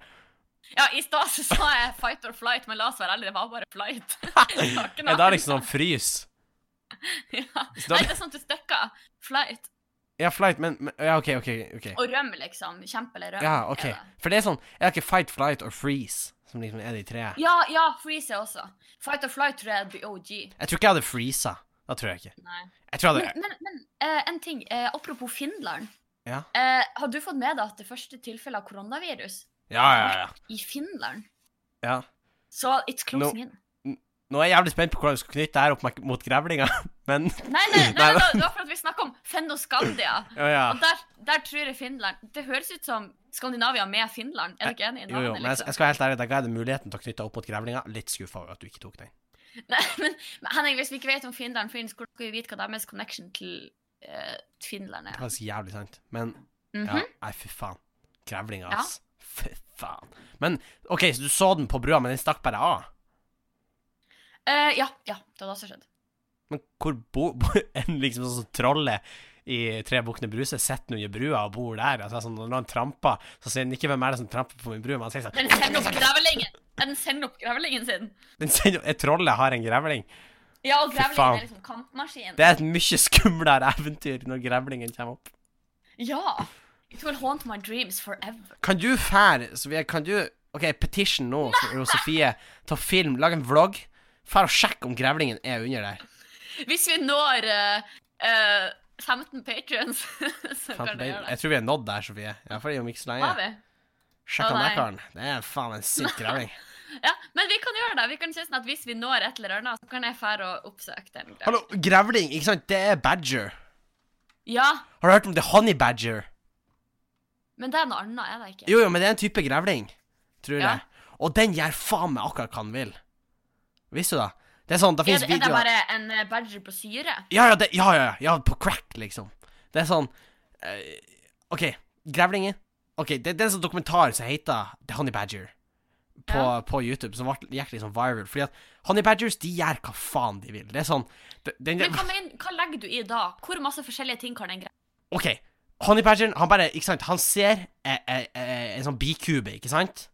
Ja, 0.76 0.88
I 0.98 1.02
stad 1.06 1.28
så 1.30 1.44
sa 1.46 1.68
jeg 1.76 1.92
fight 2.00 2.24
or 2.26 2.34
flight, 2.34 2.66
men 2.68 2.80
la 2.80 2.88
oss 2.90 2.98
være 3.00 3.14
ærlige, 3.18 3.30
det 3.30 3.36
var 3.36 3.52
bare 3.52 3.68
flight. 3.76 4.16
Det 4.98 5.06
Er 5.06 5.20
da 5.20 5.28
liksom 5.34 5.58
sånn 5.60 5.68
frys? 5.68 6.08
ja. 7.34 7.46
Nei, 7.90 8.00
det 8.06 8.14
er 8.14 8.18
sånn 8.18 8.30
at 8.32 8.36
du 8.38 8.42
stikker 8.42 8.90
flight 9.26 9.70
Ja, 10.22 10.30
flight, 10.32 10.60
men, 10.64 10.78
men 10.80 10.94
Ja, 11.02 11.18
OK, 11.20 11.32
OK. 11.42 11.50
ok 11.80 11.88
og 11.98 12.06
røm, 12.14 12.30
liksom. 12.40 12.78
Kjempe 12.88 13.20
eller 13.20 13.36
røm. 13.36 13.44
Ja, 13.46 13.56
OK. 13.74 13.84
det. 13.90 13.96
For 14.24 14.32
det 14.32 14.38
er 14.40 14.46
sånn 14.48 14.60
Jeg 14.78 14.86
har 14.86 14.94
ikke 14.94 15.06
fight, 15.10 15.34
flight 15.34 15.66
or 15.66 15.74
freeze, 15.76 16.32
som 16.56 16.64
liksom 16.64 16.80
er 16.80 16.96
de 16.96 17.04
tre. 17.04 17.28
Ja, 17.42 17.56
ja, 17.72 17.86
freeze 18.00 18.32
er 18.32 18.40
også. 18.40 18.64
Fight 19.04 19.26
or 19.28 19.32
flight 19.32 19.60
tror 19.60 19.74
jeg 19.74 19.92
the 19.92 20.02
OG. 20.08 20.32
Jeg 20.32 20.70
tror 20.70 20.80
ikke 20.80 20.88
jeg 20.88 20.96
hadde 20.96 21.06
freeza. 21.06 21.56
Da 21.86 21.94
tror 22.00 22.14
jeg 22.14 22.24
ikke. 22.24 22.46
Nei. 22.48 22.62
Jeg 22.94 23.02
tror 23.02 23.10
jeg 23.12 23.16
Men, 23.20 23.28
hadde 23.28 23.42
men, 23.44 23.58
men 23.68 23.82
uh, 24.02 24.22
en 24.32 24.40
ting. 24.42 24.64
Uh, 24.72 24.88
apropos 24.96 25.32
Finland. 25.36 25.92
Ja. 26.26 26.40
Uh, 26.56 26.82
har 27.02 27.12
du 27.12 27.20
fått 27.22 27.38
med 27.38 27.60
deg 27.60 27.68
at 27.68 27.78
det 27.78 27.86
første 27.86 28.18
tilfellet 28.18 28.64
av 28.64 28.66
koronavirus 28.66 29.44
Ja, 29.70 29.86
ja, 29.94 30.08
ja. 30.24 30.30
i 30.50 30.58
Finland 30.58 31.28
ja. 31.86 32.00
Så 32.50 32.72
it's 32.90 33.06
closing 33.06 33.44
in. 33.44 33.52
Nå 34.34 34.40
er 34.42 34.48
jeg 34.50 34.56
jævlig 34.58 34.72
spent 34.74 34.92
på 34.96 35.00
hvordan 35.00 35.14
du 35.16 35.22
skal 35.22 35.34
knytte 35.36 35.54
det 35.54 35.62
her 35.62 35.74
opp 35.76 36.00
mot 36.10 36.24
grevlinga, 36.26 36.66
men 37.10 37.28
Nei, 37.30 37.66
nei, 37.76 37.84
nei, 37.94 38.08
Nei, 38.18 38.30
det 38.34 38.42
var 38.42 38.54
for 38.56 38.64
at 38.64 38.70
vi 38.72 38.78
snakker 38.80 39.04
om 39.06 39.12
Fennoskandia. 39.24 40.16
Ja, 40.40 40.48
ja. 40.50 40.64
Og 40.74 40.80
der, 40.82 41.04
der 41.28 41.44
tror 41.46 41.62
jeg 41.70 41.76
Finland 41.78 42.24
Det 42.34 42.44
høres 42.48 42.72
ut 42.74 42.86
som 42.90 43.12
Skandinavia 43.36 43.86
med 43.86 44.10
Finland. 44.10 44.56
Er 44.60 44.72
du 44.72 44.78
ikke 44.78 44.88
enig 44.90 45.04
i 45.04 45.12
Jo, 45.12 45.20
jo, 45.20 45.22
navnet? 45.34 45.42
men 45.44 45.52
jeg, 45.52 45.62
jeg 45.68 45.74
skal 45.76 45.84
være 45.84 45.94
helt 45.94 46.02
ærlig, 46.08 46.18
da 46.24 46.26
ga 46.32 46.40
jeg 46.40 46.48
deg 46.48 46.56
muligheten 46.56 46.92
til 46.94 46.98
å 47.00 47.04
knytte 47.04 47.26
opp 47.28 47.36
mot 47.38 47.48
grevlinga. 47.52 47.82
Litt 47.92 48.10
skuffa 48.14 48.40
over 48.42 48.56
at 48.56 48.62
du 48.64 48.68
ikke 48.70 48.82
tok 48.88 48.98
den. 49.04 49.12
Nei, 49.72 49.82
men, 50.02 50.16
men 50.44 50.52
Henning, 50.56 50.78
hvis 50.80 50.90
vi 50.92 50.98
ikke 51.02 51.12
vet 51.14 51.28
om 51.28 51.34
Finland 51.36 51.72
finnes, 51.72 51.94
hvordan 51.96 52.12
skal 52.16 52.26
vi 52.30 52.32
vite 52.40 52.56
hva 52.56 52.66
deres 52.66 52.88
connection 52.90 53.28
til 53.36 53.52
uh, 54.08 54.34
Finland 54.64 55.08
Det 55.12 55.14
er? 55.20 55.30
så 55.36 55.46
jævlig 55.52 55.76
sant. 55.78 56.02
Men 56.16 56.34
Mhm. 56.76 56.90
ja, 56.92 57.04
nei, 57.24 57.30
fy 57.32 57.48
faen. 57.48 57.78
Grevlinga, 58.28 58.68
Ja. 58.74 58.82
ass. 58.82 58.98
Fy 59.22 59.54
faen. 59.80 60.10
Men 60.44 60.58
OK, 60.92 61.06
så 61.16 61.22
du 61.24 61.30
så 61.32 61.54
den 61.56 61.70
på 61.72 61.80
brua, 61.80 62.02
men 62.04 62.12
den 62.12 62.20
stakk 62.20 62.42
bare 62.44 62.60
av? 62.60 62.84
Eh, 64.46 64.72
ja, 64.78 64.88
ja, 65.10 65.16
det 65.38 65.46
var 65.46 65.54
det 65.56 65.62
som 65.62 65.72
skjedde. 65.72 65.88
Men 66.54 66.62
hvor 66.82 66.98
bor 67.16 67.32
bo, 67.42 67.64
en 67.82 67.98
liksom 68.02 68.28
sånn 68.30 68.52
trollet 68.56 69.16
i 69.46 69.58
Tre 69.86 70.00
bukkene 70.02 70.30
Bruse 70.30 70.58
sitter 70.58 70.98
under 70.98 71.10
brua 71.14 71.44
og 71.46 71.54
bor 71.54 71.78
der? 71.78 72.02
Altså, 72.06 72.22
sånn, 72.26 72.38
når 72.40 72.56
han 72.60 72.70
tramper, 72.70 73.26
så 73.44 73.52
sier 73.52 73.66
han 73.66 73.74
ikke 73.78 73.90
hvem 73.92 74.06
er 74.06 74.16
det 74.16 74.22
som 74.24 74.30
tramper 74.30 74.62
på 74.62 74.74
min 74.74 74.86
bru, 74.86 74.96
men 74.96 75.08
han 75.08 75.14
sier 75.14 75.26
sånn 75.26 75.38
Den 75.38 75.52
sender 75.54 75.82
opp 75.82 75.98
grevlingen! 75.98 76.62
Den 76.76 76.96
sender 77.00 77.30
opp 77.30 77.38
grevlingen 77.40 77.86
sin. 77.88 78.10
Den 78.42 78.52
sender, 78.54 78.82
er 78.84 78.98
Trollet 79.00 79.40
har 79.40 79.56
en 79.56 79.66
grevling. 79.66 80.06
Ja, 80.66 80.82
og 80.82 80.94
grevlingen 80.96 81.40
er 81.40 81.46
liksom 81.46 81.64
kampmaskinen. 81.66 82.38
Det 82.38 82.46
er 82.46 82.58
et 82.58 82.64
mye 82.66 83.00
skumlere 83.00 83.74
eventyr 83.78 84.26
når 84.30 84.42
grevlingen 84.44 84.94
kommer 84.96 85.20
opp. 85.20 85.34
Ja. 86.02 86.48
It 86.90 87.04
will 87.06 87.18
haunt 87.22 87.46
my 87.46 87.58
dreams 87.62 88.00
forever. 88.02 88.58
Kan 88.66 88.82
du 88.82 88.96
fære 88.98 89.52
Sofie, 89.58 89.84
kan 89.88 90.06
du 90.06 90.16
OK, 90.56 90.66
petition 90.80 91.30
nå, 91.30 91.50
Sofie. 91.92 92.34
Ta 92.68 92.78
film, 92.80 93.20
lag 93.22 93.36
en 93.36 93.46
vlogg. 93.46 93.78
Fær 94.26 94.48
og 94.48 94.54
sjekk 94.54 94.86
om 94.88 94.96
grevlingen 94.98 95.38
er 95.46 95.62
under 95.66 95.82
der. 95.86 96.04
Hvis 96.70 96.88
vi 96.90 96.98
når 97.04 97.46
uh, 97.52 97.96
uh, 98.26 98.70
15 99.04 99.44
patrions, 99.46 100.02
så 100.64 100.74
Faen, 100.74 100.88
kan 100.88 100.94
du 100.98 101.04
det- 101.04 101.10
gjøre 101.12 101.22
det. 101.26 101.30
Jeg 101.36 101.40
tror 101.42 101.50
vi 101.54 101.58
er 101.60 101.66
nådd 101.68 101.86
der, 101.90 102.02
Sofie. 102.08 102.36
Det 102.48 102.58
er 102.58 102.76
jo 102.78 102.86
ikke 102.88 103.04
så 103.04 103.12
lenge. 103.12 103.26
Har 103.28 103.36
vi? 103.42 103.50
Sjekk 104.26 104.50
om 104.52 104.58
han 104.58 104.64
der 104.70 104.76
karen. 104.80 105.00
Det 105.14 105.28
er 105.34 105.42
faen 105.46 105.76
en 105.78 105.84
syk 105.86 106.16
grevling. 106.22 106.50
Ja, 107.04 107.12
men 107.36 107.50
vi 107.52 107.58
kan 107.62 107.76
gjøre 107.82 107.96
det. 108.00 108.06
Vi 108.14 108.18
kan 108.22 108.34
si 108.34 108.40
sånn 108.46 108.56
at 108.62 108.66
Hvis 108.66 108.86
vi 108.88 108.94
når 108.96 109.26
et 109.28 109.40
eller 109.42 109.58
annet, 109.60 109.82
så 109.84 109.90
kan 109.92 110.06
jeg 110.08 110.16
fære 110.16 110.46
og 110.48 110.70
oppsøke 110.72 111.12
den. 111.14 111.36
Hallo, 111.44 111.60
grevling, 111.84 112.32
ikke 112.34 112.48
sant? 112.48 112.66
Det 112.72 112.78
er 112.94 112.96
badger. 113.04 113.52
Ja, 114.48 114.68
Har 115.02 115.10
du 115.10 115.14
hørt 115.14 115.28
om 115.28 115.36
the 115.36 115.42
honey 115.52 115.74
badger? 115.74 116.24
men 117.58 117.72
det 117.72 117.80
er 117.80 117.86
noe 117.88 118.02
annet, 118.04 118.26
er 118.28 118.40
det 118.44 118.48
ikke? 118.52 118.66
Jo, 118.68 118.80
jo, 118.84 118.90
men 118.92 119.00
det 119.02 119.08
er 119.08 119.14
en 119.16 119.20
type 119.22 119.42
grevling, 119.46 119.86
tror 120.44 120.58
Ja. 120.60 120.72
jeg. 120.74 120.80
Og 121.24 121.32
den 121.38 121.54
gjør 121.56 121.72
faen 121.72 122.12
meg 122.14 122.26
akkurat 122.28 122.52
hva 122.52 122.60
han 122.64 122.74
vil. 122.76 122.92
Visste 123.94 124.18
du 124.18 124.22
det? 124.24 124.32
Det 124.66 124.78
er 124.78 124.82
sånn, 124.82 124.96
det 124.98 125.06
fins 125.06 125.26
videoer... 125.28 125.38
er 125.38 125.46
det 125.46 125.54
bare 125.54 125.74
en 125.94 126.06
eh, 126.12 126.28
badger 126.30 126.62
på 126.66 126.74
syre? 126.74 127.14
Ja, 127.34 127.50
ja, 127.52 127.58
det, 127.60 127.70
ja, 127.78 127.90
ja, 127.94 128.08
ja, 128.24 128.38
på 128.42 128.58
crack, 128.58 128.96
liksom. 128.98 129.28
Det 129.74 129.84
er 129.84 129.90
sånn 129.90 130.08
eh, 130.66 130.96
OK, 131.54 131.68
grevlinger. 132.10 132.56
Ok, 132.98 133.18
det, 133.20 133.36
det 133.36 133.44
er 133.44 133.50
en 133.52 133.56
sånn 133.58 133.66
dokumentar 133.66 134.16
som 134.18 134.26
heter 134.26 134.74
The 134.88 134.98
Honey 134.98 135.14
Badger 135.14 135.52
på, 136.26 136.40
Ja. 136.40 136.62
på 136.66 136.82
YouTube, 136.82 137.14
som 137.18 137.30
ble, 137.30 137.50
gikk 137.54 137.76
liksom 137.76 137.94
viral. 137.94 138.26
Fordi 138.26 138.48
at 138.48 138.62
Honey 138.90 139.06
Badgers 139.06 139.38
de 139.44 139.52
gjør 139.54 139.78
hva 139.86 139.94
faen 139.94 140.42
de 140.42 140.54
vil. 140.56 140.66
Det 140.72 140.82
er 140.82 140.88
sånn 140.88 141.06
det, 141.46 141.54
den, 141.60 141.84
Men 141.84 141.94
hva, 141.94 142.06
men, 142.10 142.32
hva 142.42 142.56
legger 142.56 142.82
du 142.82 142.88
i 142.90 143.04
da? 143.06 143.28
Hvor 143.46 143.62
masse 143.62 143.84
forskjellige 143.86 144.24
ting 144.26 144.38
kan 144.38 144.50
den 144.50 144.64
greie? 144.66 144.74
OK. 145.14 145.30
Honey 145.86 146.06
Badgeren, 146.08 146.34
han 146.40 146.50
bare 146.50 146.70
Ikke 146.72 146.88
sant, 146.88 147.04
han 147.06 147.20
ser 147.22 147.68
eh, 147.84 148.00
eh, 148.08 148.26
eh, 148.34 148.78
en 148.78 148.86
sånn 148.88 148.98
bikube, 148.98 149.58
ikke 149.60 149.70
sant? 149.70 150.08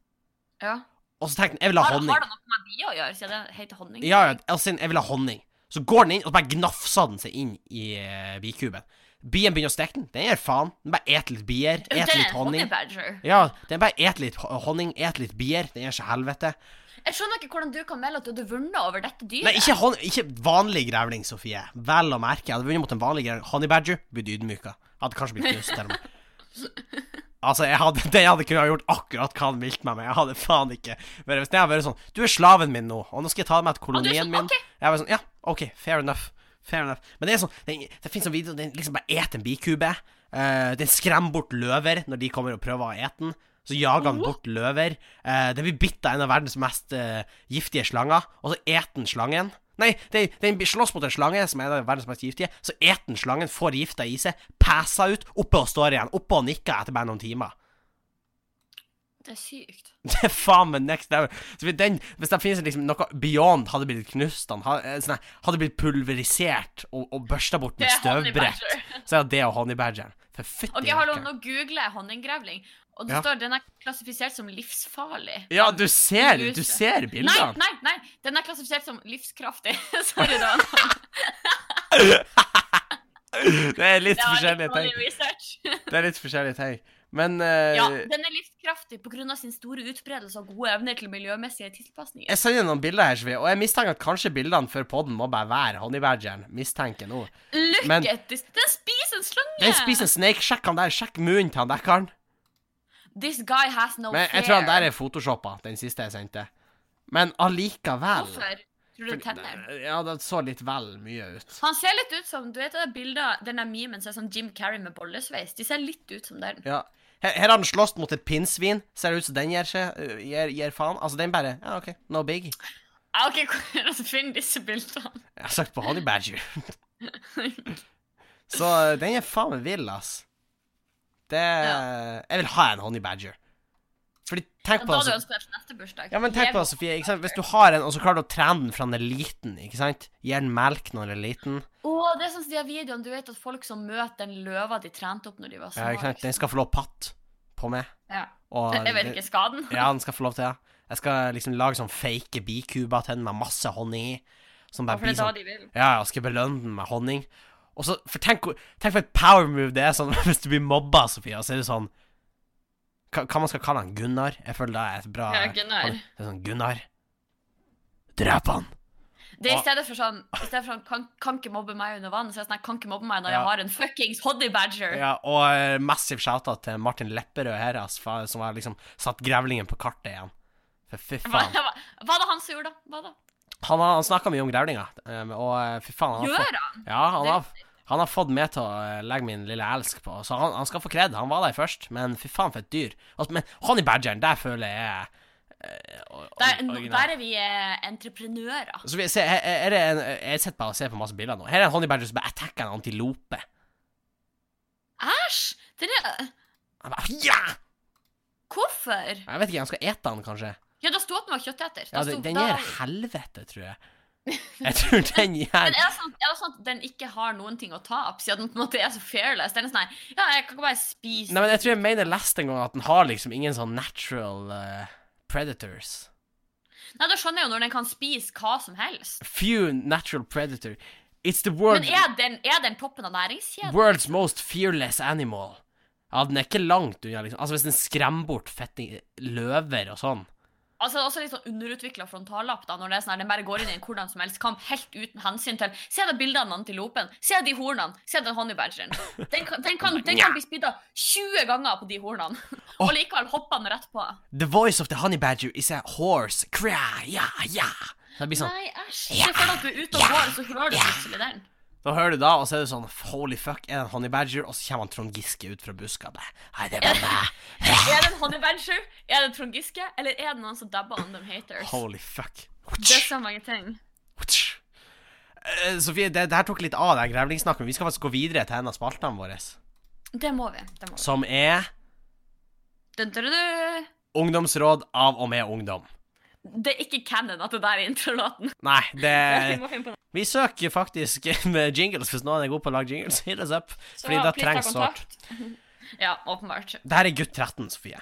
Ja. 0.62 0.82
Og 1.22 1.30
så 1.30 1.38
tenkte 1.38 1.58
han 1.58 1.62
jeg 1.62 1.74
vil 1.74 1.82
ha 1.82 1.94
honning. 1.94 2.12
har 2.12 2.24
det 2.24 2.32
noe 2.32 2.54
med 2.54 2.68
de 2.68 2.88
å 2.88 2.96
gjøre, 2.98 3.16
siden 3.20 3.36
det 3.36 3.58
heter 3.60 3.82
honning? 3.82 4.06
Ja, 4.08 4.24
ja, 4.32 4.40
altså 4.50 4.74
jeg 4.74 4.92
vil 4.92 5.00
ha 5.00 5.06
honning. 5.06 5.44
Så 5.72 5.84
går 5.88 6.08
den 6.08 6.18
inn, 6.18 6.26
og 6.26 6.32
så 6.32 6.36
bare 6.36 6.52
gnafser 6.52 7.08
den 7.14 7.22
seg 7.22 7.38
inn 7.38 7.54
i 7.72 7.86
uh, 8.02 8.36
bikuben. 8.44 8.84
Bien 9.22 9.54
begynner 9.54 9.70
å 9.70 9.76
stekke 9.76 10.00
den. 10.00 10.08
Den 10.12 10.26
gjør 10.32 10.40
faen. 10.42 10.72
Den 10.82 10.96
bare 10.96 11.14
eter 11.14 11.36
litt 11.36 11.46
bier, 11.48 11.84
eter 11.86 12.10
er 12.10 12.22
litt 12.24 12.34
honning. 12.34 12.72
Ja, 13.28 13.42
den 13.70 13.84
bare 13.84 13.94
eter 13.96 14.24
litt 14.24 14.40
honning, 14.42 14.96
eter 14.98 15.22
litt 15.22 15.36
bier. 15.38 15.70
Den 15.76 15.86
gjør 15.86 16.00
seg 16.00 16.10
helvete. 16.10 16.56
Jeg 17.06 17.18
skjønner 17.18 17.38
ikke 17.38 17.54
hvordan 17.54 17.74
du 17.74 17.80
kan 17.88 18.02
melde 18.02 18.20
at 18.22 18.28
du 18.28 18.32
hadde 18.34 18.48
vunnet 18.50 18.78
over 18.82 19.02
dette 19.06 19.26
dyret. 19.26 19.48
Nei, 19.48 19.56
ikke, 19.62 19.78
hon 19.78 19.98
ikke 20.06 20.26
vanlig 20.46 20.88
grevling, 20.90 21.26
Sofie. 21.26 21.62
Vel 21.74 22.18
å 22.18 22.22
merke. 22.22 22.50
Jeg 22.50 22.58
hadde 22.58 22.68
vunnet 22.68 22.84
mot 22.84 22.96
en 22.98 23.02
vanlig 23.02 23.28
grevling. 23.30 23.48
Honey 23.54 23.72
badger 23.72 24.02
blitt 24.14 24.34
ydmyka. 24.36 24.76
Hadde 25.06 25.18
kanskje 25.18 25.38
blitt 25.38 25.54
knust 25.54 25.74
til 25.78 25.86
og 25.86 25.94
med. 25.94 27.22
Altså, 27.42 27.66
jeg 27.66 27.80
hadde, 27.82 28.04
den 28.14 28.28
hadde 28.30 28.46
kunnet 28.46 28.70
gjort 28.70 28.84
akkurat 28.92 29.34
hva 29.34 29.48
han 29.50 29.62
ville 29.64 29.82
med 29.88 29.98
meg. 29.98 30.06
Jeg 30.06 30.18
hadde 30.20 30.38
faen 30.38 30.74
ikke 30.76 30.98
Men 31.26 31.40
Hvis 31.42 31.50
jeg 31.50 31.58
hadde 31.58 31.72
vært 31.74 31.88
sånn 31.88 32.04
Du 32.14 32.22
er 32.22 32.30
slaven 32.30 32.74
min 32.74 32.90
nå, 32.90 33.00
og 33.10 33.26
nå 33.26 33.32
skal 33.34 33.42
jeg 33.44 33.50
ta 33.50 33.62
med 33.66 33.78
til 33.78 33.82
du 33.82 33.88
er 33.88 33.88
kolonien 33.88 34.28
sånn, 34.28 34.36
min. 34.36 34.50
«Ok». 34.52 34.58
Jeg 34.84 34.94
var 34.94 35.02
sånn 35.02 35.12
Ja, 35.12 35.20
OK, 35.50 35.64
fair 35.74 36.04
enough. 36.06 36.30
Fair 36.62 36.86
enough. 36.86 37.14
Men 37.18 37.30
det 37.30 37.36
er 37.36 37.42
sånn 37.42 37.56
Det, 37.66 37.78
det 38.04 38.14
fins 38.14 38.30
en 38.30 38.36
video 38.36 38.58
Den 38.58 38.76
liksom 38.78 38.98
bare 38.98 39.10
eter 39.10 39.42
en 39.42 39.46
bikube. 39.46 39.94
Uh, 40.32 40.74
den 40.80 40.88
skremmer 40.88 41.34
bort 41.34 41.52
løver 41.52 42.06
når 42.08 42.22
de 42.22 42.30
kommer 42.32 42.56
og 42.56 42.62
prøver 42.64 42.86
å 42.86 43.08
ete 43.08 43.26
den. 43.26 43.34
Så 43.68 43.78
jager 43.78 44.10
han 44.10 44.22
bort 44.22 44.48
løver. 44.50 44.96
Uh, 45.26 45.52
den 45.58 45.68
blir 45.68 45.80
bitt 45.82 46.06
av 46.06 46.16
en 46.16 46.26
av 46.26 46.32
verdens 46.32 46.58
mest 46.62 46.96
uh, 46.98 47.22
giftige 47.52 47.84
slanger, 47.90 48.26
og 48.42 48.54
så 48.54 48.62
eter 48.64 49.02
den 49.02 49.10
slangen. 49.10 49.52
Nei, 49.80 49.94
den, 50.12 50.28
den 50.44 50.60
slåss 50.68 50.94
mot 50.96 51.06
en 51.08 51.14
slange 51.14 51.46
som 51.48 51.64
er 51.64 51.78
en 51.80 51.88
verdens 51.88 52.10
mest 52.10 52.26
giftige. 52.26 52.52
Så 52.66 52.76
eter 52.80 53.06
den 53.08 53.20
slangen, 53.20 53.52
får 53.52 53.78
gifta 53.80 54.06
i 54.06 54.18
seg, 54.22 54.38
passer 54.62 55.16
ut, 55.16 55.26
oppe 55.36 55.64
og 55.64 55.72
står 55.72 55.96
igjen. 55.96 56.14
Oppe 56.18 56.42
og 56.42 56.48
nikker 56.50 56.76
etter 56.82 56.96
bare 56.96 57.10
noen 57.10 57.22
timer. 57.22 57.56
Det 59.22 59.36
er 59.36 59.38
sykt. 59.40 59.92
Det 60.12 60.18
er 60.26 60.34
faen 60.34 60.72
meg 60.74 60.86
next 60.88 61.12
level. 61.14 61.30
Den, 61.78 62.00
hvis 62.18 62.32
det 62.34 62.40
finnes 62.42 62.64
liksom 62.66 62.88
noe 62.90 63.06
beyond 63.22 63.70
hadde 63.74 63.86
blitt 63.90 64.10
knust, 64.10 64.50
han 64.50 64.64
hadde, 64.66 64.96
sånn, 65.06 65.22
hadde 65.46 65.62
blitt 65.62 65.78
pulverisert 65.82 66.88
og, 66.92 67.06
og 67.14 67.28
børsta 67.30 67.60
bort 67.62 67.78
med 67.82 67.92
støvbrett, 68.00 68.64
så 69.08 69.22
er 69.22 69.30
det 69.30 69.44
og 69.46 69.54
honningbadgeren. 69.60 70.12
badgeren. 70.12 70.38
For 70.38 70.48
fytti 70.48 70.80
Ok, 70.80 70.88
hallo, 70.96 71.18
nå 71.22 71.36
googler 71.44 71.84
jeg 71.84 71.94
honninggrevling, 71.98 72.64
og 72.98 73.08
det 73.08 73.16
Ja. 73.16 73.22
står 73.24 73.40
den 73.42 73.54
er 73.54 73.62
klassifisert 73.84 74.36
som 74.36 74.48
livsfarlig. 74.52 75.38
Ja, 75.54 75.70
du 75.72 75.86
ser, 75.88 76.42
du 76.56 76.64
ser 76.64 77.08
bildene. 77.12 77.54
nei, 77.58 77.70
nei, 77.84 77.92
nei. 77.92 77.96
den 78.24 78.38
er 78.38 78.46
klassifisert 78.48 78.86
som 78.88 79.00
livskraftig. 79.06 79.76
Sorry, 80.12 80.38
da. 80.42 80.56
Det 83.32 83.86
er 83.86 84.02
litt 84.04 84.20
Det 84.20 84.28
forskjellige 84.28 84.70
ting. 84.76 85.78
Det 85.88 85.98
er 85.98 86.08
litt 86.10 86.20
forskjellige 86.20 86.58
ting. 86.58 86.82
Men 87.12 87.42
uh, 87.44 87.76
Ja, 87.76 87.88
den 87.92 88.24
er 88.24 88.32
livskraftig 88.32 89.02
pga. 89.04 89.36
sin 89.36 89.52
store 89.52 89.84
utbredelse 89.92 90.40
og 90.40 90.48
gode 90.48 90.72
evner 90.72 90.96
til 90.96 91.10
miljømessige 91.12 91.70
tilpasninger. 91.76 92.30
jeg 92.30 92.38
sender 92.40 92.64
noen 92.64 92.80
bilder 92.82 93.12
her, 93.12 93.38
og 93.38 93.50
jeg 93.50 93.58
mistenker 93.60 93.92
at 93.92 94.00
kanskje 94.00 94.32
bildene 94.32 94.72
før 94.72 94.88
podden 94.88 95.14
må 95.20 95.28
bare 95.28 95.50
være 95.50 95.84
honeybadgeren. 95.84 96.46
Mistenker 96.50 97.08
nå. 97.12 97.26
Look 97.54 97.86
men- 97.86 98.08
at 98.08 98.28
this! 98.30 98.44
Den 98.56 98.70
spiser 98.72 99.18
en 99.20 99.24
slange! 99.28 99.60
Den 99.60 99.74
spiser 99.74 100.08
en 100.08 100.14
snake. 100.16 100.42
Sjekk 100.42 100.66
han 100.72 100.80
der. 100.80 100.90
Sjekk 100.90 101.20
munnen 101.20 101.52
til 101.52 101.60
han 101.66 101.70
dekkeren. 101.74 102.10
This 103.20 103.42
guy 103.44 103.68
has 103.68 103.98
no 104.00 104.12
Men 104.12 104.30
jeg 104.32 104.46
tror 104.48 104.62
han 104.62 104.70
der 104.70 104.88
er 104.88 104.92
photoshoppa, 104.96 105.58
den 105.66 105.76
siste 105.76 106.04
jeg 106.08 106.14
sendte. 106.16 106.48
Men 107.12 107.34
allikevel 107.40 108.24
Hvorfor? 108.24 108.62
Tror 108.96 109.18
du? 109.18 109.80
Ja, 109.82 110.02
det 110.04 110.22
så 110.24 110.40
litt 110.46 110.62
vel 110.64 110.94
mye 111.02 111.28
ut. 111.36 111.54
Han 111.64 111.76
ser 111.76 111.96
litt 111.98 112.14
ut 112.20 112.28
som 112.28 112.52
Du 112.54 112.60
vet 112.62 112.76
det 112.76 112.94
bildet, 112.94 113.44
den 113.48 113.60
der 113.60 113.68
memen 113.68 114.02
som 114.04 114.12
er 114.12 114.18
sånn 114.20 114.32
Jim 114.32 114.52
Carrey 114.56 114.80
med 114.80 114.94
bollesveis? 114.96 115.56
De 115.58 115.66
ser 115.68 115.82
litt 115.82 116.06
ut 116.12 116.26
som 116.28 116.40
den. 116.44 116.62
Ja. 116.66 116.84
Her, 117.22 117.50
har 117.50 117.58
den 117.58 117.68
slåss 117.68 117.96
mot 118.02 118.12
et 118.12 118.24
pinnsvin. 118.26 118.82
Ser 118.98 119.14
det 119.14 119.22
ut 119.22 119.28
som 119.30 119.36
den 119.38 119.52
gjør, 119.54 119.68
seg, 119.70 120.00
gjør, 120.26 120.54
gir 120.58 120.74
faen. 120.74 120.98
Altså, 121.02 121.20
den 121.20 121.34
bare 121.34 121.58
Ja, 121.60 121.78
OK, 121.78 121.92
no 122.10 122.24
big. 122.26 122.50
Ja, 123.14 123.28
OK, 123.28 123.44
hvor 123.52 123.82
er 123.82 123.92
det 123.92 124.08
finner 124.08 124.34
disse 124.34 124.62
bildene? 124.66 125.12
Jeg 125.36 125.46
har 125.46 125.54
sagt 125.54 125.74
på 125.76 125.84
Honey 125.86 126.02
Badger. 126.06 126.42
Så 128.52 128.68
øh, 128.68 128.98
den 129.00 129.16
er 129.16 129.26
faen 129.26 129.54
meg 129.54 129.64
vill, 129.66 129.90
ass. 129.90 130.26
Det 131.32 131.40
Jeg 131.40 132.42
vil 132.42 132.50
ha 132.58 132.66
en 132.74 132.84
Honey 132.84 133.00
Badger. 133.04 133.38
Tenk 134.62 134.84
på 134.86 134.94
Da 134.94 135.00
altså- 135.00 135.18
neste 135.50 135.74
bursdag. 135.78 136.12
Ja, 136.12 136.20
men 136.20 136.32
tenk 136.32 136.52
på 136.54 136.60
det, 136.60 136.68
Sofie. 136.70 137.02
Hvis 137.02 137.36
du 137.36 137.42
har 137.42 137.74
en, 137.74 137.82
og 137.82 137.94
så 137.94 138.00
klarer 138.00 138.22
du 138.22 138.22
å 138.22 138.30
trene 138.30 138.68
den 138.68 138.72
fra 138.72 138.86
den 138.86 138.94
er 138.94 139.00
liten, 139.00 139.58
ikke 139.58 139.78
sant? 139.78 140.10
Gi 140.22 140.34
den 140.38 140.54
melk 140.54 140.94
når 140.94 141.08
den 141.08 141.18
er 141.18 141.22
liten. 141.22 141.64
Å, 141.84 142.18
det 142.20 142.28
er 142.28 142.30
sånn 142.30 142.44
som 142.44 142.52
de 142.52 142.58
her 142.58 142.68
videoene, 142.68 143.04
du 143.04 143.10
vet 143.10 143.28
at 143.28 143.36
folk 143.36 143.64
som 143.66 143.88
møter 143.88 144.28
den 144.28 144.44
løva 144.46 144.80
de 144.80 144.90
trente 144.90 145.28
opp 145.28 145.40
når 145.40 145.50
de 145.50 145.58
var 145.58 145.70
små. 145.74 145.82
Ja, 145.82 145.96
ikke 145.98 146.02
sant? 146.02 146.22
Den 146.22 146.34
skal 146.34 146.48
få 146.48 146.60
lov 146.62 146.72
patt 146.72 147.14
på 147.58 147.72
meg. 147.74 147.86
Ja. 148.10 148.28
Og 148.52 148.74
Jeg 148.86 148.94
vet 148.94 149.10
ikke 149.16 149.26
skal 149.26 149.52
den? 149.56 149.68
Ja, 149.78 149.90
den 149.92 150.00
skal 150.00 150.14
få 150.14 150.28
lov 150.30 150.36
til 150.38 150.46
det. 150.46 150.56
Jeg 150.92 150.98
skal 150.98 151.34
liksom 151.34 151.56
lage 151.56 151.80
sånn 151.80 151.90
fake 151.90 152.44
bikuber 152.46 153.02
til 153.02 153.16
den 153.16 153.24
med 153.24 153.40
masse 153.40 153.70
honning 153.74 154.12
i. 154.12 154.22
Som 154.72 154.86
bare 154.86 155.00
blir 155.00 155.16
sånn. 155.16 155.36
Ja, 155.74 155.98
jeg 156.00 156.12
skal 156.12 156.22
belønne 156.22 156.62
den 156.62 156.76
med 156.76 156.88
honning. 156.88 157.26
Og 157.80 157.88
så, 157.88 157.96
for 158.06 158.20
tenk, 158.20 158.46
tenk 158.84 158.94
for 158.94 159.02
et 159.02 159.14
power 159.16 159.48
move 159.48 159.72
det 159.74 159.84
er 159.88 159.96
sånn 159.96 160.14
hvis 160.28 160.44
du 160.44 160.52
blir 160.52 160.62
mobba, 160.62 161.08
Sofia, 161.10 161.42
så 161.42 161.56
er 161.56 161.64
det 161.64 161.68
sånn 161.70 161.90
Hva, 163.12 163.40
man 163.44 163.50
skal 163.52 163.60
kalle 163.64 163.82
han? 163.84 163.94
Gunnar? 163.98 164.38
Jeg 164.46 164.56
føler 164.56 164.74
det 164.78 164.84
er 164.88 165.00
et 165.06 165.10
bra 165.12 165.32
Ja, 165.36 165.48
Gunnar. 165.52 165.90
Det 165.92 166.22
er 166.24 166.30
sånn 166.30 166.44
Gunnar. 166.46 166.80
Drep 168.22 168.48
han! 168.52 168.70
Det 169.42 169.50
er 169.50 169.56
i 169.58 169.62
stedet 169.64 169.84
for 169.88 169.98
sånn 169.98 170.18
I 170.38 170.40
stedet 170.46 170.62
for 170.68 170.74
sånn, 170.76 170.82
kan, 170.86 171.06
kan 171.24 171.38
ikke 171.40 171.50
mobbe 171.54 171.74
meg 171.78 171.96
under 171.98 172.12
vann, 172.14 172.28
så 172.30 172.40
er 172.40 172.44
det 172.44 172.48
sånn 172.52 172.58
jeg 172.60 172.66
kan 172.68 172.78
ikke 172.78 172.92
mobbe 172.92 173.08
meg 173.10 173.24
når 173.26 173.34
Ja. 173.34 173.40
jeg 173.40 173.48
har 173.50 173.64
en 173.64 173.72
fuckings 173.74 174.20
hoddy 174.22 174.50
badger. 174.54 174.94
Ja, 175.00 175.16
og 175.26 175.42
uh, 175.48 175.78
massiv 175.82 176.22
shout-out 176.22 176.62
til 176.68 176.78
Martin 176.78 177.10
Lepperød 177.16 177.58
her, 177.58 177.80
ass, 177.82 177.98
fa- 178.04 178.28
som 178.30 178.44
har 178.46 178.54
liksom 178.54 178.76
satt 179.02 179.24
grevlingen 179.26 179.66
på 179.72 179.80
kartet 179.82 180.12
igjen. 180.14 180.30
For 180.92 181.02
fy 181.02 181.18
Hva, 181.26 181.40
faen. 181.42 181.58
hva, 181.58 181.74
hva 182.06 182.20
da 182.22 182.30
han 182.30 182.44
som 182.44 182.54
gjorde, 182.56 182.70
da? 182.70 182.94
Hva 182.94 183.02
da? 183.08 183.14
Han, 183.72 183.80
har- 183.82 183.96
han 183.98 184.06
snakka 184.12 184.32
mye 184.34 184.46
om 184.46 184.52
grevlinger, 184.54 184.94
um, 185.08 185.34
og 185.40 185.52
eh, 185.58 185.80
fy 185.88 185.94
faen 185.98 186.16
han 186.20 186.22
har 186.28 186.32
Gjør 186.36 186.60
han? 186.62 186.86
Ja, 186.86 187.02
han 187.18 187.26
Det- 187.26 187.34
har, 187.34 187.68
han 187.92 188.00
har 188.00 188.08
fått 188.10 188.30
meg 188.32 188.50
til 188.56 188.64
å 188.64 188.70
eh, 188.72 189.02
legge 189.04 189.28
min 189.28 189.42
lille 189.50 189.66
elsk 189.76 190.00
på, 190.06 190.22
så 190.28 190.38
han, 190.40 190.54
han 190.56 190.68
skal 190.70 190.80
få 190.84 190.90
kred. 190.94 191.14
Han 191.18 191.28
var 191.32 191.44
der 191.46 191.56
først, 191.58 191.90
men 191.92 192.16
fy 192.20 192.30
faen, 192.32 192.54
for 192.56 192.64
et 192.64 192.70
dyr. 192.72 192.94
Altså, 193.18 193.36
men 193.36 193.44
Honey 193.68 193.84
Badgeren, 193.88 194.22
der 194.24 194.40
føler 194.40 194.72
jeg 194.72 195.10
eh, 195.62 196.00
or- 196.10 196.30
Der, 196.40 197.14
er 197.14 197.20
vi 197.20 197.34
eh, 197.36 197.76
entreprenører. 197.90 198.86
Så 198.88 198.96
vi, 199.00 199.10
se, 199.12 199.26
her- 199.28 199.44
er 199.68 199.76
det 199.76 199.82
en, 199.92 200.00
Jeg 200.32 200.40
sitter 200.46 200.58
bare 200.64 200.74
og 200.74 200.80
ser 200.80 200.94
på 200.94 201.00
masse 201.04 201.18
bilder 201.20 201.38
nå. 201.42 201.50
Her 201.52 201.62
er 201.66 201.68
en 201.70 201.76
Honey 201.76 201.92
Badger 201.92 202.08
som 202.10 202.18
bare 202.22 202.32
attacker 202.32 202.66
en 202.70 202.78
antilope. 202.80 203.42
Æsj! 205.02 205.56
Den 205.82 205.90
er 206.00 206.28
Han 206.86 206.94
bare, 206.96 207.16
ja! 207.26 207.40
Hvorfor? 208.52 208.92
Jeg 209.16 209.40
vet 209.42 209.50
ikke, 209.52 209.62
han 209.64 209.70
skal 209.70 209.84
ete 209.92 210.10
den, 210.10 210.24
kanskje. 210.26 210.50
Ja, 210.82 210.90
det 210.92 211.00
sto 211.04 211.16
at 211.20 211.28
den 211.28 211.36
var 211.36 211.44
kjøtteter. 211.46 211.90
Ja, 211.94 212.02
den, 212.08 212.24
den 212.26 212.36
da- 212.38 212.48
gjør 212.50 212.70
helvete, 212.82 213.44
tror 213.52 213.64
jeg. 213.68 213.76
Jeg 214.62 214.78
tror 214.78 215.02
den 215.16 215.36
gjør 215.40 215.64
Men 215.66 215.74
er 215.74 215.80
det, 215.80 215.94
sånn, 215.98 216.12
er 216.14 216.28
det 216.28 216.38
sånn 216.38 216.52
at 216.54 216.62
den 216.68 216.82
ikke 216.86 217.08
har 217.16 217.34
noen 217.34 217.56
ting 217.58 217.72
å 217.74 217.80
tape, 217.82 218.22
siden 218.22 218.46
den 218.46 218.52
på 218.54 218.60
en 218.60 218.64
måte 218.68 218.78
er 218.78 218.92
så 218.94 219.02
fearless? 219.02 219.56
Den 219.56 219.66
er 219.66 219.74
sånn 219.74 219.82
her 219.82 220.04
Ja, 220.14 220.28
jeg 220.36 220.46
kan 220.46 220.56
ikke 220.56 220.66
bare 220.68 220.78
spise 220.78 221.34
Nei, 221.34 221.42
men 221.42 221.54
jeg 221.56 221.64
tror 221.64 221.74
jeg 221.74 221.82
mener 221.82 222.12
leste 222.12 222.44
en 222.44 222.52
gang 222.52 222.62
at 222.62 222.78
den 222.78 222.86
har 222.86 223.10
liksom 223.10 223.34
ingen 223.34 223.58
sånn 223.58 223.74
natural 223.74 224.54
uh, 224.54 224.94
predators. 225.32 225.92
Nei, 227.00 227.08
da 227.08 227.18
skjønner 227.18 227.42
jeg 227.42 227.48
jo 227.48 227.54
når 227.56 227.66
den 227.66 227.74
kan 227.74 227.88
spise 227.88 228.34
hva 228.36 228.58
som 228.62 228.78
helst. 228.80 229.24
Few 229.26 229.72
natural 229.74 230.26
predator. 230.28 230.76
It's 231.24 231.44
the 231.46 231.54
Men 231.54 231.86
er 231.86 232.16
den, 232.18 232.40
er 232.44 232.62
den 232.64 232.78
toppen 232.80 233.06
av 233.06 233.14
næringskjeden? 233.14 233.74
world's 233.78 234.10
most 234.10 234.42
fearless 234.42 235.00
animal. 235.00 235.60
Ja, 236.12 236.26
den 236.28 236.38
er 236.38 236.48
ikke 236.48 236.60
langt 236.64 237.06
unna, 237.06 237.22
liksom. 237.24 237.40
Altså, 237.40 237.56
hvis 237.56 237.68
den 237.68 237.78
skremmer 237.78 238.28
bort 238.28 238.50
fetting 238.52 238.98
løver 239.22 239.94
og 239.94 240.02
sånn. 240.02 240.26
Altså 240.82 240.98
det 240.98 241.02
er 241.04 241.08
også 241.12 241.22
litt 241.22 241.32
sånn 241.36 241.48
underutvikla 241.52 242.08
frontallapp, 242.10 242.64
da, 242.66 242.76
når 242.82 242.90
det 242.90 242.98
er 242.98 243.04
sånn 243.06 243.14
her, 243.14 243.20
den 243.22 243.30
bare 243.30 243.44
går 243.46 243.62
inn 243.62 243.70
i 243.70 243.76
en 243.78 243.84
hvordan 243.86 244.10
som 244.10 244.24
helst 244.24 244.40
kamp 244.42 244.60
helt 244.68 244.90
uten 244.98 245.22
hensyn 245.22 245.60
til 245.62 245.70
Se 245.94 246.08
da 246.10 246.16
bildene 246.18 246.48
av 246.50 246.56
antilopen, 246.58 247.12
se 247.22 247.38
de 247.46 247.54
hornene, 247.60 247.94
se 248.10 248.20
den 248.26 248.34
honeybadgeren. 248.36 248.90
Den, 249.30 249.46
kan- 249.46 249.62
den, 249.62 249.78
kan, 249.78 250.00
den 250.02 250.18
kan 250.18 250.34
bli 250.34 250.42
spidda 250.42 250.74
20 250.98 251.46
ganger 251.52 251.78
på 251.84 251.88
de 251.92 252.00
hornene, 252.02 252.36
og 252.82 252.92
likevel 252.98 253.30
hopper 253.30 253.60
han 253.62 253.70
rett 253.76 253.86
på. 253.94 254.08
The 254.34 254.50
voice 254.50 254.82
of 254.82 254.90
the 254.90 254.98
honeybadger 255.04 255.52
is 255.54 255.70
a 255.72 255.84
horse. 255.98 256.46
Cry, 256.52 257.06
yeah, 257.06 257.30
yeah. 257.54 257.94
Det 258.18 258.28
blir 258.30 258.42
sånn. 258.42 258.52
Nei, 258.54 258.68
æsj. 258.88 259.22
Se 259.22 259.32
for 259.34 259.46
deg 259.46 259.54
at 259.54 259.62
du 259.62 259.70
er 259.70 259.80
ute 259.86 259.98
og 260.02 260.12
går, 260.12 260.26
og 260.28 260.34
så 260.36 260.44
hører 260.50 260.74
du 260.74 260.78
plutselig 260.82 261.22
den. 261.22 261.42
Da 261.82 261.96
hører 261.98 262.14
du 262.14 262.22
da, 262.22 262.36
og 262.38 262.46
så 262.46 262.60
er 262.60 262.66
det 262.66 262.70
sånn 262.70 262.84
Holy 263.10 263.38
fuck, 263.42 263.64
er 263.66 263.80
det 263.80 263.84
en 263.88 263.92
honey 263.96 264.12
badger? 264.14 264.46
Og 264.46 264.54
så 264.54 264.68
kommer 264.70 264.86
han 264.86 264.92
Trond 264.94 265.16
Giske 265.18 265.50
ut 265.50 265.64
fra 265.66 265.74
buska. 265.74 266.12
Bare, 266.14 266.30
Hei, 266.60 266.68
det 266.70 266.82
bare 266.84 267.00
meg. 267.02 267.32
Er 267.96 268.04
det 268.04 268.12
en 268.12 268.20
honeybadger? 268.22 268.84
Er 269.10 269.26
det 269.26 269.32
Trond 269.38 269.56
Giske? 269.58 269.88
Eller 269.98 270.14
er 270.14 270.36
det 270.36 270.44
noen 270.44 270.58
som 270.60 270.70
dabber 270.70 271.02
them 271.02 271.26
haters? 271.26 271.72
Holy 271.74 271.98
fuck. 272.02 272.44
Det 272.78 272.94
er 273.00 273.06
så 273.08 273.18
mange 273.22 273.42
ting. 273.46 273.74
Uh, 275.42 275.80
Sofie, 275.82 276.12
det, 276.14 276.28
det 276.30 276.38
her 276.38 276.46
tok 276.46 276.62
litt 276.62 276.78
av 276.78 276.94
den 277.00 277.10
grevlingsnakken. 277.16 277.66
Vi 277.66 277.74
skal 277.74 277.90
faktisk 277.90 278.06
gå 278.06 278.14
videre 278.14 278.46
til 278.46 278.60
en 278.62 278.70
av 278.70 278.78
spaltene 278.78 279.18
våre, 279.18 279.40
Det 280.14 280.32
må 280.38 280.52
vi. 280.54 280.62
Det 280.78 280.92
må 280.92 280.94
vi. 280.94 281.02
som 281.02 281.26
er 281.26 281.66
dun, 283.00 283.10
dun, 283.10 283.32
dun. 283.34 283.90
Ungdomsråd 284.22 284.86
av 284.94 285.18
og 285.18 285.30
med 285.34 285.50
ungdom. 285.50 285.88
Det 286.42 286.74
er 286.74 286.80
ikke 286.82 287.04
canon 287.06 287.42
at 287.46 287.54
det 287.54 287.60
der 287.62 287.82
er 287.82 287.90
introlåten. 287.90 288.54
Nei, 288.66 288.84
det. 288.98 289.94
Vi 290.18 290.24
søker 290.26 290.74
faktisk 290.74 291.28
med 291.54 291.78
jingles 291.78 292.10
hvis 292.12 292.26
noen 292.28 292.46
er 292.46 292.52
god 292.52 292.64
på 292.66 292.72
å 292.72 292.76
lage 292.80 292.96
jingles. 292.96 293.22
Hit 293.28 293.42
us 293.44 293.54
up. 293.54 293.76
Så 293.96 294.08
Fordi 294.08 294.24
det 294.26 294.34
trengs 294.40 294.72
sårt. 294.74 295.06
Ja, 296.00 296.14
åpenbart. 296.30 296.78
Det 296.88 296.96
her 296.96 297.08
er 297.10 297.12
gutt 297.12 297.34
13, 297.36 297.66
Sofie. 297.74 297.98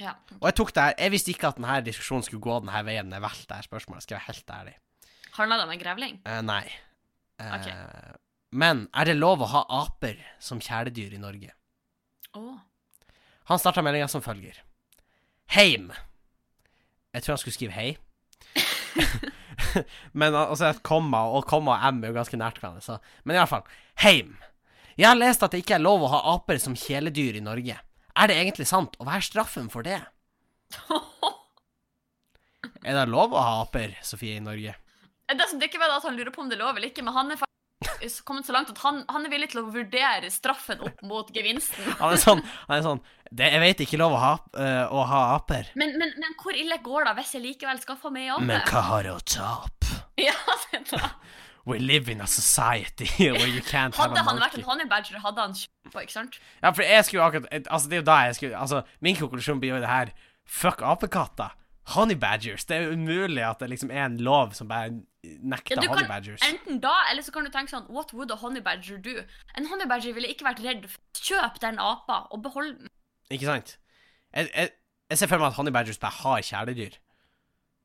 Ja. 0.00 0.14
Og 0.38 0.46
jeg 0.48 0.56
tok 0.56 0.70
det 0.72 0.84
her 0.86 0.94
Jeg 1.04 1.12
visste 1.12 1.30
ikke 1.34 1.50
at 1.52 1.58
denne 1.58 1.74
diskusjonen 1.84 2.24
skulle 2.24 2.40
gå 2.42 2.54
denne 2.62 2.80
veien 2.86 3.12
jeg 3.12 3.22
valgte 3.22 3.44
det 3.50 3.58
her 3.58 3.66
spørsmålet. 3.66 4.06
Skal 4.06 4.16
jeg 4.16 4.22
være 4.22 4.30
helt 4.30 4.54
ærlig. 4.56 4.72
Handla 5.34 5.58
det 5.58 5.66
om 5.66 5.74
en 5.74 5.82
grevling? 5.82 6.16
Uh, 6.24 6.38
nei. 6.46 6.62
Uh, 7.42 7.50
okay. 7.58 7.76
Men 8.56 8.86
er 8.96 9.10
det 9.10 9.18
lov 9.18 9.44
å 9.44 9.50
ha 9.52 9.62
aper 9.82 10.22
som 10.42 10.62
kjæledyr 10.64 11.18
i 11.18 11.20
Norge? 11.20 11.52
Oh. 12.38 12.56
Han 13.50 13.60
starta 13.60 13.84
meldinga 13.84 14.08
som 14.08 14.24
følger. 14.24 14.62
Heim. 15.52 15.90
Jeg 17.14 17.24
tror 17.24 17.36
han 17.36 17.42
skulle 17.42 17.56
skrive 17.56 17.76
hei. 17.76 17.90
Men 20.18 20.34
altså 20.34 20.68
et 20.68 20.82
komma, 20.86 21.24
og 21.30 21.46
komma 21.50 21.76
og 21.76 21.94
M 21.94 22.02
er 22.02 22.12
jo 22.12 22.18
ganske 22.18 22.38
nært 22.40 22.58
hverandre. 22.60 22.82
Så. 22.82 22.98
Men 23.24 23.38
iallfall. 23.38 23.64
Heim. 24.02 24.36
Jeg 24.98 25.08
har 25.10 25.18
lest 25.18 25.42
at 25.42 25.54
det 25.54 25.62
ikke 25.62 25.78
er 25.78 25.84
lov 25.84 26.04
å 26.06 26.10
ha 26.12 26.20
aper 26.34 26.58
som 26.62 26.76
kjæledyr 26.78 27.38
i 27.38 27.44
Norge. 27.44 27.78
Er 28.14 28.30
det 28.30 28.36
egentlig 28.38 28.66
sant, 28.70 28.94
og 28.98 29.08
hva 29.08 29.18
er 29.18 29.26
straffen 29.26 29.70
for 29.72 29.86
det? 29.86 30.00
Er 32.84 32.96
det 32.98 33.08
lov 33.08 33.32
å 33.32 33.40
ha 33.40 33.52
aper, 33.62 33.94
Sofie, 34.04 34.36
i 34.36 34.44
Norge? 34.44 34.74
Det 35.24 35.46
som 35.48 35.56
er 35.56 35.70
ikke 35.70 35.80
bare 35.80 35.96
at 35.96 36.04
han 36.04 36.16
lurer 36.18 36.32
på 36.34 36.42
om 36.42 36.50
det 36.50 36.58
er 36.58 36.64
lov 36.66 36.76
eller 36.76 36.90
ikke, 36.90 37.04
men 37.04 37.16
han 37.16 37.32
er 37.32 37.38
faktisk 37.40 37.53
kommet 38.26 38.46
så 38.46 38.54
langt 38.56 38.70
at 38.72 38.80
han, 38.84 39.02
han 39.10 39.26
er 39.26 39.32
villig 39.32 39.50
til 39.52 39.62
å 39.62 39.66
vurdere 39.74 40.30
straffen 40.32 40.82
opp 40.84 41.04
mot 41.06 41.30
gevinsten. 41.34 41.86
Han 42.00 42.14
er 42.14 42.22
sånn, 42.22 42.42
han 42.68 42.76
er 42.78 42.84
sånn 42.86 43.02
det, 43.30 43.48
Jeg 43.50 43.62
vet 43.62 43.80
ikke 43.86 43.98
lov 44.00 44.14
å 44.16 44.20
ha, 44.22 44.34
uh, 44.56 44.94
å 44.94 45.06
ha 45.10 45.22
aper. 45.34 45.72
Men, 45.78 45.96
men, 46.00 46.12
men 46.20 46.36
hvor 46.40 46.56
ille 46.56 46.78
går 46.84 47.08
det 47.08 47.16
hvis 47.20 47.34
jeg 47.36 47.44
likevel 47.48 47.80
skaffer 47.82 48.14
meg 48.14 48.30
ape? 48.34 48.46
Men 48.50 48.62
hva 48.68 48.84
har 48.90 49.08
det 49.08 49.14
å 49.14 49.22
tape? 49.34 50.02
Ja, 50.20 50.36
det 50.70 50.84
det. 50.92 51.08
We 51.64 51.78
live 51.78 52.12
in 52.12 52.20
a 52.20 52.26
society 52.26 53.08
where 53.32 53.48
you 53.48 53.62
can't 53.62 53.96
have 53.96 54.10
Hadde 54.10 54.20
han 54.26 54.40
vært 54.40 54.58
en 54.58 54.66
honey 54.68 54.88
badger, 54.88 55.16
hadde 55.24 55.40
han 55.40 55.54
kjøpt 55.56 55.94
på, 55.94 56.02
ikke 56.04 56.12
sant? 56.12 56.36
Ja, 56.60 56.72
for 56.76 56.84
jeg 56.84 57.06
skulle 57.08 57.24
akkurat 57.24 57.68
Altså, 57.72 57.88
det 57.88 57.96
er 57.96 58.02
jo 58.02 58.08
da 58.10 58.16
jeg 58.26 58.36
skulle 58.36 58.58
Altså, 58.60 58.82
min 59.00 59.16
konklusjon 59.16 59.62
blir 59.62 59.72
jo 59.72 59.80
det 59.80 59.88
her 59.88 60.12
Fuck 60.44 60.82
apekatter. 60.84 61.54
Honey 61.92 62.14
badgers. 62.16 62.64
Det 62.64 62.76
er 62.78 62.92
umulig 62.94 63.42
at 63.44 63.60
det 63.60 63.68
liksom 63.68 63.90
er 63.92 64.06
en 64.06 64.16
lov 64.24 64.54
som 64.56 64.68
bare 64.70 64.90
nekter 65.22 65.76
Ja, 65.82 65.88
honey 65.90 66.06
badgers. 66.08 66.40
enten 66.46 66.80
da, 66.80 66.94
eller 67.10 67.22
så 67.22 67.32
kan 67.32 67.44
du 67.44 67.50
tenke 67.52 67.68
sånn 67.72 67.84
What 67.92 68.12
would 68.16 68.30
a 68.32 68.36
honey 68.40 68.60
badger 68.64 68.96
do? 69.04 69.18
En 69.56 69.66
honey 69.68 69.86
badger 69.88 70.14
ville 70.16 70.28
ikke 70.32 70.46
vært 70.46 70.62
redd 70.64 70.86
Kjøp 71.20 71.58
den 71.60 71.78
apa 71.78 72.22
og 72.30 72.42
behold 72.44 72.78
den. 72.78 72.88
Ikke 73.32 73.46
sant? 73.50 73.76
Jeg, 74.34 74.48
jeg, 74.54 74.70
jeg 75.12 75.18
ser 75.20 75.28
for 75.30 75.38
meg 75.44 75.52
at 75.52 75.58
honey 75.60 75.72
badgers 75.76 76.00
bare 76.00 76.16
har 76.22 76.40
kjæledyr. 76.44 76.96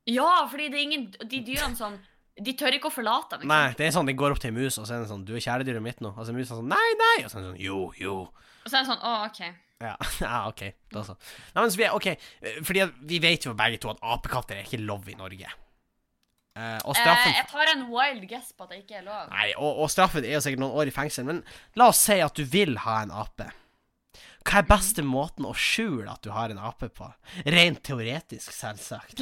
Ja, 0.09 0.45
fordi 0.49 0.69
det 0.71 0.79
er 0.79 0.85
ingen 0.87 1.09
De 1.29 1.43
dyrene 1.45 1.75
sånn 1.77 1.99
De 2.39 2.53
tør 2.55 2.73
ikke 2.79 2.87
å 2.87 2.93
forlate 2.95 3.35
dem. 3.35 3.43
ikke 3.43 3.51
Nei, 3.51 3.73
det 3.77 3.87
er 3.89 3.91
sånn, 3.99 4.07
de 4.07 4.15
går 4.17 4.31
opp 4.35 4.39
til 4.39 4.53
en 4.53 4.59
mus, 4.61 4.77
og 4.79 4.87
så 4.87 4.95
er 4.95 5.03
det 5.03 5.09
sånn 5.11 5.25
Du 5.27 5.35
er 5.35 5.43
kjæledyret 5.43 5.83
mitt 5.83 5.99
nå. 6.03 6.13
Og 6.15 6.23
så 6.23 6.31
er 6.31 6.39
musa 6.39 6.55
sånn 6.55 6.71
Nei, 6.71 6.87
nei! 7.03 7.17
Og 7.25 7.31
så 7.31 7.39
er 7.39 7.43
det 7.43 7.49
sånn 7.51 7.59
Jo, 7.67 7.81
jo. 7.99 8.15
Og 8.63 8.71
så 8.71 8.79
er 8.79 8.85
det 8.87 8.93
sånn 8.93 9.03
Å, 9.03 9.15
OK. 9.27 9.41
Ja, 9.79 9.93
ja 10.25 10.41
OK. 10.49 10.63
Da 10.91 11.03
så. 11.07 11.15
Nei, 11.55 11.61
men 11.63 11.71
så 11.71 11.79
vi, 11.79 11.87
OK. 11.95 12.07
eh, 12.11 12.59
Fordi 12.67 12.85
vi 13.13 13.19
vet 13.23 13.45
jo 13.47 13.53
begge 13.57 13.79
to 13.83 13.93
at 13.93 14.01
apekatter 14.03 14.59
er 14.59 14.67
ikke 14.67 14.81
lov 14.83 15.07
i 15.07 15.15
Norge. 15.19 15.51
Eh, 16.59 16.79
og 16.83 16.97
straffen 16.97 17.31
Eh, 17.31 17.37
jeg 17.39 17.47
tar 17.53 17.71
en 17.75 17.85
wild 17.93 18.25
guess 18.27 18.51
på 18.57 18.65
at 18.67 18.73
det 18.73 18.81
ikke 18.83 18.99
er 18.99 19.05
lov. 19.07 19.29
Nei, 19.31 19.51
og, 19.55 19.79
og 19.85 19.91
straffen 19.93 20.25
er 20.27 20.35
jo 20.35 20.43
sikkert 20.43 20.65
noen 20.65 20.75
år 20.81 20.91
i 20.91 20.95
fengsel, 20.95 21.27
men 21.29 21.43
la 21.79 21.87
oss 21.93 22.01
si 22.09 22.19
at 22.19 22.35
du 22.35 22.43
vil 22.49 22.75
ha 22.83 22.99
en 23.05 23.13
ape. 23.15 23.47
Hva 24.49 24.61
er 24.63 24.65
beste 24.65 25.03
måten 25.05 25.45
å 25.45 25.51
skjule 25.53 26.09
at 26.09 26.23
du 26.25 26.31
har 26.33 26.49
en 26.49 26.57
ape 26.65 26.87
på? 26.95 27.05
Rent 27.53 27.81
teoretisk, 27.85 28.49
selvsagt. 28.55 29.19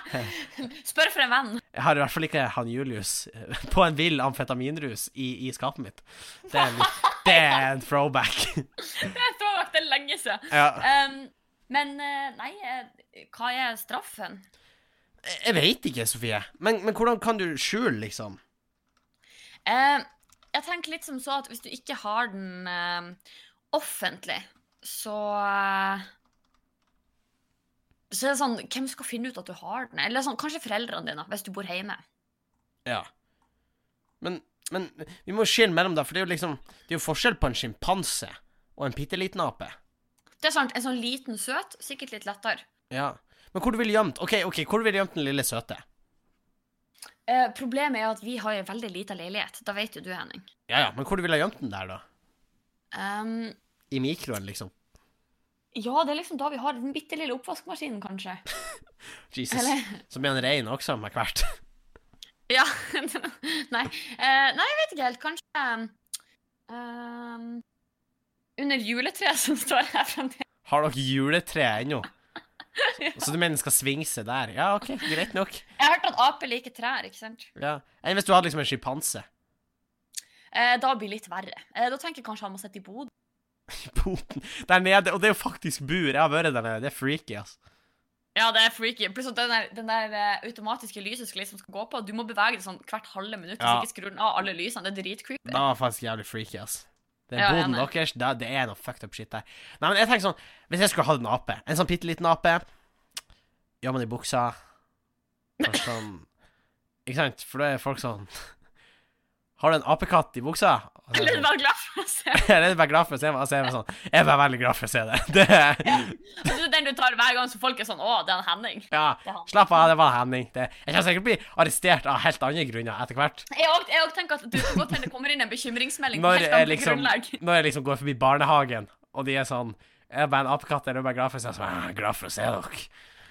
Spør 0.90 1.10
for 1.10 1.24
en 1.24 1.32
venn. 1.32 1.48
Jeg 1.74 1.84
har 1.86 1.98
i 1.98 2.02
hvert 2.04 2.12
fall 2.14 2.26
ikke 2.28 2.44
han 2.54 2.70
Julius 2.70 3.12
eh, 3.34 3.64
på 3.72 3.82
en 3.84 3.96
vill 3.98 4.20
amfetaminrus 4.22 5.08
i, 5.14 5.30
i 5.48 5.52
skapet 5.56 5.82
mitt. 5.88 6.04
Det 6.52 6.60
er, 6.60 6.70
en- 6.70 7.10
det 7.26 7.34
er 7.40 7.66
en 7.72 7.82
throwback. 7.84 8.36
Jeg 8.60 9.34
tror 9.40 9.48
nok 9.48 9.49
det 9.80 9.88
er 9.88 9.94
lenge 9.96 10.18
siden. 10.20 10.50
ja. 10.52 10.70
Um, 11.08 11.20
men 11.70 11.94
eh, 12.02 12.30
nei, 12.38 12.50
eh, 12.66 13.26
hva 13.34 13.52
er 13.54 13.76
straffen? 13.78 14.40
Jeg 15.44 15.54
veit 15.54 15.84
ikke, 15.86 16.06
Sofie. 16.08 16.40
Men, 16.58 16.80
men 16.82 16.96
hvordan 16.96 17.20
kan 17.22 17.38
du 17.38 17.52
skjule, 17.60 17.98
liksom? 18.02 18.38
Uh, 19.68 20.00
jeg 20.50 20.66
tenker 20.66 20.94
litt 20.94 21.06
som 21.06 21.20
så 21.22 21.36
at 21.38 21.50
hvis 21.50 21.62
du 21.62 21.68
ikke 21.70 21.98
har 22.02 22.32
den 22.32 22.66
uh, 22.66 23.34
offentlig, 23.76 24.40
så 24.82 25.14
uh, 25.36 26.00
Så 28.10 28.24
er 28.26 28.32
det 28.32 28.40
sånn 28.40 28.54
Hvem 28.64 28.86
skal 28.88 29.04
finne 29.06 29.28
ut 29.28 29.36
at 29.38 29.46
du 29.46 29.52
har 29.60 29.90
den? 29.90 30.00
Eller 30.02 30.24
sånn, 30.24 30.38
kanskje 30.40 30.62
foreldrene 30.64 31.12
dine, 31.12 31.26
hvis 31.30 31.44
du 31.46 31.52
bor 31.54 31.68
hjemme. 31.68 31.98
Ja. 32.88 33.04
Men, 34.24 34.40
men 34.72 34.88
vi 35.28 35.36
må 35.36 35.46
skille 35.46 35.76
mellom 35.76 35.94
det, 35.94 36.08
for 36.08 36.16
det 36.16 36.24
er 36.24 36.26
jo 36.26 36.32
liksom 36.32 36.56
Det 36.64 36.96
er 36.96 36.98
jo 36.98 37.04
forskjell 37.04 37.38
på 37.38 37.52
en 37.52 37.60
sjimpanse 37.60 38.32
og 38.80 38.88
en 38.88 38.96
bitte 38.96 39.18
liten 39.20 39.42
ape. 39.44 39.68
Det 40.40 40.48
er 40.48 40.56
sant, 40.56 40.72
En 40.74 40.82
sånn 40.82 40.98
liten 41.02 41.36
søt, 41.38 41.76
sikkert 41.84 42.14
litt 42.16 42.26
lettere. 42.26 42.64
Ja. 42.90 43.12
Men 43.52 43.62
hvor 43.62 43.76
du 43.76 43.82
gjemt 43.84 44.18
OK, 44.24 44.40
ok, 44.48 44.62
hvor 44.64 44.82
du 44.82 44.90
gjemt 44.90 45.14
den 45.18 45.26
lille 45.26 45.44
søte? 45.44 45.76
Eh, 47.28 47.50
problemet 47.54 48.00
er 48.00 48.08
at 48.08 48.22
vi 48.24 48.38
har 48.40 48.56
en 48.56 48.66
veldig 48.66 48.90
lita 48.90 49.14
leilighet. 49.14 49.60
Da 49.66 49.74
vet 49.76 49.98
jo 49.98 50.02
du, 50.02 50.10
Henning. 50.14 50.42
Ja, 50.70 50.86
ja, 50.86 50.90
men 50.96 51.04
hvor 51.06 51.20
du 51.20 51.28
ha 51.28 51.38
gjemt 51.38 51.60
den 51.60 51.72
der, 51.72 51.92
da? 51.92 52.00
Um, 52.96 53.52
I 53.92 54.00
mikroen, 54.02 54.48
liksom? 54.48 54.72
ja, 55.78 56.02
det 56.02 56.10
er 56.10 56.18
liksom 56.18 56.38
da 56.40 56.48
vi 56.50 56.58
har 56.58 56.74
den 56.74 56.94
bitte 56.94 57.14
lille 57.18 57.34
oppvaskmaskinen, 57.36 58.00
kanskje. 58.02 58.34
Jesus. 59.36 59.54
Eller 59.60 59.84
Så 60.10 60.18
blir 60.18 60.34
han 60.34 60.42
rein 60.42 60.70
også, 60.70 60.96
med 60.96 61.14
hvert. 61.14 61.44
Ja. 62.50 62.64
nei. 63.70 63.84
Eh, 64.18 64.46
nei, 64.56 64.64
jeg 64.66 64.78
vet 64.80 64.92
ikke 64.96 65.04
helt. 65.04 65.20
Kanskje 65.22 65.60
um, 66.66 67.44
Under 68.60 68.76
juletreet 68.84 69.38
som 69.40 69.56
står 69.56 69.86
her 69.94 70.04
fremdeles. 70.10 70.46
Har 70.70 70.84
dere 70.86 71.02
juletre 71.02 71.64
ennå? 71.80 72.02
Så 73.18 73.32
du 73.32 73.36
mener 73.38 73.56
den 73.56 73.60
skal 73.60 73.74
svinge 73.74 74.04
seg 74.06 74.28
der? 74.28 74.52
Ja, 74.54 74.68
OK, 74.76 74.92
greit 75.10 75.32
nok. 75.34 75.50
Jeg 75.56 75.80
har 75.82 75.96
hørt 75.96 76.06
at 76.12 76.20
aper 76.28 76.50
liker 76.52 76.72
trær, 76.76 77.06
ikke 77.08 77.18
sant? 77.18 77.46
Ja. 77.58 77.78
Enn 78.04 78.14
hvis 78.18 78.28
du 78.28 78.32
hadde 78.34 78.46
liksom 78.50 78.62
en 78.62 78.68
sjimpanse 78.70 79.24
Eh, 80.50 80.76
da 80.82 80.88
blir 80.98 81.06
det 81.06 81.20
litt 81.20 81.28
verre. 81.30 81.54
Eh, 81.78 81.86
da 81.92 81.94
tenker 82.00 82.18
jeg 82.18 82.26
kanskje 82.26 82.42
han 82.48 82.54
må 82.56 82.58
sitte 82.58 82.80
i 82.80 82.82
boden. 82.82 83.10
i 83.70 83.90
boden? 84.00 84.42
der 84.66 84.80
nede, 84.82 85.12
og 85.14 85.20
det 85.22 85.28
er 85.28 85.34
jo 85.34 85.38
faktisk 85.38 85.84
bur. 85.86 86.08
Jeg 86.10 86.18
har 86.18 86.30
vært 86.32 86.50
der 86.56 86.64
nede. 86.66 86.80
Det 86.82 86.88
er 86.90 86.96
freaky, 86.96 87.36
altså. 87.38 87.58
Ja, 88.34 88.48
det 88.54 88.64
er 88.64 88.74
freaky. 88.74 89.06
Pluss 89.14 89.28
at 89.30 89.38
den 89.38 89.50
der, 89.54 89.68
den 89.78 89.86
der 89.90 90.10
eh, 90.10 90.42
automatiske 90.48 91.02
lyset 91.06 91.30
skal 91.30 91.44
liksom 91.44 91.58
skal 91.62 91.74
gå 91.76 91.84
på. 91.92 92.00
Du 92.06 92.10
må 92.18 92.26
bevege 92.26 92.58
det 92.58 92.66
sånn 92.66 92.80
hvert 92.90 93.06
halve 93.14 93.38
minutt 93.38 93.62
Ja. 93.62 93.76
hvis 93.78 93.92
ikke 93.92 93.94
skrur 93.94 94.10
den 94.10 94.18
av 94.26 94.40
alle 94.42 94.54
lysene. 94.58 94.90
Det 94.90 94.98
er 94.98 95.06
dritcreepy. 95.06 95.38
Det 95.46 95.54
var 95.54 95.78
faktisk 95.78 96.06
jævlig 96.08 96.26
freaky, 96.26 96.58
ass. 96.64 96.80
Den 97.30 97.38
Ja, 97.38 97.50
boden 97.54 97.76
deres, 97.78 98.12
det, 98.18 98.30
det 98.42 98.48
er 98.50 98.66
noe 98.66 98.78
fucked 98.78 99.04
up 99.06 99.14
shit 99.14 99.30
der. 99.32 99.44
Nei, 99.80 99.88
men 99.92 100.00
jeg 100.00 100.08
tenker 100.10 100.24
sånn 100.28 100.40
Hvis 100.72 100.80
jeg 100.84 100.92
skulle 100.92 101.06
hatt 101.06 101.22
en 101.22 101.30
ape, 101.30 101.60
en 101.64 101.78
sånn 101.78 101.88
bitte 101.90 102.08
liten 102.10 102.26
ape 102.26 102.56
Gjør 103.84 103.94
man 103.96 104.04
i 104.04 104.10
buksa 104.10 104.48
Kanskje 105.62 105.84
sånn 105.84 106.10
Ikke 107.06 107.18
sant? 107.20 107.44
For 107.46 107.62
da 107.62 107.70
er 107.74 107.82
folk 107.82 108.02
sånn 108.02 108.26
Har 109.60 109.72
du 109.72 109.76
en 109.76 109.86
apekatt 109.92 110.36
i 110.40 110.42
buksa? 110.44 110.78
Eller 111.18 111.32
så 111.32 111.38
er 111.40 111.42
bare 111.42 111.58
glad 111.58 111.78
for 111.80 112.00
å 112.00 112.06
se. 112.06 112.30
sånn, 112.30 112.44
Jeg 112.46 112.70
er 112.70 112.76
bare 112.78 112.90
glad 112.92 113.08
for 113.08 113.16
å 113.16 113.20
se 113.20 113.30
meg. 113.34 113.40
Er 113.42 113.64
jeg 113.64 113.72
sånn 113.74 113.88
Jeg 114.06 114.20
er 114.20 114.26
bare 114.28 114.38
veldig 114.44 114.60
glad 114.60 114.78
for 114.78 114.86
å 114.86 114.90
se 114.92 115.00
det. 115.08 115.18
Det 115.36 115.46
er 115.56 115.80
Det 115.82 116.54
er 116.54 116.70
den 116.76 116.86
du 116.86 116.92
tar 116.98 117.16
hver 117.18 117.34
gang 117.36 117.50
så 117.50 117.58
folk 117.62 117.82
er 117.82 117.88
sånn 117.88 117.98
Å, 118.00 118.20
det 118.28 118.34
er 118.34 118.38
en 118.38 118.46
Henning. 118.46 118.84
Ja, 118.92 119.04
er 119.26 119.34
han. 119.34 119.42
slapp 119.50 119.74
av, 119.74 119.88
det 119.90 119.96
var 119.98 120.14
Henning. 120.14 120.46
Det, 120.54 120.68
jeg 120.86 120.94
kan 120.96 121.06
sikkert 121.08 121.26
bli 121.26 121.36
arrestert 121.64 122.06
av 122.10 122.22
helt 122.22 122.46
andre 122.46 122.64
grunner 122.70 123.02
etter 123.04 123.18
hvert. 123.18 123.44
Jeg 123.58 123.72
òg 123.74 123.90
jeg 123.90 124.14
tenker 124.20 124.38
at 124.38 124.46
du 124.46 124.58
kan 124.62 124.80
godt 124.84 124.94
hende 124.96 125.08
det 125.08 125.12
kommer 125.12 125.34
inn 125.34 125.42
en 125.44 125.50
bekymringsmelding 125.50 126.22
Når 126.22 126.46
jeg, 126.46 126.70
liksom, 126.70 127.02
når 127.42 127.58
jeg 127.60 127.68
liksom 127.70 127.86
går 127.90 128.00
forbi 128.04 128.14
barnehagen, 128.22 128.86
og 129.18 129.26
de 129.26 129.34
er 129.42 129.48
sånn 129.50 129.74
Jeg 130.10 130.24
er 130.28 130.30
bare 130.30 130.46
en 130.46 130.54
apekatt, 130.54 130.86
er 130.90 130.98
du 130.98 131.02
bare 131.02 131.18
glad 131.18 131.34
for 131.34 131.42
å 131.42 131.44
se 131.44 131.52
så 131.58 131.66
«Jeg 131.66 131.90
er 131.90 131.98
glad 131.98 132.18
for 132.18 132.30
å 132.30 132.34
se 132.38 132.46
dere. 132.46 132.84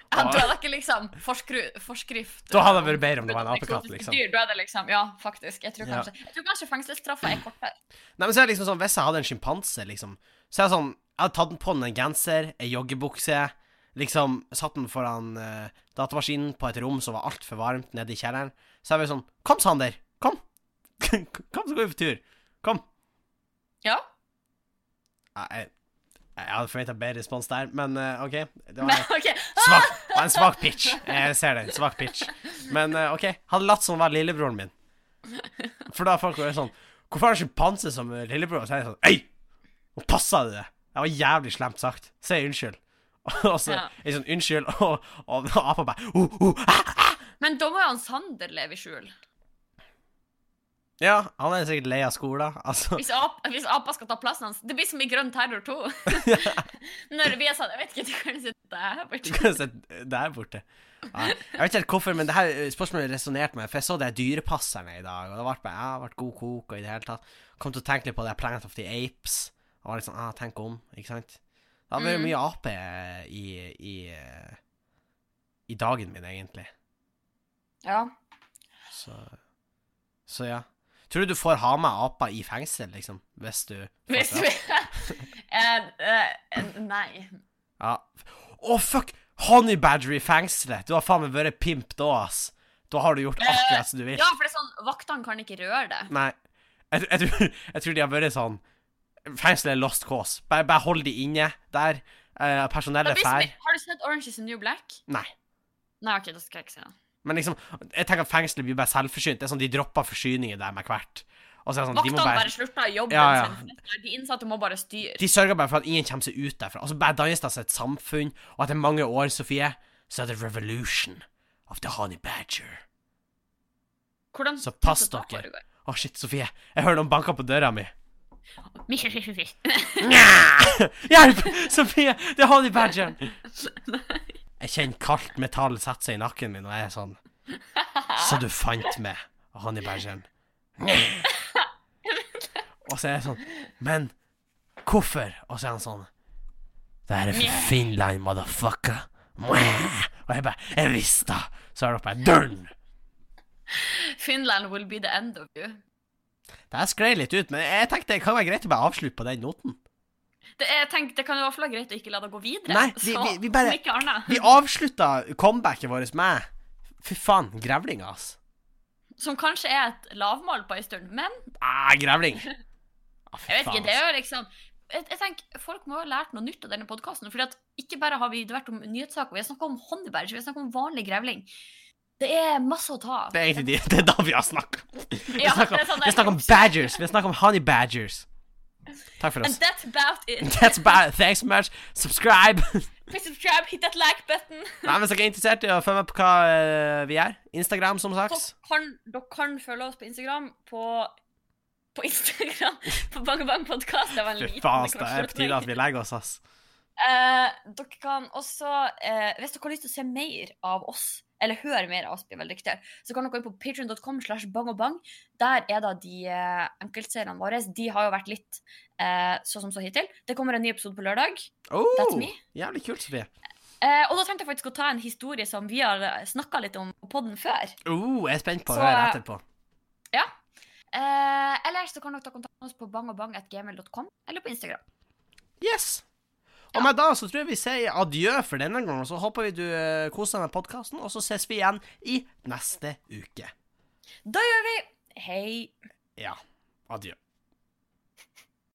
Ja, 0.10 0.24
da 0.26 0.40
er 0.42 0.56
ikke 0.56 0.72
liksom 0.74 1.10
forskru, 1.22 1.60
forskrift 1.86 2.50
Da 2.50 2.64
hadde 2.66 2.80
det 2.82 2.88
vært 2.88 3.02
bedre 3.04 3.22
om 3.22 3.28
det 3.30 3.36
var 3.38 3.46
en 3.46 3.52
apekatt, 3.54 3.86
liksom. 3.92 4.16
Dyr, 4.16 4.32
da 4.34 4.42
er 4.42 4.50
det 4.50 4.58
liksom, 4.64 4.90
ja, 4.90 5.04
faktisk. 5.22 5.68
Jeg 5.68 5.76
tror 5.76 5.92
kanskje, 5.92 6.26
tror 6.34 6.48
kanskje 6.48 6.68
fengselsstraffa 6.72 7.30
er 7.30 7.44
kortere. 7.44 7.78
Nei, 8.18 8.26
men 8.26 8.34
så 8.34 8.42
er 8.42 8.50
det 8.50 8.56
liksom 8.56 8.72
sånn, 8.72 8.82
Hvis 8.82 8.98
jeg 8.98 9.06
hadde 9.06 9.22
en 9.22 9.30
sjimpanse, 9.30 9.86
liksom 9.90 10.18
Så 10.50 10.64
er 10.64 10.66
det 10.66 10.74
sånn 10.74 10.90
Jeg 10.96 11.22
hadde 11.22 11.38
tatt 11.38 11.54
den 11.54 11.62
på 11.62 11.76
en 11.76 11.86
genser, 12.02 12.52
ei 12.58 12.72
joggebukse, 12.72 13.44
liksom 14.02 14.42
satt 14.56 14.78
den 14.80 14.90
foran 14.90 15.34
uh, 15.38 15.70
datamaskinen 16.00 16.54
på 16.58 16.70
et 16.72 16.82
rom 16.82 17.02
som 17.04 17.18
var 17.18 17.30
altfor 17.30 17.60
varmt, 17.62 17.94
nede 17.94 18.16
i 18.16 18.20
kjelleren. 18.20 18.54
Så 18.82 18.96
jeg 18.96 19.04
var 19.04 19.12
sånn 19.14 19.26
Kom, 19.46 19.62
Sander! 19.62 19.98
Kom! 20.24 20.40
Kom, 21.54 21.66
så 21.68 21.76
går 21.76 21.84
vi 21.84 21.92
på 21.94 22.00
tur. 22.02 22.22
Kom. 22.66 22.82
Ja. 23.86 24.00
Nei, 25.38 25.48
Jeg, 25.54 25.70
jeg 26.46 26.56
hadde 26.56 26.72
forventa 26.72 26.96
bedre 26.98 27.22
respons 27.22 27.50
der, 27.52 27.70
men 27.76 27.98
uh, 28.00 28.24
OK. 28.26 28.36
Det 28.70 28.80
var 28.80 28.90
Men 28.90 29.14
okay. 29.16 29.36
svak, 29.66 29.94
var 30.16 30.24
en 30.24 30.34
svak 30.34 30.60
pitch. 30.62 30.90
Jeg 31.08 31.36
ser 31.40 31.60
den. 31.60 31.72
Svak 31.76 31.98
pitch. 32.00 32.24
Men 32.76 32.96
uh, 32.96 33.14
OK. 33.14 33.26
Hadde 33.54 33.70
latt 33.70 33.86
som 33.86 33.98
å 33.98 34.02
var 34.04 34.14
lillebroren 34.14 34.58
min. 34.58 34.74
For 35.94 36.08
da 36.08 36.16
folk 36.22 36.40
jo 36.40 36.50
sånn 36.56 36.70
Hvorfor 37.10 37.28
har 37.28 37.36
du 37.36 37.42
sjimpanse 37.42 37.92
som 37.94 38.12
lillebror? 38.30 38.64
Og 38.64 38.70
Så 38.70 38.76
er 38.78 38.84
jeg 38.84 38.88
sånn 38.88 39.10
Øy! 39.10 39.18
Nå 39.98 40.04
passa 40.10 40.44
det! 40.48 40.66
Det 40.90 41.04
var 41.04 41.10
jævlig 41.22 41.54
slemt 41.54 41.82
sagt. 41.82 42.12
Si 42.26 42.38
unnskyld. 42.46 42.78
Og 43.52 43.60
så 43.62 43.76
Ja. 43.76 43.88
jeg 44.06 44.18
sånn 44.18 44.30
Unnskyld, 44.36 44.70
og, 44.86 45.06
og, 45.28 45.50
og 45.50 45.72
apa 45.74 45.86
bare 45.92 46.14
uh, 46.14 46.38
uh, 46.50 46.64
ah. 46.68 47.16
Men 47.44 47.58
da 47.60 47.70
må 47.72 47.80
jo 47.82 47.90
han 47.92 48.02
Sander 48.02 48.52
leve 48.54 48.76
i 48.76 48.80
skjul. 48.80 49.10
Ja, 51.00 51.22
han 51.40 51.54
er 51.56 51.64
sikkert 51.70 51.88
lei 51.88 52.02
av 52.04 52.12
skolen. 52.12 52.58
Altså 52.68 52.98
Hvis, 53.00 53.10
ap, 53.16 53.38
hvis 53.48 53.64
apa 53.72 53.94
skal 53.96 54.08
ta 54.10 54.18
plassen 54.20 54.50
hans. 54.50 54.58
Det 54.68 54.76
blir 54.76 54.88
som 54.90 55.00
i 55.00 55.08
Grønn 55.08 55.30
terror 55.32 55.62
2. 55.64 55.76
Når 57.16 57.36
vi 57.40 57.48
er 57.48 57.56
sånn 57.56 57.72
Jeg 57.72 57.80
vet 57.80 57.94
ikke, 57.96 58.06
du 58.10 58.16
kan 58.20 58.42
sitte 58.44 58.74
der 58.74 59.04
Du 59.24 59.32
kan 59.38 59.56
sitte 59.56 60.02
der 60.12 60.34
borte. 60.36 60.62
Ja, 61.00 61.30
jeg 61.30 61.38
vet 61.62 61.70
ikke 61.70 61.78
helt 61.80 61.94
hvorfor, 61.94 62.16
men 62.20 62.28
det 62.28 62.36
her 62.36 62.50
spørsmålet 62.76 63.14
resonnerte 63.14 63.56
meg. 63.56 63.70
For 63.72 63.80
jeg 63.80 63.88
så 63.88 63.96
det 64.02 64.10
dyrepasserne 64.18 64.98
i 65.00 65.06
dag, 65.06 65.30
og 65.32 65.38
det 65.40 65.46
ble 65.48 65.56
bare 65.64 65.78
Ja, 65.78 65.92
det 65.96 66.10
ble 66.10 66.20
god 66.26 66.34
kok 66.42 66.74
og 66.74 66.76
i 66.76 66.84
det 66.84 66.92
hele 66.92 67.08
tatt. 67.08 67.30
Kom 67.64 67.72
til 67.76 67.80
å 67.84 67.88
tenke 67.88 68.10
litt 68.10 68.18
på 68.20 68.26
det 68.28 68.36
Planet 68.42 68.68
of 68.68 68.76
the 68.76 68.84
Apes. 68.92 69.38
Og 69.86 69.94
var 69.94 70.04
sånn 70.04 70.20
ah, 70.20 70.34
Tenk 70.36 70.60
om, 70.60 70.76
ikke 71.00 71.14
sant? 71.14 71.38
Det 71.40 71.96
har 71.96 72.04
vært 72.04 72.20
Mm. 72.20 72.26
mye 72.28 72.42
ape 72.44 72.74
i, 73.34 73.46
i, 73.80 73.96
i 75.72 75.78
dagen 75.80 76.12
min, 76.14 76.28
egentlig. 76.28 76.68
Ja. 77.88 78.04
Så 78.92 79.16
Så 80.28 80.46
ja. 80.52 80.60
Tror 81.10 81.26
du 81.26 81.34
du 81.34 81.38
får 81.38 81.58
ha 81.64 81.74
med 81.82 82.04
aper 82.06 82.34
i 82.38 82.44
fengsel, 82.46 82.92
liksom? 82.94 83.22
Hvis 83.42 83.64
du 83.66 83.76
Hvis 84.12 84.30
du 84.36 84.44
vi 84.44 84.52
eh, 85.60 85.88
eh, 86.06 86.68
Nei. 86.78 87.26
Ja. 87.82 87.96
Å, 88.60 88.78
fuck! 88.78 89.16
Honey 89.48 89.80
Badger 89.80 90.14
i 90.18 90.22
fengselet! 90.22 90.86
Du 90.88 90.94
har 90.94 91.06
faen 91.06 91.24
meg 91.24 91.34
vært 91.34 91.60
pimp 91.64 91.96
da, 91.98 92.12
ass. 92.28 92.50
Da 92.92 93.02
har 93.06 93.16
du 93.16 93.24
gjort 93.24 93.42
akkurat 93.42 93.90
som 93.90 94.02
du 94.02 94.06
vil. 94.06 94.20
Ja, 94.20 94.28
for 94.36 94.46
det 94.46 94.52
er 94.52 94.56
sånn 94.58 94.86
Vaktene 94.86 95.26
kan 95.26 95.42
ikke 95.42 95.58
røre 95.62 95.88
det. 95.92 96.02
Nei. 96.14 96.30
Jeg, 96.90 97.06
jeg, 97.06 97.20
tror, 97.24 97.50
jeg 97.74 97.86
tror 97.86 97.96
de 97.96 98.02
har 98.04 98.12
vært 98.12 98.34
sånn 98.34 98.62
Fengselet 99.30 99.76
er 99.76 99.82
lost 99.82 100.08
cause. 100.10 100.44
Bare, 100.50 100.66
bare 100.66 100.82
hold 100.86 101.04
de 101.06 101.14
inne 101.26 101.52
der. 101.76 102.00
Uh, 102.40 102.66
personellet 102.72 103.20
drar. 103.20 103.46
Har 103.66 103.76
du 103.76 103.82
sett 103.82 104.06
Orange 104.08 104.32
is 104.32 104.40
the 104.40 104.46
New 104.46 104.58
Black? 104.62 105.02
Nei. 105.12 105.26
Nei, 106.06 106.16
OK, 106.16 106.32
da 106.32 106.40
skal 106.42 106.62
jeg 106.62 106.70
ikke 106.70 106.78
se 106.78 106.86
den. 106.86 106.96
Men 107.30 107.38
liksom, 107.40 107.56
jeg 107.94 108.08
tenker 108.10 108.26
at 108.26 108.32
fengselet 108.32 108.66
blir 108.68 108.78
bare 108.80 108.90
selvforsynt. 108.92 109.40
Det 109.42 109.46
er 109.48 109.52
sånn 109.54 109.62
De 109.62 109.70
dropper 109.72 110.08
forsyninger 110.10 110.60
der 110.60 110.74
med 110.76 110.88
hvert. 110.90 111.24
Og 111.68 111.76
så 111.76 111.84
er 111.84 111.86
det 111.86 111.92
sånn, 111.92 112.00
de 112.02 112.12
må 112.16 112.18
bare 112.24 112.40
bare 112.40 112.52
slurter 112.54 112.88
jobben 112.96 113.14
Ja, 113.14 113.26
ja. 113.36 113.48
sin. 113.60 114.02
De 114.04 114.14
innsatte 114.16 114.48
må 114.50 114.58
bare 114.62 114.78
styre. 114.80 115.14
De 115.22 115.28
sørger 115.30 115.58
bare 115.60 115.70
for 115.70 115.84
at 115.84 115.90
ingen 115.90 116.08
kommer 116.08 116.26
seg 116.26 116.40
ut 116.40 116.56
derfra. 116.62 116.82
Altså 116.82 116.98
Bare 116.98 117.18
dannes 117.20 117.44
det 117.44 117.52
seg 117.54 117.68
et 117.68 117.76
samfunn, 117.76 118.32
og 118.58 118.64
etter 118.66 118.80
mange 118.80 119.06
år, 119.06 119.30
Sofie, 119.34 119.70
så 120.10 120.24
er 120.24 120.32
det 120.32 120.40
revolution 120.42 121.20
of 121.70 121.82
the 121.86 121.92
honey 121.94 122.18
badger. 122.18 122.80
Hvordan 124.34 124.58
Så 124.58 124.72
pass 124.82 125.06
dere. 125.14 125.52
Å, 125.52 125.92
Å, 125.92 125.96
shit, 126.00 126.18
Sofie. 126.18 126.48
Jeg 126.74 126.86
hører 126.88 126.98
noen 127.04 127.12
banker 127.12 127.38
på 127.38 127.46
døra 127.46 127.70
mi. 127.76 127.86
Hjelp! 131.14 131.44
Sofie, 131.70 132.16
det 132.38 132.46
er 132.46 132.50
honey 132.50 132.74
badgeren! 132.74 133.20
Jeg 134.60 134.74
kjenner 134.74 135.00
kaldt 135.00 135.38
metall 135.40 135.78
sette 135.80 136.10
seg 136.10 136.18
i 136.18 136.22
nakken 136.22 136.52
min, 136.52 136.66
og 136.68 136.74
jeg 136.76 136.88
er 136.90 136.94
sånn 136.94 137.16
Så 138.28 138.38
du 138.42 138.50
fant 138.52 139.00
meg, 139.02 139.18
Og 139.56 139.64
han 139.64 139.80
i 139.80 139.84
bæsjen. 139.86 140.24
Og 142.90 142.96
så 143.00 143.08
er 143.10 143.14
jeg 143.18 143.26
sånn 143.30 143.44
Men 143.86 144.10
hvorfor? 144.84 145.32
Og 145.48 145.60
så 145.60 145.70
er 145.70 145.78
han 145.78 145.84
sånn 145.84 146.04
Det 147.10 147.16
her 147.18 147.32
er 147.32 147.40
for 147.40 147.64
Finland, 147.70 148.22
motherfucker. 148.26 149.06
Og 149.48 149.56
jeg 149.58 150.44
bare 150.46 150.56
Jeg 150.76 150.94
visste 150.94 151.34
det! 151.34 151.64
Så 151.74 151.88
er 151.88 151.96
det 151.96 152.04
bare 152.04 152.26
Dørn! 152.28 152.68
Finland 154.20 154.72
will 154.74 154.86
be 154.90 155.00
the 155.00 155.12
end 155.14 155.38
of 155.38 155.48
you. 155.56 155.68
Det 156.50 156.80
her 156.80 156.88
sklei 156.90 157.14
litt 157.16 157.34
ut, 157.34 157.52
men 157.54 157.62
jeg 157.62 157.90
tenkte 157.92 158.16
det 158.16 158.24
kan 158.24 158.36
være 158.36 158.48
greit 158.50 158.66
å 158.66 158.72
bare 158.72 158.88
avslutte 158.90 159.16
på 159.16 159.26
den 159.28 159.44
noten. 159.46 159.76
Det, 160.58 160.68
jeg 160.68 160.90
tenker, 160.90 161.16
det 161.16 161.26
kan 161.28 161.38
jo 161.38 161.44
i 161.44 161.46
hvert 161.48 161.56
fall 161.56 161.66
være 161.68 161.76
greit 161.78 161.92
å 161.94 161.98
ikke 162.00 162.12
la 162.12 162.20
det 162.24 162.32
gå 162.34 162.42
videre. 162.42 162.74
Nei, 162.74 162.88
vi- 162.96 163.14
så, 163.14 163.24
vi- 163.28 163.38
vi 163.46 163.50
bare-. 163.50 164.24
Vi 164.28 164.40
avslutta 164.40 165.10
comebacket 165.38 165.90
vårt 165.90 166.14
med 166.16 166.42
Fy 167.04 167.16
faen, 167.16 167.52
grevlinga, 167.64 168.10
ass. 168.12 168.38
Som 169.20 169.36
kanskje 169.40 169.70
er 169.72 169.88
et 169.94 170.10
lavmål 170.20 170.66
på 170.68 170.76
ei 170.76 170.82
stund, 170.84 171.12
men 171.12 171.30
Ah, 171.62 171.94
grevling. 171.96 172.40
Ah, 173.32 173.38
jeg 173.48 173.60
vet 173.64 173.68
ikke, 173.70 173.84
det 173.86 173.94
er 173.94 174.08
jo 174.08 174.14
liksom 174.18 174.46
jeg, 174.90 175.04
jeg 175.12 175.18
tenker, 175.22 175.60
Folk 175.62 175.84
må 175.86 176.00
ha 176.00 176.06
lært 176.10 176.32
noe 176.34 176.42
nytt 176.42 176.64
av 176.66 176.72
denne 176.72 176.88
podkasten. 176.90 177.30
Ikke 177.78 178.00
bare 178.02 178.18
har 178.18 178.30
vi 178.34 178.44
vært 178.50 178.70
om 178.74 178.80
nyhetssaker, 178.82 179.32
vi 179.38 179.40
har 179.44 179.46
snakka 179.46 179.66
om 179.70 179.76
honeyberger, 179.78 180.34
vi 180.34 180.40
har 180.42 180.48
snakka 180.48 180.64
om 180.64 180.72
vanlig 180.74 181.06
grevling. 181.06 181.44
Det 182.20 182.32
er 182.36 182.58
masse 182.60 182.90
å 182.92 182.98
ta 183.00 183.28
av. 183.28 183.32
Det 183.32 183.40
er 183.40 183.52
egentlig 183.54 183.68
de, 183.70 183.78
det 183.94 184.00
er 184.02 184.08
da 184.10 184.16
vi 184.26 184.34
har 184.34 184.42
snakka. 184.44 184.82
Vi 185.30 185.44
Ja, 185.46 185.54
snakker 185.54 185.78
det 185.78 185.84
er 185.86 185.92
sånn 185.94 186.02
vi 186.26 186.28
om 186.34 186.40
badgers. 186.50 186.98
Vi 186.98 187.06
har 187.06 187.12
snakka 187.14 187.30
om 187.32 187.38
honey 187.44 187.60
badgers. 187.64 188.26
Takk 189.20 189.34
for 189.34 189.42
oss. 189.42 189.48
And 189.48 189.56
that's 189.62 189.84
about 189.84 190.24
it. 190.28 190.40
That's 190.60 190.78
about 190.78 191.10
it. 191.10 191.14
Thanks 191.16 191.44
much. 191.44 191.70
Subscribe. 191.94 192.62
Please 193.10 193.24
subscribe, 193.24 193.66
hit 193.68 193.82
that 193.82 193.96
like 193.96 194.22
button. 194.28 194.62
Nei, 194.86 194.98
Hvis 195.02 195.10
dere 195.10 195.24
er 195.24 195.32
interessert 195.32 195.64
i 195.66 195.72
å 195.74 195.80
følge 195.82 196.04
med 196.04 196.12
på 196.12 196.20
hva 196.20 196.34
uh, 196.46 197.08
vi 197.10 197.18
gjør, 197.18 197.34
Instagram 197.62 198.02
som 198.02 198.14
sagt. 198.18 198.36
Dere 198.36 198.70
kan, 198.70 198.86
dere 199.10 199.32
kan 199.34 199.56
følge 199.64 199.88
oss 199.88 199.98
på 199.98 200.06
Instagram 200.10 200.52
på 200.70 200.84
På 201.98 202.06
Instagram 202.06 202.78
på 203.16 203.24
Bang 203.26 203.42
Bang 203.50 203.66
Podcast. 203.66 204.14
Det 204.14 204.24
var 204.24 204.38
en 204.38 204.44
liten 204.44 204.62
faen, 204.62 204.86
det 204.94 205.08
er 205.10 205.26
på 205.32 205.40
tide 205.42 205.58
at 205.58 205.66
vi 205.68 205.78
legger 205.80 206.04
oss, 206.04 206.14
ass. 206.14 206.36
Uh, 207.00 207.50
dere 207.66 207.98
kan 208.04 208.30
også, 208.38 208.70
uh, 208.70 209.32
hvis 209.40 209.56
dere 209.56 209.66
har 209.66 209.74
lyst 209.74 209.88
til 209.88 209.92
å 209.92 209.96
se 209.96 210.06
mer 210.06 210.54
av 210.70 210.86
oss, 210.92 211.08
eller 211.40 211.60
høre 211.64 211.88
mer 211.92 212.08
av 212.10 212.22
veldig 212.30 212.56
riktig, 212.56 212.76
så 213.04 213.16
kan 213.16 213.26
dere 213.26 213.34
gå 213.34 213.40
inn 213.40 213.48
på 213.48 213.56
patreon.com 213.64 214.22
slash 214.26 214.48
bang 214.54 214.72
og 214.72 214.78
bang. 214.80 214.98
Der 215.42 215.66
er 215.72 215.84
da 215.86 215.94
de 215.96 216.26
eh, 216.28 216.66
enkeltseriene 216.84 217.38
våre. 217.40 217.62
De 217.76 217.90
har 217.96 218.08
jo 218.08 218.16
vært 218.16 218.32
litt 218.32 218.62
eh, 219.00 219.38
så 219.48 219.64
som 219.64 219.74
så 219.76 219.84
hittil. 219.84 220.10
Det 220.28 220.36
kommer 220.38 220.58
en 220.58 220.66
ny 220.66 220.74
episode 220.74 220.98
på 220.98 221.06
lørdag. 221.06 221.40
Oh, 221.72 221.88
That's 222.00 222.20
me. 222.20 222.34
jævlig 222.58 222.84
kult, 222.88 223.06
Sofie. 223.06 223.28
Eh, 223.80 224.04
og 224.10 224.18
da 224.20 224.26
tenkte 224.28 224.44
jeg 224.44 224.50
faktisk 224.50 224.72
å 224.74 224.76
ta 224.76 224.90
en 224.92 225.00
historie 225.00 225.48
som 225.48 225.70
vi 225.70 225.80
har 225.80 226.04
snakka 226.28 226.60
litt 226.66 226.76
om 226.80 226.92
på 227.00 227.12
podden 227.16 227.40
før. 227.40 227.72
Oh, 227.88 228.26
jeg 228.28 228.36
er 228.36 228.44
spent 228.44 228.68
på 228.68 228.76
å 228.76 228.82
høre 228.82 228.98
eh, 228.98 229.08
etterpå. 229.14 229.40
Ja. 230.16 230.26
Eh, 230.90 231.56
eller 231.70 231.88
så 231.88 232.04
kan 232.04 232.16
dere 232.16 232.26
ta 232.26 232.34
kontakt 232.34 232.56
med 232.60 232.68
oss 232.68 232.76
på 232.76 232.90
bangobang.gmail.com 232.92 234.10
eller 234.28 234.44
på 234.44 234.52
Instagram. 234.52 234.84
Yes. 235.64 236.02
Og 236.76 236.84
med 236.86 236.98
da 237.00 237.08
så 237.18 237.28
tror 237.28 237.42
jeg 237.42 237.50
vi 237.50 237.58
sier 237.58 237.96
adjø 237.98 238.36
for 238.46 238.62
denne 238.62 238.84
gangen, 238.86 239.08
så 239.10 239.18
håper 239.22 239.48
vi 239.48 239.56
du 239.58 239.66
eh, 239.66 240.12
koser 240.14 240.38
deg 240.38 240.48
med 240.48 240.54
podkasten, 240.54 241.02
og 241.02 241.10
så 241.14 241.24
ses 241.26 241.48
vi 241.50 241.58
igjen 241.58 241.80
i 242.06 242.20
neste 242.50 242.98
uke. 243.10 243.50
Da 244.26 244.44
gjør 244.46 244.66
vi 244.70 244.78
Hei. 245.20 245.50
Ja. 246.16 246.38
Adjø. 246.90 247.16